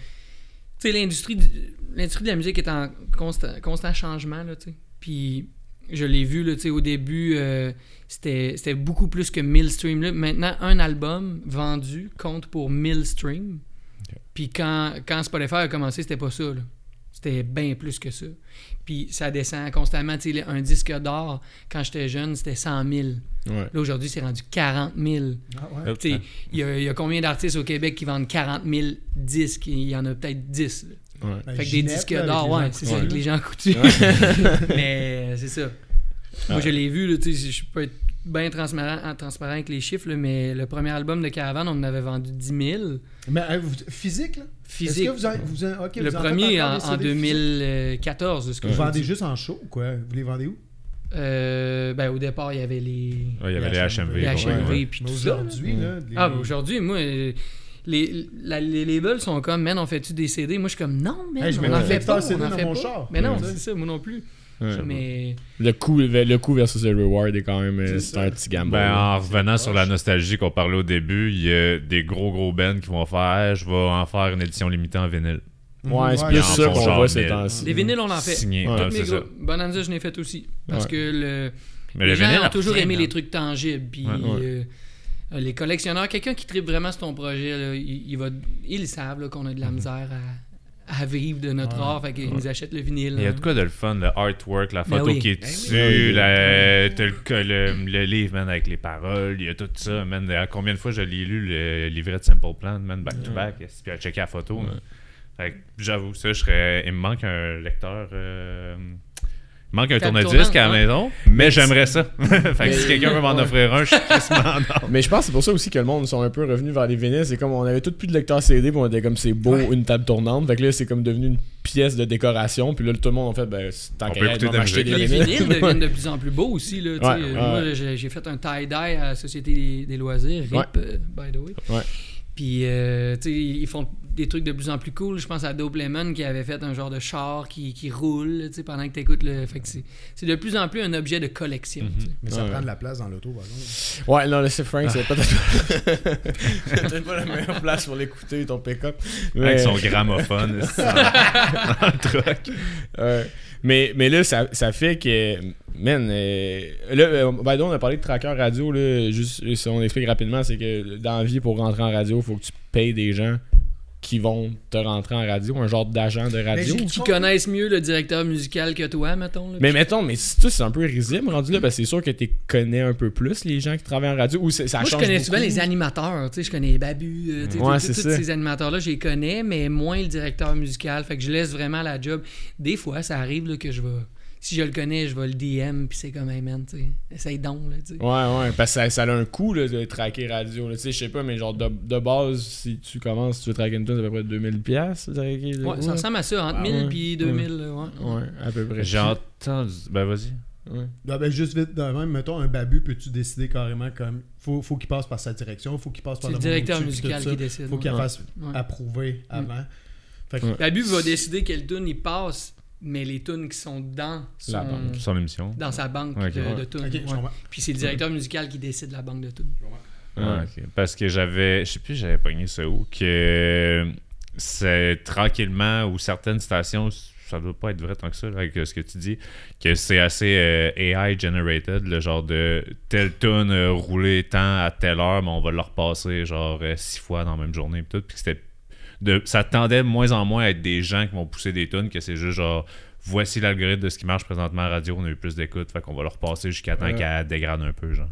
[0.79, 1.49] sais, l'industrie, du-
[1.95, 4.75] l'industrie de la musique est en constant, constant changement, là, tu sais.
[4.99, 5.49] Puis
[5.91, 7.71] je l'ai vu, là, tu sais, au début, euh,
[8.07, 10.01] c'était c'était beaucoup plus que 1000 streams.
[10.01, 10.11] Là.
[10.11, 13.59] Maintenant, un album vendu compte pour 1000 streams.
[14.33, 16.61] Puis quand, quand Spotify a commencé, c'était pas ça, là.
[17.19, 18.27] C'était bien plus que ça.
[18.85, 20.19] Puis ça descend constamment.
[20.19, 23.07] Tu sais, un disque d'or, quand j'étais jeune, c'était 100 000.
[23.47, 23.67] Ouais.
[23.73, 25.25] Là, aujourd'hui, c'est rendu 40 000.
[25.57, 25.89] Ah ouais.
[25.91, 26.21] Hop, Tu sais, hein.
[26.53, 29.65] Il y, a- il y a combien d'artistes au Québec qui vendent 40 000 disques?
[29.65, 30.85] Il y en a peut-être 10.
[30.89, 31.27] là.
[31.29, 31.41] Ouais.
[31.47, 33.75] Ben, Fait que des disques d'or, ouais, c'est ça, avec les gens coutus.
[34.69, 35.71] Mais c'est ça.
[36.49, 37.93] Moi, je l'ai vu, là, tu sais, je peux être
[38.25, 41.71] bien transparent, en- transparent avec les chiffres, là, mais le premier album de Caravane, on
[41.71, 42.83] en avait vendu 10 000.
[43.29, 44.43] Mais euh, physique, là?
[44.69, 45.05] Physique.
[45.05, 46.91] Est-ce que vous en, vous en- ok, Le vous en faites premier en, des en
[46.97, 47.21] CD physiques?
[47.31, 49.91] 2014, de ce que Vous je vendez juste en show, quoi?
[49.95, 50.57] Vous les vendez où?
[51.15, 54.15] Euh, ben, au départ, il y avait les, Ouais, il y avait les HMV.
[54.19, 54.85] les HMV ouais.
[54.85, 55.29] puis Mais tout ça.
[55.29, 55.35] là.
[55.35, 55.99] aujourd'hui, là.
[56.09, 57.31] les- Ah, ben, aujourd'hui, moi, euh,
[57.85, 60.57] les, la- les labels sont comme, man, on fait-tu des CD?
[60.57, 62.19] Moi, je suis comme, non, man, Hey, je on en fait pas.
[62.19, 63.07] CD on en dans fait mon char.
[63.09, 64.21] Mais non, c'est ça, moi non plus.
[64.59, 64.75] Ouais.
[64.83, 67.79] Mais Le coût, le coût versus le reward est quand même.
[67.79, 68.71] euh, C'est un petit gamble.
[68.71, 72.31] Ben, en revenant sur la nostalgie qu'on parlait au début, il y a des gros
[72.31, 75.41] gros bands qui vont faire Hey, je vais en faire une édition limitée en vinyle.
[75.83, 77.65] Ouais, c'est Ouais, plus ça qu'on voit ces temps-ci.
[77.65, 78.31] les vinyles, on en fait.
[78.35, 78.67] Signé.
[78.67, 78.73] Ouais.
[78.73, 79.15] Ouais, Toutes c'est mes ça.
[79.19, 80.47] gros- Bonanza, je l'ai fait aussi.
[80.67, 80.89] Parce Ouais.
[80.91, 81.51] que le,
[81.95, 83.85] Mais les le gens ont toujours aimé les trucs tangibles.
[83.91, 84.13] Puis Ouais.
[84.13, 84.65] Ouais.
[85.33, 88.29] euh, les collectionneurs, quelqu'un qui tripe vraiment sur ton projet, là, il, il va,
[88.67, 90.46] ils savent là, qu'on a de la misère à,
[90.87, 91.83] à vivre de notre Ouais.
[91.83, 92.01] art.
[92.01, 93.15] Fait qu'ils nous achètent le vinyle.
[93.17, 95.19] Il y a de quoi de le fun, le artwork, la Ben photo oui.
[95.19, 96.13] qui est Ben dessus, oui.
[96.13, 100.05] la- t'as le, le, le livre, man, avec les paroles, il y a tout ça,
[100.05, 100.31] man.
[100.49, 103.55] Combien de fois je l'ai lu, le livret de Simple Plan, man, back to back,
[103.57, 104.59] puis à checker la photo.
[104.59, 104.79] man?
[105.35, 106.83] Fait que j'avoue, ça, je serais.
[106.85, 108.09] Il me manque un lecteur.
[108.13, 108.75] euh,
[109.71, 112.03] manque un tourne-disque à la maison, mais j'aimerais ça.
[112.19, 113.41] fait que si quelqu'un veut m'en ouais.
[113.41, 113.97] offrir un, je suis
[114.31, 114.77] non.
[114.89, 116.73] Mais je pense que c'est pour ça aussi que le monde sont un peu revenus
[116.73, 117.25] vers les vinyles.
[117.25, 119.55] C'est comme on avait tout plus de lecteurs CD, puis on était comme c'est beau,
[119.55, 119.67] Ouais.
[119.71, 120.47] une table tournante.
[120.47, 122.73] Fait que là, c'est comme devenu une pièce de décoration.
[122.73, 124.97] Puis là, tout le monde en fait, ben, tant On qu'à acheter des musique.
[124.97, 125.23] Les vinyles.
[125.25, 126.81] vinyles deviennent de plus en plus beaux aussi.
[126.81, 126.91] Là.
[126.91, 130.63] Ouais, ouais, Moi, j'ai fait un tie-dye à la Société des, des loisirs, RIP, Ouais.
[130.77, 131.53] euh, by the way.
[131.69, 131.83] Ouais.
[132.35, 133.87] Puis, euh, tu sais, ils font
[134.17, 135.19] des trucs de plus en plus cool.
[135.19, 138.47] Je pense à Dope Lemon qui avait fait un genre de char qui, qui roule
[138.47, 139.45] tu sais, pendant que tu écoutes le.
[139.45, 139.83] Fait que c'est
[140.15, 141.85] c'est de plus en plus un objet de collection.
[141.99, 142.07] sais.
[142.23, 142.49] Mais ça Ouais.
[142.51, 144.11] prend de la place dans l'auto, par exemple.
[144.11, 145.23] Ouais, non, c'est Frank, c'est peut-être
[146.67, 148.95] c'est peut-être pas la meilleure place pour l'écouter, ton pick-up.
[149.35, 150.93] Mais- Avec son gramophone c'est ça,
[151.81, 152.39] dans le truck.
[152.97, 153.25] Ouais.
[153.63, 155.35] mais, mais là, ça, ça fait que.
[155.79, 158.71] Man, euh, là, euh, way, on a parlé de tracker radio.
[158.71, 161.91] Là, juste euh, si on explique rapidement, c'est que dans la vie, pour rentrer en
[161.91, 163.37] radio, il faut que tu payes des gens
[163.99, 166.75] qui vont te rentrer en radio, un genre d'agent de radio.
[166.75, 169.51] Qui connaissent mieux le directeur musical que toi, mettons.
[169.51, 169.57] là.
[169.59, 172.01] Mais mettons, mais si tu c'est un peu risible rendu là, parce que c'est sûr
[172.03, 174.39] que tu connais un peu plus les gens qui travaillent en radio.
[174.39, 175.25] Ou c'est- ça Moi, je connais beaucoup.
[175.25, 176.29] souvent les animateurs.
[176.29, 177.25] Tu sais, je connais Babu.
[177.31, 180.07] euh, tu sais, Ouais, tout- c'est tous ces animateurs-là, je les connais, mais moins le
[180.07, 181.03] directeur musical.
[181.03, 182.21] Fait que je laisse vraiment la job.
[182.59, 183.87] Des fois, ça arrive là, que je vais.
[184.39, 186.85] Si je le connais, je vais le DM, puis c'est comme, hey man, tu sais,
[187.11, 188.01] essaye donc, là, tu sais.
[188.01, 190.69] Ouais, ouais, parce que ça, ça a un coût là, de traquer radio.
[190.69, 190.75] là.
[190.75, 193.53] Tu sais, je sais pas, mais genre de, de base, si tu commences, tu veux
[193.55, 194.61] traquer une tune, c'est à peu près 2000$.
[194.61, 195.67] piastres, traquer, là.
[195.67, 196.87] Ouais, ça ressemble à ça, entre Ah, 1000 ouais.
[196.89, 197.47] puis 2000.
[197.57, 197.87] là, ouais.
[198.15, 198.83] Ouais, à peu près.
[198.83, 199.73] J'ai entendu.
[199.89, 200.33] Ben, vas-y.
[200.69, 200.85] Ouais.
[201.05, 204.21] Ben, juste vite de même, mettons un babu, peux-tu décider carrément comme.
[204.37, 206.81] Faut, faut qu'il passe par sa direction, faut qu'il passe par C'est le monde directeur
[206.81, 207.67] musical qui décide.
[207.67, 207.81] Faut ouais.
[207.81, 207.97] qu'il Ouais.
[207.97, 208.51] fasse Ouais.
[208.53, 209.63] approuver avant.
[210.29, 210.55] Fait que, Ouais.
[210.59, 214.63] Babu va décider quelle tune il passe, mais les tunes qui sont dans, son- La
[214.63, 214.95] banque.
[214.97, 215.51] Son émission.
[215.57, 216.83] dans sa banque de, de tunes.
[216.83, 217.29] Ouais.
[217.49, 219.51] Puis c'est le directeur musical qui décide la banque de tunes.
[220.75, 221.65] Parce que j'avais.
[221.65, 222.85] Je sais plus, j'avais pogné ça où.
[222.91, 223.91] Que
[224.35, 226.89] c'est tranquillement, ou certaines stations
[227.27, 229.17] ça doit pas être vrai tant que ça, là, avec euh, ce que tu dis,
[229.61, 234.71] que c'est assez euh, AI generated, le genre de telle tune euh, roulée tant à
[234.71, 237.81] telle heure, mais on va le repasser genre euh, six fois dans la même journée,
[237.81, 238.41] pis tout, puis que c'était
[239.01, 241.69] de, ça tendait de moins en moins à être des gens qui vont pousser des
[241.69, 242.65] tunes, que c'est juste genre
[243.03, 245.79] voici l'algorithme de ce qui marche présentement à radio, on a eu plus d'écoute, fait
[245.81, 246.95] qu'on va le repasser jusqu'à temps Ouais.
[246.95, 248.09] qu'elle dégrade un peu, genre.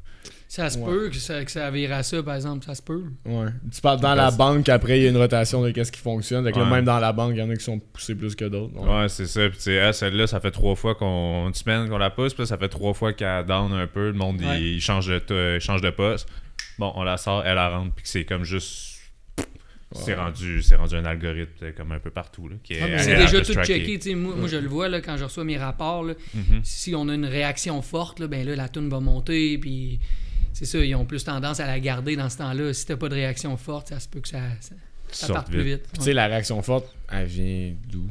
[0.47, 0.85] Ça se Ouais.
[0.85, 2.63] peut que ça, que ça vire à ça, par exemple.
[2.65, 3.03] Ça se peut.
[3.25, 3.47] Ouais.
[3.73, 6.45] Tu parles dans la banque, après, il y a une rotation de qu'est-ce qui fonctionne.
[6.45, 6.71] Fait que là, Ouais.
[6.71, 8.73] même dans la banque, il y en a qui sont poussés plus que d'autres.
[8.79, 9.01] Ouais.
[9.01, 9.41] Ouais, c'est ça.
[9.49, 11.47] Puis, tu sais, elle, celle-là, ça fait trois fois qu'on.
[11.47, 14.07] Une semaine qu'on la pousse, puis là, ça fait trois fois qu'elle down un peu.
[14.07, 14.61] Le monde, il- Ouais.
[14.61, 16.29] il, change de, t- change de poste.
[16.77, 18.94] Bon, on la sort, elle la rentre, puis que c'est comme juste.
[19.93, 22.47] C'est rendu, c'est rendu un algorithme euh, comme un peu partout.
[22.49, 24.15] Là, qui est Ah, C'est déjà tout checké.
[24.15, 26.03] Moi, moi, je le vois là, quand je reçois mes rapports.
[26.03, 26.61] là, Mhm.
[26.63, 29.57] si on a une réaction forte, là, ben là, la toune va monter.
[29.57, 29.99] Puis
[30.53, 32.73] c'est ça, ils ont plus tendance à la garder dans ce temps-là.
[32.73, 34.39] Si t'as pas de réaction forte, ça se peut que ça,
[35.11, 35.83] ça, parte plus vite.
[35.93, 38.09] Tu sais, la réaction forte, elle vient d'où?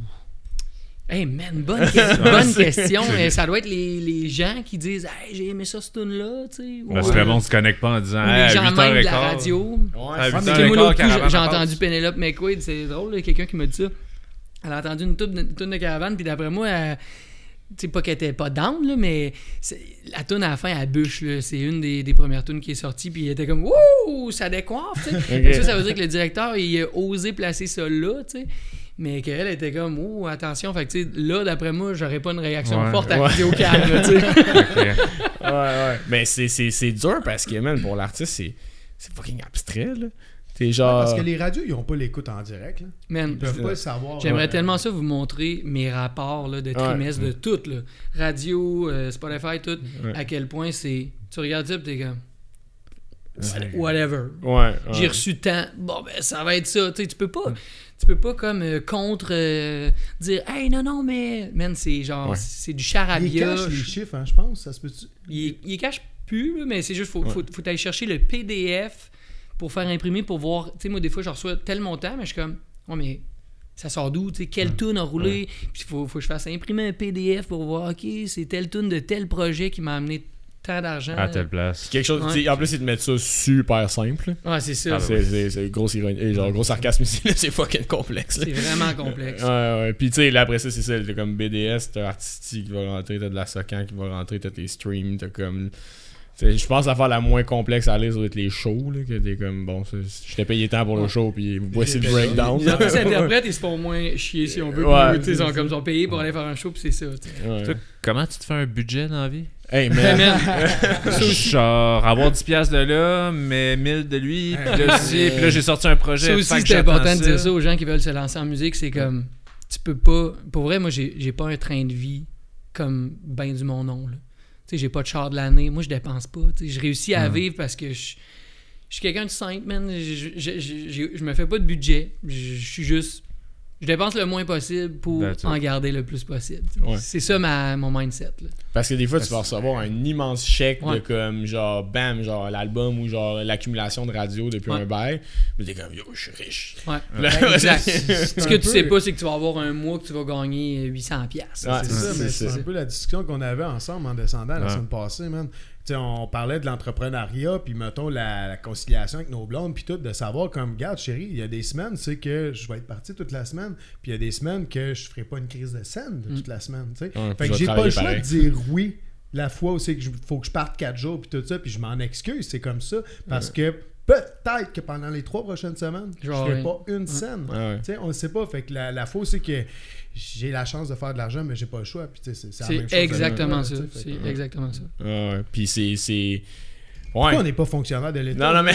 [1.06, 3.02] Hey man, bonne, que- bonne question.
[3.12, 6.46] Euh, ça doit être les, les gens qui disent Hey, j'ai aimé ça, cette tune-là.
[6.48, 6.82] tu sais.
[6.86, 8.70] Ou, Parce que euh, le monde se connecte pas en disant hey, les à gens
[8.70, 9.78] 8 même de la radio.
[9.94, 10.18] Ouais,
[11.28, 11.76] j'ai en entendu.
[11.76, 13.84] Penelope McQuaid, c'est drôle, quelqu'un qui m'a dit ça.
[14.64, 15.34] Elle a entendu une toune
[15.70, 16.98] de, caravane, puis d'après moi, elle-
[17.76, 19.32] tu sais, pas qu'elle était pas down, là, mais
[20.10, 21.22] la toune à la fin, elle bûche.
[21.40, 24.48] C'est une des, des premières tunes qui est sortie, puis elle était comme Wouh, ça
[24.48, 28.38] décoiffe, Ça, ça veut dire que le directeur, il a osé placer ça là, tu
[28.40, 28.46] sais.
[28.96, 30.72] Mais qu'elle était comme, oh, attention.
[30.72, 32.90] Fait que, tu sais, là, d'après moi, j'aurais pas une réaction Ouais.
[32.92, 33.28] forte à Ouais.
[33.30, 33.90] Vidéo Calme,
[34.84, 34.94] ouais,
[35.50, 36.00] ouais.
[36.08, 38.54] Mais c'est- c'est c'est dur parce que, man, pour l'artiste, c'est
[38.98, 40.06] c'est fucking abstrait, là.
[40.54, 41.00] T'es genre.
[41.00, 42.80] Parce que les radios, ils ont pas l'écoute en direct.
[42.82, 42.86] Là.
[43.08, 44.20] Man, Ils peuvent pas le savoir.
[44.20, 47.78] J'aimerais tellement ça vous montrer mes rapports là, de trimestre, de tout, là.
[48.14, 50.12] radio, euh, Spotify, tout, Ouais.
[50.14, 51.08] à quel point c'est.
[51.32, 52.18] Tu regardes ça, pis t'es comme.
[53.74, 54.28] Whatever.
[54.42, 54.52] Ouais.
[54.52, 54.74] ouais.
[54.92, 55.66] J'ai reçu tant.
[55.76, 56.90] Bon, ben, ça va être ça.
[56.92, 57.52] Tu sais, tu peux pas.
[57.98, 62.30] Tu peux pas comme euh, contre euh, dire Hey non non mais man c'est genre
[62.30, 62.36] Ouais.
[62.36, 63.54] c'est du charabia.
[63.54, 64.62] cachent les chiffres, hein, je pense.
[64.62, 65.06] Ça se peut-tu?
[65.28, 67.30] Il, il cache plus, mais c'est juste faut, Ouais.
[67.30, 69.10] faut, faut aller chercher le PDF
[69.58, 70.66] pour faire imprimer pour voir.
[70.72, 72.56] Tu sais, moi, des fois, je reçois tel montant, mais je suis comme,
[72.88, 73.20] ouais, mais
[73.76, 74.30] ça sort d'où?
[74.32, 75.48] Tu sais, quelle tune a roulé?
[75.72, 78.68] Puis il faut, faut que je fasse imprimer un PDF pour voir, OK, c'est telle
[78.68, 80.24] tune de tel projet qui m'a amené
[80.64, 81.14] tant d'argent.
[81.16, 81.88] À telle place.
[81.90, 82.48] Quelque chose, Ouais.
[82.48, 84.34] En plus, ils te mettent ça super simple.
[84.44, 84.96] Ouais, c'est ça.
[84.96, 86.34] Ah, C'est c'est- c'est grosse ironie.
[86.34, 88.38] Genre, gros sarcasme ici, c'est fucking complexe.
[88.38, 88.44] là.
[88.46, 89.42] C'est vraiment complexe.
[89.42, 89.92] Ouais, ouais.
[89.92, 90.94] Puis, tu sais, là, après ça, c'est ça.
[90.98, 94.40] T'as comme BDS, t'as artistique qui va rentrer, t'as de la Socan qui va rentrer,
[94.40, 95.70] t'as tes streams, t'as comme.
[96.38, 99.00] tu sais, Je pense à faire la moins complexe à doit être les shows, là,
[99.08, 102.58] que t'es comme, bon, je t'ai payé tant pour le show, puis voici le breakdown.
[102.58, 104.86] Les artistes interprètes, ils se font moins chier si on veut.
[104.86, 105.16] Ouais.
[105.26, 107.06] ils sont comme ils sont payés pour aller faire un show, puis c'est ça.
[107.06, 107.62] Ouais.
[107.64, 109.44] Toi, comment tu te fais un budget dans la vie?
[109.76, 110.20] Hey, man.
[111.20, 115.50] Genre, avoir 10$ piastres de là, mais 1000 de lui, puis là, aussi, puis là,
[115.50, 116.26] j'ai sorti un projet.
[116.28, 118.76] Ça aussi, c'est important de dire ça aux gens qui veulent se lancer en musique.
[118.76, 119.26] C'est comme,
[119.68, 120.32] tu peux pas.
[120.52, 122.26] Pour vrai, moi, j'ai j'ai pas un train de vie
[122.72, 124.06] comme ben du mon nom.
[124.06, 124.12] Tu
[124.66, 125.70] sais, j'ai pas de char de l'année.
[125.70, 126.40] Moi, je dépense pas.
[126.56, 128.14] Tu sais, je réussis à vivre parce que je,
[128.88, 129.90] je suis quelqu'un de simple, man.
[129.90, 132.14] Je, je, je, je- je me fais pas de budget.
[132.24, 133.23] Je suis juste.
[133.80, 135.44] Je dépense le moins possible pour That's it.
[135.44, 136.62] en garder le plus possible.
[136.80, 136.96] Ouais.
[136.98, 138.30] C'est ça ma, mon mindset.
[138.40, 138.48] là.
[138.72, 142.50] Parce que des fois, tu vas recevoir un immense chèque de comme, genre, bam, genre
[142.50, 144.80] l'album ou genre l'accumulation de radio depuis Ouais.
[144.80, 145.20] un bail.
[145.58, 146.76] Mais t'es comme, yo, je suis riche.
[146.86, 146.96] Ouais.
[147.18, 147.82] Là, Exact.
[147.82, 150.24] Ce que tu sais pas, c'est que tu vas avoir un mois que tu vas
[150.24, 151.28] gagner 800$.
[151.28, 151.68] piastres.
[151.68, 154.68] Ouais, C'est ça, mais c'est un peu la discussion qu'on avait ensemble en descendant la
[154.70, 155.48] semaine passée, man.
[155.90, 160.12] On parlait de l'entrepreneuriat, puis mettons la, la conciliation avec nos blondes, puis tout, de
[160.12, 163.14] savoir comme, regarde, chérie, il y a des semaines, c'est que je vais être parti
[163.14, 165.72] toute la semaine, puis il y a des semaines que je ferai pas une crise
[165.74, 167.18] de scène de toute la semaine, tu sais.
[167.18, 168.20] Ouais, fait que j'ai pas le choix pareil.
[168.22, 168.96] de dire oui
[169.34, 171.58] la fois où c'est que je- faut que je parte quatre jours, puis tout ça,
[171.58, 173.74] puis je m'en excuse, c'est comme ça, parce que
[174.06, 176.62] peut-être que pendant les trois prochaines semaines, je Genre, ferai oui.
[176.62, 177.46] pas une scène.
[177.50, 177.80] Ouais.
[178.00, 178.46] On ne sait pas.
[178.46, 179.64] Fait que la, la c'est que
[180.14, 182.06] j'ai la chance de faire de l'argent, mais j'ai pas le choix.
[182.06, 183.74] Puis, c'est- c'est la même C'est chose exactement ça.
[183.92, 184.82] C'est exactement ça.
[185.52, 186.42] Puis c'est.
[187.14, 188.44] Pourquoi on n'est pas fonctionnaire de l'État?
[188.52, 188.72] Non, non, mais.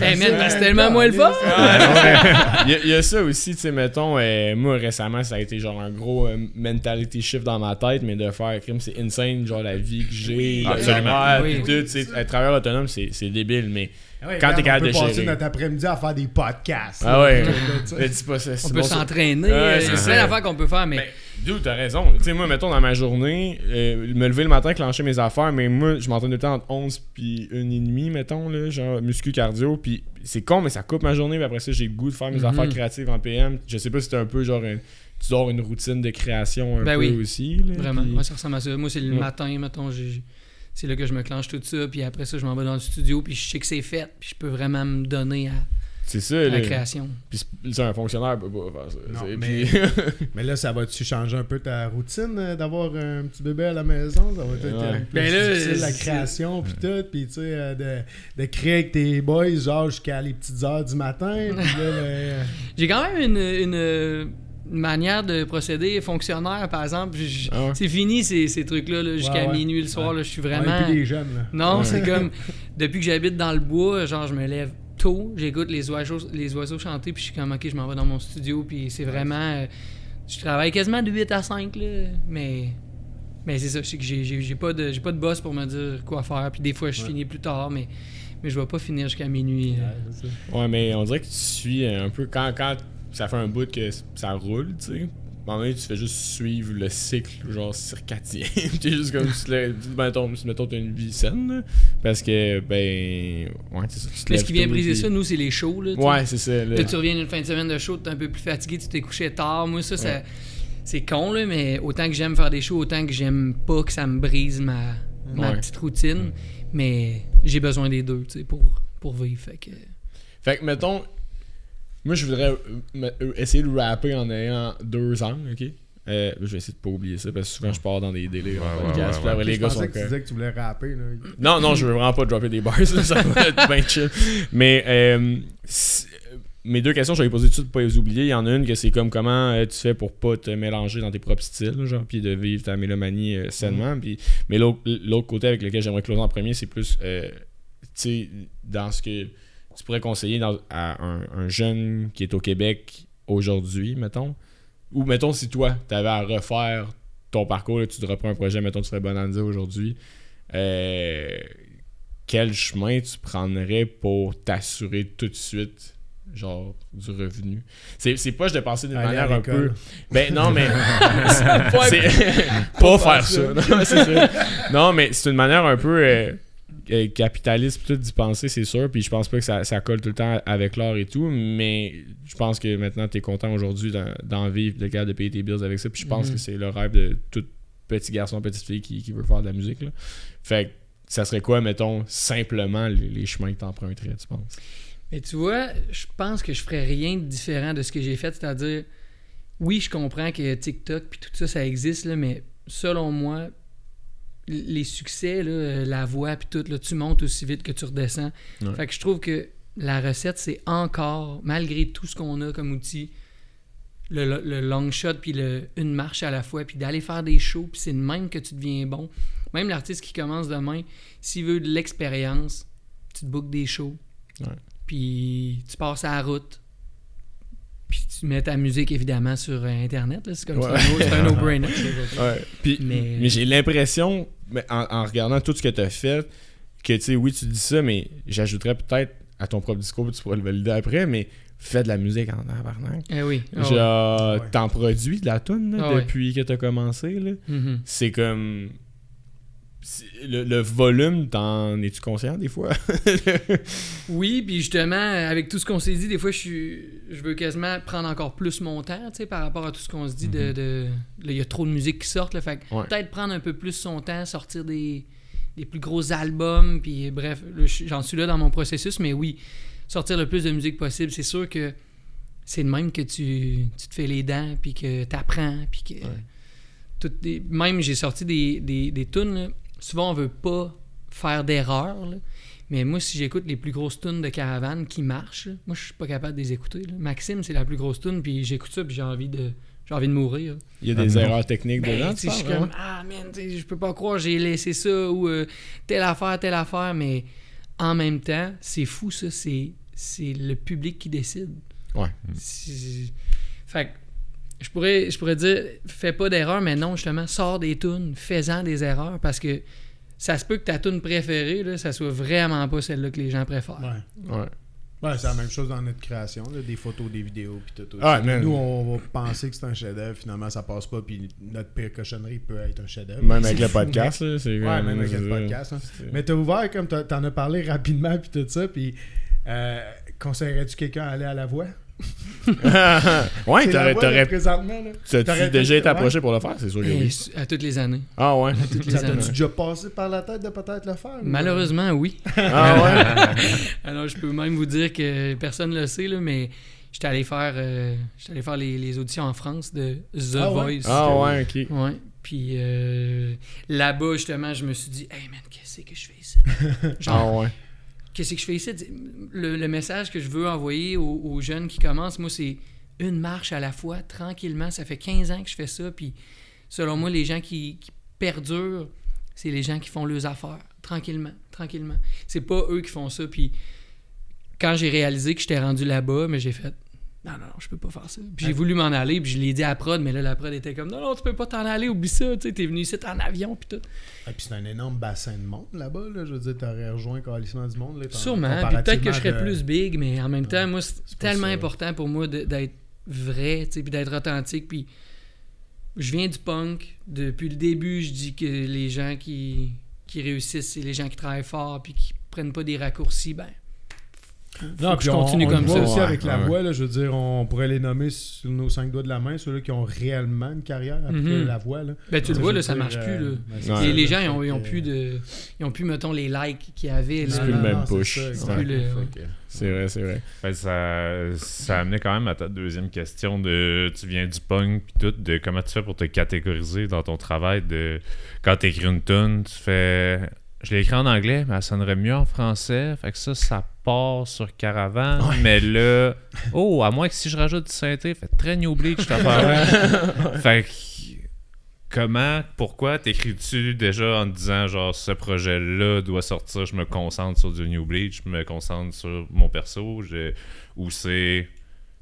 [0.00, 1.30] Hey man, ben, c'est tellement moins le fun!
[1.30, 1.34] Ouais,
[2.66, 5.34] Il y, a- il y a ça aussi, tu sais, mettons, euh, moi récemment, ça
[5.34, 8.78] a été genre un gros euh, mentality shift dans ma tête, mais de faire crime,
[8.80, 11.38] c'est insane, genre la vie que j'ai, absolument.
[11.42, 11.58] Oui.
[11.62, 13.90] tout, tu sais, être travailleur autonome, c'est c'est débile, mais.
[14.26, 15.26] Ouais, Quand t'es capable on peut de passer gérer.
[15.26, 17.04] notre après-midi à faire des podcasts.
[17.06, 17.44] Ah là, ouais.
[18.64, 19.48] On peut s'entraîner.
[19.48, 20.96] Ouais, c'est d'affaires qu'on peut faire, mais.
[20.96, 21.04] Ben,
[21.44, 22.12] Dude, t'as raison.
[22.18, 25.52] Tu sais, moi, mettons, dans ma journée, euh, me lever le matin, clencher mes affaires,
[25.52, 28.68] mais moi, je m'entraîne tout le temps entre 11 puis 1 et demi, mettons, là,
[28.70, 31.86] genre muscu cardio, puis c'est con, mais ça coupe ma journée, puis après ça, j'ai
[31.86, 32.44] le goût de faire mes Mhm.
[32.44, 33.58] affaires créatives en PM.
[33.66, 34.76] Je sais pas si c'est un peu genre, un-
[35.20, 37.16] tu dors une routine de création un Ben peu oui.
[37.16, 37.56] aussi.
[37.56, 38.76] là, Vraiment, puis- moi, ça ressemble à ça.
[38.76, 39.18] Moi, c'est le Ouais.
[39.18, 40.22] matin, mettons, j'ai-
[40.74, 42.74] c'est là que je me clenche tout ça, puis après ça, je m'en vais dans
[42.74, 45.52] le studio, puis je sais que c'est fait, puis je peux vraiment me donner à.
[46.10, 46.60] C'est ça, la là.
[46.62, 47.06] création.
[47.30, 47.40] Puis
[47.70, 48.98] c'est- un fonctionnaire peut pas faire ça.
[49.12, 49.78] Non, mais- puis-
[50.34, 53.72] Mais là, ça va-tu changer un peu ta routine euh, d'avoir un petit bébé à
[53.74, 54.34] la maison?
[54.34, 54.84] Ça va être Ouais.
[54.84, 58.46] euh, plus Ben là, difficile, la création puis tout, puis tu sais, euh, de, de
[58.46, 62.32] créer avec tes boys, genre jusqu'à les petites heures du matin, là, le-
[62.78, 64.30] J'ai quand même une, une-
[64.70, 67.16] manière de procéder fonctionnaire, par exemple.
[67.52, 67.70] Ah ouais?
[67.74, 69.52] C'est fini ces, ces trucs-là, là, jusqu'à Ouais, ouais.
[69.56, 70.12] minuit le soir.
[70.12, 70.84] là, je suis vraiment.
[70.84, 71.46] plus des jeunes, là.
[71.54, 71.84] Non, Ouais.
[71.84, 72.30] c'est comme
[72.76, 76.54] depuis que j'habite dans le bois, genre je me lève tôt, j'écoute les oiseaux, les
[76.56, 79.04] oiseaux chanter, puis je suis comme ok, je m'en vais dans mon studio, puis c'est
[79.04, 79.34] vraiment.
[79.36, 79.66] euh,
[80.28, 82.68] je travaille quasiment de 8 à 5, là, mais.
[83.46, 85.40] Mais c'est ça, je sais que j'ai- j'ai j'ai pas, de- j'ai pas de boss
[85.40, 87.08] pour me dire quoi faire, puis des fois je Ouais.
[87.08, 87.88] finis plus tard, mais,
[88.42, 89.70] mais je vais pas finir jusqu'à minuit.
[89.72, 92.26] Ouais, c'est mais on dirait que tu suis un peu.
[92.30, 92.76] Quand, quand
[93.10, 95.00] ça fait un bout que ça roule, tu sais.
[95.00, 98.44] À un moment donné, tu fais juste suivre le cycle, genre circadien.
[98.82, 101.62] T'es juste comme si tu lèves- mettons, mettons, t'as une vie saine, là.
[102.02, 103.48] Parce que, ben.
[103.72, 104.08] Ouais, c'est ça.
[104.16, 105.82] tu te Mais ce qui vient briser puis- ça, nous, c'est les shows.
[105.82, 105.94] Là.
[105.94, 106.64] Ouais, c'est ça.
[106.64, 106.76] là.
[106.76, 108.88] Là, tu reviens d'une fin de semaine de show, t'es un peu plus fatigué, tu
[108.88, 109.66] t'es couché tard.
[109.66, 110.22] Moi, ça, ça
[110.84, 113.92] c'est con, là, mais autant que j'aime faire des shows, autant que j'aime pas que
[113.92, 114.94] ça me brise ma,
[115.34, 115.56] ma Ouais.
[115.56, 116.30] petite routine.
[116.72, 118.62] Mais j'ai besoin des deux, tu sais, pour,
[119.00, 119.40] pour vivre.
[119.40, 119.70] Fait que...
[120.42, 121.02] Fait que, mettons,
[122.04, 125.64] moi, je voudrais euh, euh, essayer de rapper en ayant deux ans, ok?
[126.08, 128.28] Euh, je vais essayer de pas oublier ça parce que souvent je pars dans des
[128.28, 129.20] délires en Ouais, podcast.
[129.44, 131.04] les je gars pensais sont que tu disais que tu voulais rapper, là.
[131.38, 134.10] Non, non, je veux vraiment pas dropper des bars, ça, va être bien chill.
[134.52, 135.36] Mais euh,
[136.64, 138.22] mes deux questions, je vais les poser tout de suite, pas les oublier.
[138.24, 140.50] Il y en a une que c'est comme comment euh, tu fais pour pas te
[140.50, 143.98] mélanger dans tes propres styles, genre, puis de vivre ta mélomanie euh, sainement.
[143.98, 147.28] Puis, mais l'autre l'autre côté avec lequel j'aimerais closer en premier, c'est plus, euh,
[147.82, 148.28] tu sais,
[148.64, 149.24] dans ce que
[149.76, 154.34] tu pourrais conseiller dans- à un, un jeune qui est au Québec aujourd'hui, mettons.
[154.92, 156.88] Ou mettons si toi, tu avais à refaire
[157.30, 159.96] ton parcours, là, tu te reprends un projet, mettons tu ferais Bonanza aujourd'hui.
[160.54, 161.38] Euh,
[162.26, 165.94] quel chemin tu prendrais pour t'assurer tout de suite
[166.34, 167.62] genre du revenu?
[167.96, 169.72] C'est c'est pas de penser d'une manière un peu
[170.10, 170.66] ben non mais
[171.88, 174.28] c'est pas faire ça non.
[174.72, 176.32] Non, mais c'est une manière un peu euh,
[176.90, 180.00] euh, capitaliste tout d'y penser c'est sûr puis je pense pas que ça, ça colle
[180.00, 183.92] tout le temps avec l'art et tout mais je pense que maintenant t'es content aujourd'hui
[184.24, 186.32] d'en- vivre de capable de payer tes bills avec ça puis je pense Mhm.
[186.34, 187.44] que c'est le rêve de tout
[187.88, 189.90] petit garçon petite fille qui, qui veut faire de la musique là.
[190.42, 190.70] fait que
[191.06, 194.56] ça serait quoi mettons simplement les, les chemins que t'emprunterais tu penses?
[195.10, 198.14] Mais tu vois, je pense que je ferais rien de différent de ce que j'ai
[198.16, 198.34] fait.
[198.34, 198.84] C'est-à-dire,
[199.58, 203.48] oui, je comprends que TikTok puis tout ça, ça existe, là, mais selon moi,
[204.48, 207.84] les succès, là, euh, la voix puis tout, là, tu montes aussi vite que tu
[207.84, 208.32] redescends.
[208.62, 208.74] Ouais.
[208.74, 212.72] Fait que je trouve que la recette, c'est encore, malgré tout ce qu'on a comme
[212.72, 213.10] outil,
[214.10, 215.34] le, le- le long shot puis
[215.76, 218.38] une marche à la fois, puis d'aller faire des shows, puis c'est de même que
[218.38, 219.10] tu deviens bon.
[219.54, 220.82] Même l'artiste qui commence demain,
[221.20, 222.66] s'il veut de l'expérience,
[223.14, 223.96] tu te bookes des shows,
[224.86, 226.60] puis tu passes à la route,
[227.88, 230.28] puis tu mets ta musique évidemment sur euh, Internet.
[230.34, 230.78] C'est comme Ouais.
[230.98, 231.68] c'est un no-brainer.
[231.68, 232.42] Ouais.
[232.62, 234.28] Puis, Mais- mais, j'ai l'impression,
[234.70, 236.26] en, en regardant tout ce que tu as fait,
[236.84, 240.22] que tu sais, oui, tu dis ça, mais j'ajouterais peut-être à ton propre discours, tu
[240.22, 241.28] pourras le valider après, mais
[241.58, 243.04] fais de la musique en tabarnak.
[243.10, 243.42] Eh oui.
[243.56, 243.64] Ouais.
[243.64, 244.46] Genre, Ouais.
[244.52, 246.02] t'en produis de la toune là, Ah ouais.
[246.02, 247.18] depuis que t'as commencé.
[247.18, 247.32] Là.
[247.48, 247.80] Mhm.
[247.84, 248.70] C'est comme.
[250.26, 252.70] Le, le volume, t'en es-tu conscient des fois?
[254.08, 257.34] Oui, puis justement, avec tout ce qu'on s'est dit, des fois, je, suis, je veux
[257.34, 260.14] quasiment prendre encore plus mon temps, tu sais, par rapport à tout ce qu'on se
[260.16, 260.52] dit de...
[260.52, 260.86] de-
[261.22, 262.80] là, il y a trop de musique qui sort, là, fait que Mhm.
[262.80, 262.86] Ouais.
[262.88, 265.04] peut-être prendre un peu plus son temps, sortir des,
[265.56, 267.42] des plus gros albums, puis bref,
[267.86, 269.38] j'en suis là dans mon processus, mais oui,
[269.86, 271.72] sortir le plus de musique possible, c'est sûr que
[272.44, 275.82] c'est de même que tu, tu te fais les dents, puis que tu apprends, puis
[275.82, 276.06] que...
[276.98, 279.48] toutes des- même j'ai sorti des, des, des tunes, là,
[279.78, 280.74] souvent on veut pas
[281.10, 281.96] faire d'erreur,
[282.70, 285.84] mais moi si j'écoute les plus grosses tunes de Caravane qui marchent, là, moi je
[285.84, 286.82] suis pas capable de les écouter.
[286.82, 286.94] là.
[286.98, 289.52] Maxime c'est la plus grosse tune, puis j'écoute ça, puis j'ai envie de
[289.86, 290.52] j'ai envie de mourir.
[290.54, 290.58] là.
[290.82, 291.20] Il y a Ah, des non.
[291.22, 294.38] erreurs techniques Ben, dedans, tu je suis comme ah man, je peux pas croire j'ai
[294.38, 295.46] laissé ça ou euh,
[295.86, 297.24] telle affaire, telle affaire, mais
[297.78, 301.50] en même temps c'est fou ça, c'est c'est le public qui décide.
[301.94, 302.10] Ouais.
[303.66, 303.90] Fait que
[304.60, 308.62] je pourrais, je pourrais dire, fais pas d'erreur, mais non, justement, sors des tunes, fais-en
[308.62, 309.60] des erreurs, parce que
[310.16, 313.30] ça se peut que ta tune préférée, là, ça soit vraiment pas celle-là que les
[313.30, 313.80] gens préfèrent.
[313.80, 314.36] Ouais.
[314.36, 314.46] Ouais.
[315.00, 317.84] Ouais, c'est la même chose dans notre création, là, des photos, des vidéos, puis tout.
[317.84, 318.20] tout Ah.
[318.20, 321.92] Nous, on va penser que c'est un chef-d'œuvre, finalement, ça passe pas, puis notre pire
[321.92, 323.22] cochonnerie peut être un chef-d'œuvre.
[323.22, 325.72] Même avec le podcast, là, c'est Ouais, même avec le podcast.
[325.72, 325.78] hein.
[326.12, 328.92] Mais t'as ouvert, comme t'en as parlé rapidement, puis tout ça, puis
[329.46, 329.80] euh,
[330.18, 331.68] conseillerais-tu quelqu'un à aller à la voix?
[332.48, 334.90] ouais, t'aurais, t'aurais, là, présentement, là.
[335.08, 336.20] t'as-tu T'aurais déjà été approché ouais.
[336.22, 336.54] pour le faire?
[336.58, 337.30] C'est sûr que oui.
[337.36, 338.00] à toutes les années.
[338.16, 338.52] Ah ouais?
[338.72, 339.16] Toutes les Ça années.
[339.18, 341.18] t'a-tu déjà passé par la tête de peut-être le faire?
[341.22, 342.16] Malheureusement, oui.
[342.36, 343.44] Ah ouais?
[343.84, 346.48] Alors, je peux même vous dire que personne ne le sait, là, mais
[346.90, 350.50] j'étais allé faire, euh, j'étais allé faire les, les auditions en France de The Ah
[350.52, 350.78] ouais?
[350.78, 350.86] Voice.
[350.90, 351.66] Ah ouais, ok.
[351.70, 351.96] Ouais.
[352.22, 353.34] Puis euh,
[353.68, 356.38] là-bas, justement, je me suis dit, hey man, qu'est-ce que je fais ici?
[357.00, 357.48] Genre, Ah ouais.
[358.18, 358.72] Qu'est-ce que je fais ici?
[359.30, 362.56] Le, message que je veux envoyer aux, aux jeunes qui commencent, moi, c'est
[362.98, 364.72] une marche à la fois, tranquillement.
[364.72, 365.92] Ça fait 15 ans que je fais ça.
[365.92, 366.14] Puis
[366.68, 368.88] selon moi, les gens qui, qui perdurent,
[369.36, 371.94] c'est les gens qui font leurs affaires, tranquillement, tranquillement.
[372.26, 373.28] C'est pas eux qui font ça.
[373.28, 373.52] Puis
[374.60, 376.74] quand j'ai réalisé que j'étais rendu là-bas, mais j'ai fait.
[377.24, 378.20] Non, non, non, je peux pas faire ça.
[378.36, 380.36] Puis j'ai voulu m'en aller, puis je l'ai dit à la prod, mais là, la
[380.36, 382.66] prod était comme, non, non, tu peux pas t'en aller, oublie ça, tu sais, t'es
[382.66, 383.84] venu ici en avion, puis tout.
[384.28, 386.06] Et puis c'est un énorme bassin de monde là-bas.
[386.14, 386.24] Là.
[386.24, 388.00] Je veux dire, t'aurais rejoint carrément du monde.
[388.00, 388.68] Là, Sûrement.
[388.68, 391.92] Puis peut-être que je serais plus big, mais en même temps, moi, c'est tellement important
[391.92, 392.74] pour moi d'être
[393.06, 394.68] vrai, tu sais, puis d'être authentique.
[394.68, 394.86] Puis
[395.96, 396.98] je viens du punk.
[397.08, 399.72] Depuis le début, je dis que les gens qui,
[400.06, 403.34] qui réussissent, c'est les gens qui travaillent fort, puis qui prennent pas des raccourcis.
[403.34, 403.48] Ben,
[404.80, 405.80] Non, puis je on- continue on comme ça.
[405.80, 406.46] aussi Ouais, avec la ouais.
[406.46, 409.18] voix, là, je veux dire, on pourrait les nommer sur nos cinq doigts de la
[409.20, 411.46] main, ceux-là qui ont réellement une carrière après Mhm.
[411.46, 411.82] la voix.
[411.82, 411.92] Là.
[412.10, 413.12] ben tu le vois, là, ça marche plus.
[413.12, 413.36] euh, Là.
[413.80, 415.18] ben, les, gens, ils ont, ils ont que- plus de.
[415.60, 417.22] Ils ont plus, mettons, les likes qu'il y avait.
[417.22, 417.30] Non, là.
[417.34, 418.20] C'est plus le même push.
[419.50, 420.20] C'est vrai, c'est vrai.
[420.42, 424.82] Ben, ça, ça amenait quand même à ta deuxième question de tu viens du punk
[424.84, 428.00] puis tout, de comment tu fais pour te catégoriser dans ton travail de
[428.42, 430.20] quand tu écris une tune, tu fais
[430.62, 432.94] je l'ai écrit en anglais, mais elle sonnerait mieux en français.
[433.00, 435.22] Fait que ça, ça part sur Caravane.
[435.40, 436.14] Mais là,
[436.52, 440.64] oh, à moins que si je rajoute du synthé, fait très New Bleach affaire Fait
[440.64, 440.68] que,
[441.90, 447.38] comment, pourquoi t'écris-tu déjà en te disant, genre, ce projet-là doit sortir, je me concentre
[447.38, 450.02] sur du New Bleach, je me concentre sur mon perso,
[450.76, 451.48] ou c'est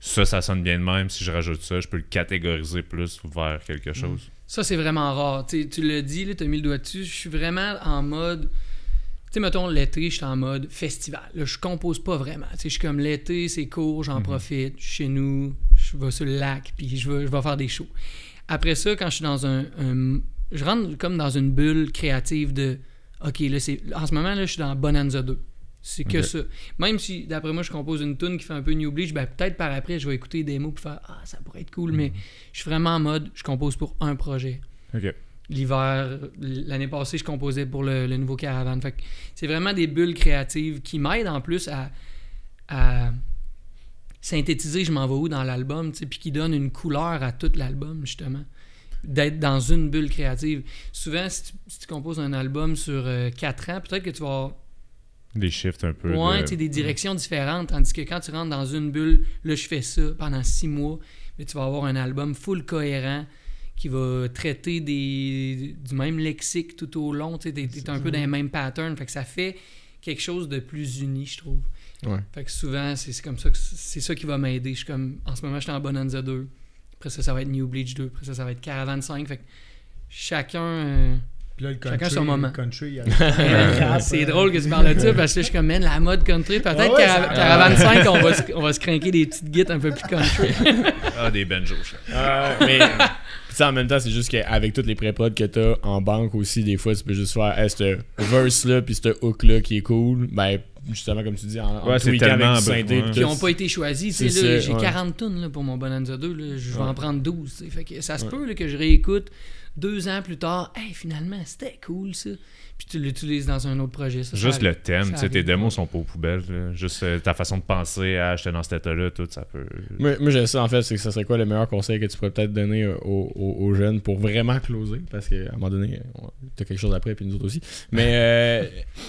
[0.00, 3.20] ça, ça sonne bien de même, si je rajoute ça, je peux le catégoriser plus
[3.24, 4.30] vers quelque chose?
[4.46, 5.46] Ça, c'est vraiment rare.
[5.46, 7.04] Tu l'as dit, tu as mis le doigt dessus.
[7.04, 8.42] Je suis vraiment en mode.
[9.26, 11.22] Tu sais, mettons, l'été, je suis en mode festival.
[11.34, 12.46] Là, je compose pas vraiment.
[12.62, 14.74] Je suis comme l'été, c'est court, j'en profite.
[14.78, 17.56] Je suis chez nous, je vais sur le lac, puis je vais, je vais faire
[17.56, 17.88] des shows.
[18.48, 20.20] Après ça, quand je suis dans un, un-
[20.52, 22.78] Je rentre comme dans une bulle créative de.
[23.26, 23.80] Ok, là, c'est.
[23.94, 25.38] En ce moment, là, je suis dans Bonanza 2.
[25.88, 26.40] C'est que ça.
[26.80, 29.24] Même si, d'après moi, je compose une tune qui fait un peu New Bleach, ben
[29.24, 31.92] peut-être par après, je vais écouter des mots pour faire Ah, ça pourrait être cool,
[31.92, 32.12] mais
[32.52, 34.60] je suis vraiment en mode, je compose pour un projet.
[35.48, 38.80] L'hiver, l'année passée, je composais pour le, le nouveau Caravan.
[38.80, 38.96] Fait
[39.36, 41.92] c'est vraiment des bulles créatives qui m'aident en plus à,
[42.66, 43.12] à
[44.20, 48.00] synthétiser je m'en vais où dans l'album, puis qui donnent une couleur à tout l'album,
[48.04, 48.44] justement.
[49.04, 50.64] D'être dans une bulle créative.
[50.90, 54.26] Souvent, si tu, si tu composes un album sur 4 ans, peut-être que tu vas
[54.26, 54.52] avoir
[55.36, 56.14] Des shifts un peu.
[56.14, 57.68] Ouais, de- des directions différentes.
[57.68, 60.98] Tandis que quand tu rentres dans une bulle, là, je fais ça pendant six mois,
[61.38, 63.26] mais tu vas avoir un album full cohérent
[63.76, 67.36] qui va traiter des, du même lexique tout au long.
[67.38, 68.96] Tu t'es un peu dans les mêmes patterns.
[68.96, 69.56] Fait que ça fait
[70.00, 71.60] quelque chose de plus uni, je trouve.
[72.06, 72.20] Ouais.
[72.32, 74.70] Fait que souvent, c'est, c'est comme ça que c'est ça qui va m'aider.
[74.72, 76.46] Je suis comme, en ce moment, je suis en Bonanza 2.
[76.94, 78.06] Après ça, ça va être New Bleach 2.
[78.06, 79.26] Après ça, ça va être Caravan 5.
[79.28, 79.42] Fait que
[80.08, 80.62] chacun.
[80.62, 81.16] euh,
[81.56, 82.48] Puis là, le Chacun country, son moment.
[82.48, 85.42] le country, il y a- c'est drôle que tu parles de ça parce que là,
[85.42, 86.60] je suis comme, man, la mode country.
[86.60, 89.50] Peut-être ouais, qu'à ça- Caravan 5, on va, se, on va se craquer des petites
[89.50, 90.48] guites un peu plus country.
[91.18, 91.74] Ah, des banjos.
[92.12, 92.80] Euh, mais
[93.64, 96.76] en même temps, c'est juste qu'avec toutes les pré-prods que t'as en banque aussi, des
[96.76, 100.28] fois, tu peux juste faire hey, ce verse-là, puis ce hook-là qui est cool.
[100.30, 100.58] Ben,
[100.90, 103.48] justement, comme tu dis, en, en Ouais, c'est tellement avec synthé, puis qui n'ont pas
[103.48, 104.14] été choisis.
[104.18, 104.80] Tu sais, C'est là, J'ai ouais.
[104.82, 106.34] 40 tonnes là, pour mon Bonanza 2.
[106.34, 106.44] là.
[106.58, 106.82] Je vais Ouais.
[106.84, 107.50] en prendre 12.
[107.56, 107.70] tu sais.
[107.70, 108.30] Fait que ça se Ouais.
[108.30, 109.28] peut là, que je réécoute
[109.76, 110.72] deux ans plus tard.
[110.76, 112.30] Hey, finalement, c'était cool ça.
[112.78, 114.22] Puis tu l'utilises dans un autre projet.
[114.22, 116.42] Ça, ça Juste le thème, ça tu sais, tes démos sont pas aux poubelles.
[116.48, 116.72] là.
[116.74, 119.64] Juste euh, ta façon de penser à j'étais dans cet état-là, tout ça peut.
[119.98, 122.04] Moi, moi j'ai ça en fait, c'est que ça serait quoi le meilleur conseil que
[122.06, 125.00] tu pourrais peut-être donner euh, aux, aux- aux jeunes pour vraiment closer?
[125.10, 127.60] Parce qu'à un moment donné, on- t'as quelque chose après, puis nous autres aussi.
[127.92, 128.64] Mais euh,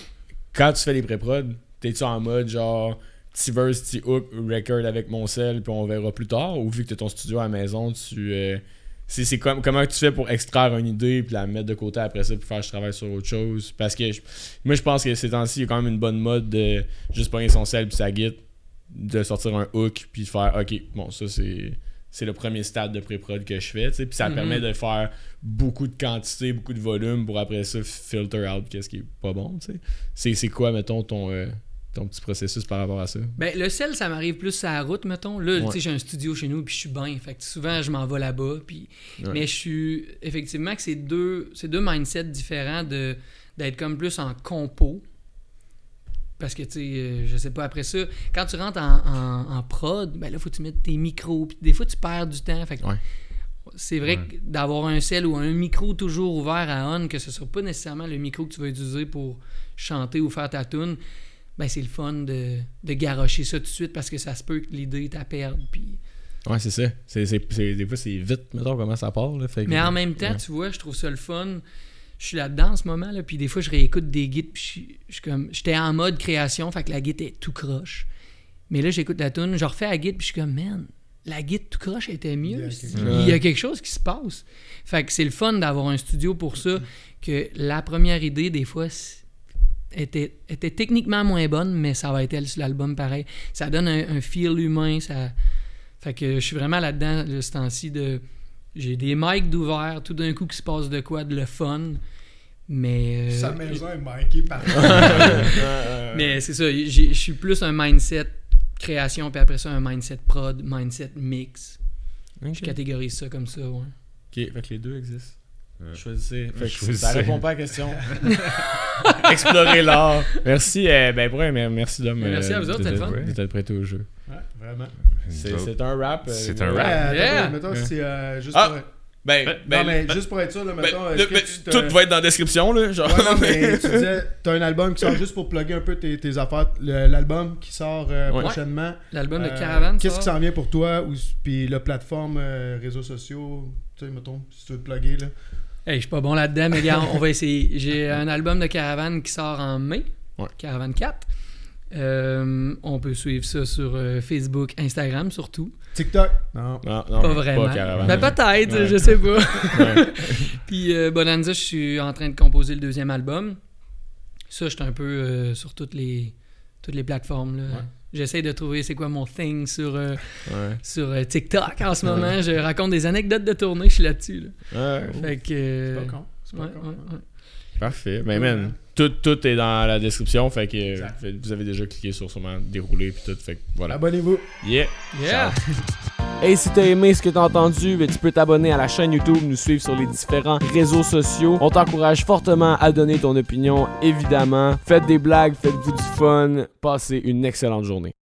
[0.53, 2.97] quand tu fais les pré-prod, t'es-tu en mode genre
[3.33, 6.57] petit verse, petit hook, record avec mon sel, puis on verra plus tard?
[6.57, 8.33] Ou vu que t'as ton studio à la maison, tu.
[9.07, 11.99] C'est c'est comme, comment tu fais pour extraire une idée puis la mettre de côté
[11.99, 13.71] après ça puis faire je travaille sur autre chose?
[13.77, 14.21] Parce que je-
[14.65, 16.83] moi je pense que ces temps-ci il y a quand même une bonne mode de
[17.13, 18.35] juste pogner son sel puis sa guide
[18.89, 21.73] de sortir un hook puis de faire ok bon ça c'est
[22.09, 24.35] c'est le premier stade de pré-prod que je fais puis ça Mhm.
[24.35, 25.11] permet de faire
[25.43, 29.33] beaucoup de quantité beaucoup de volume pour après ça filter out qu'est-ce qui est pas
[29.33, 29.57] bon
[30.15, 31.47] c'est quoi mettons ton euh,
[31.97, 33.19] ton petit processus par rapport à ça?
[33.37, 35.39] Ben, le sel, ça m'arrive plus à la route, mettons.
[35.39, 35.65] Là, Ouais.
[35.65, 37.17] tu sais, j'ai un studio chez nous, puis je suis bien.
[37.19, 38.57] Fait que souvent, je m'en vais là-bas.
[38.65, 38.87] Puis...
[39.23, 39.29] Ouais.
[39.33, 40.05] Mais je suis.
[40.21, 43.15] Effectivement, que c'est deux, c'est deux mindsets différents de,
[43.57, 45.01] d'être comme plus en compo.
[46.39, 47.97] Parce que, tu sais, euh, je sais pas, après ça,
[48.33, 51.47] quand tu rentres en, en- en prod, ben là, faut que tu mettes tes micros.
[51.47, 52.63] Puis des fois, tu perds du temps.
[52.67, 52.93] Fait que Ouais.
[53.75, 57.31] c'est vrai que d'avoir un sel ou un micro toujours ouvert à on, que ce
[57.31, 59.39] soit pas nécessairement le micro que tu vas utiliser pour
[59.75, 60.97] chanter ou faire ta tune,
[61.57, 64.43] ben c'est le fun de, de garrocher ça tout de suite parce que ça se
[64.43, 65.63] peut que l'idée t'a perdre.
[65.71, 65.97] Puis...
[66.47, 66.83] Ouais, c'est ça.
[67.07, 69.37] C'est, c'est, c'est- des fois, c'est vite, mettons, comment ça part.
[69.37, 70.37] Là, fait que- Mais en même temps, ouais.
[70.37, 71.59] tu vois, je trouve ça le fun.
[72.19, 74.61] Je suis là-dedans en ce moment, là, puis des fois, je réécoute des guides, puis
[74.63, 75.49] je suis- je comme...
[75.51, 78.07] J'étais en mode création, fait que la guide est tout croche.
[78.69, 80.87] Mais là, j'écoute la tune, je refais la guide, puis je suis comme, man,
[81.25, 82.69] la guide tout croche était Il y mieux.
[82.69, 82.93] quelque chose.
[83.23, 84.45] Il y a quelque chose qui se passe.
[84.85, 86.79] Fait que c'est le fun d'avoir un studio pour ça,
[87.21, 89.25] que la première idée, des fois, c'est-
[89.91, 93.25] était, était techniquement moins bonne, mais ça va être elle sur l'album pareil.
[93.53, 95.31] Ça donne un, un feel humain, ça...
[95.99, 98.21] Fait que je suis vraiment là-dedans, le ce temps-ci, de...
[98.75, 101.93] J'ai des mics d'ouvert, tout d'un coup qui se passe de quoi, de le fun.
[102.69, 103.29] Mais...
[103.31, 104.61] euh, Sa maison est marquée par.
[106.15, 108.27] mais c'est ça, j'ai- je suis plus un mindset
[108.79, 111.79] création, puis après ça, un mindset prod, mindset mix.
[112.41, 113.81] Je catégorise ça comme ça, ouais.
[113.81, 115.33] Ok, fait que les deux existent.
[115.93, 116.47] Choisissez.
[116.55, 116.97] Fait que Choisissez.
[117.05, 117.89] ça répond pas à la question.
[119.31, 120.23] Explorer l'art.
[120.45, 122.01] Merci, euh, ben ouais, mais merci.
[122.03, 122.81] Mais merci à vous autres.
[122.83, 124.05] D'être prêté au jeu.
[124.27, 124.87] Ouais, vraiment.
[125.29, 126.23] C'est, un rap.
[126.27, 127.13] euh, C'est euh, un rap.
[127.13, 127.49] Yeah.
[127.49, 128.69] mettons, c'est euh, juste Ah!
[128.69, 128.77] pour.
[129.25, 131.41] Ben, Ben, ben, non, mais ben, juste pour être sûr, là, ben, mettons, que ben,
[131.43, 132.93] tu tout va être dans la description, là.
[132.93, 133.09] Genre.
[133.09, 135.95] Ouais, non, mais tu disais, t'as un album qui sort juste pour plugger un peu
[135.97, 136.67] tes, tes affaires.
[136.79, 138.41] L'album qui sort euh, Ouais.
[138.41, 138.93] prochainement.
[139.11, 141.01] L'album de Euh, Caravane, Qu'est-ce qui s'en vient pour toi?
[141.01, 141.13] Ou,
[141.43, 145.27] puis la plateforme, euh, réseaux sociaux, tu sais, mettons, si tu veux te plugger, là.
[145.87, 147.71] Hey, je suis pas bon là-dedans, mais regarde, on va essayer.
[147.79, 150.03] J'ai un album de Caravane qui sort en mai.
[150.37, 150.47] Ouais.
[150.57, 151.25] Caravane 4.
[151.95, 155.71] Euh, on peut suivre ça sur euh, Facebook, Instagram surtout.
[155.93, 156.29] TikTok?
[156.53, 156.81] Non.
[156.85, 157.73] Non, non, pas vraiment.
[157.73, 158.05] caravane.
[158.07, 158.87] Ben, peut-être, Ouais.
[158.87, 159.37] je sais pas.
[159.37, 160.05] Ouais.
[160.67, 163.55] Puis euh, Bonanza, je suis en train de composer le deuxième album.
[164.49, 166.33] Ça, je suis un peu euh, sur toutes les,
[166.81, 167.57] toutes les plateformes.
[167.57, 167.63] là.
[168.13, 170.15] J'essaie de trouver c'est quoi mon thing sur, euh,
[170.49, 170.77] Ouais.
[170.81, 172.11] sur euh, TikTok en ce Ouais.
[172.13, 172.41] moment.
[172.41, 174.49] Je raconte des anecdotes de tournée, je suis là-dessus.
[174.71, 174.99] là.
[175.01, 175.13] Ouais.
[175.21, 175.43] Fait que.
[175.47, 176.25] C'est euh, pas con.
[176.43, 176.87] C'est pas ouais, con.
[176.87, 177.19] ouais, ouais.
[177.79, 178.21] Parfait.
[178.23, 178.55] Ben, Ouais.
[178.55, 180.49] man, tout, tout est dans la description.
[180.49, 181.23] Fait que Exact.
[181.43, 183.39] vous avez déjà cliqué sur sûrement dérouler puis tout.
[183.39, 183.95] Fait que voilà.
[183.95, 184.37] Abonnez-vous.
[184.65, 184.87] Yeah.
[185.21, 185.51] Yeah!
[186.39, 189.11] Hey, si t'as aimé ce que t'as entendu, ben, tu peux t'abonner à la chaîne
[189.11, 191.57] YouTube, nous suivre sur les différents réseaux sociaux.
[191.59, 194.75] On t'encourage fortement à donner ton opinion, évidemment.
[194.85, 196.65] Faites des blagues, faites-vous du fun.
[196.79, 198.13] Passez une excellente journée.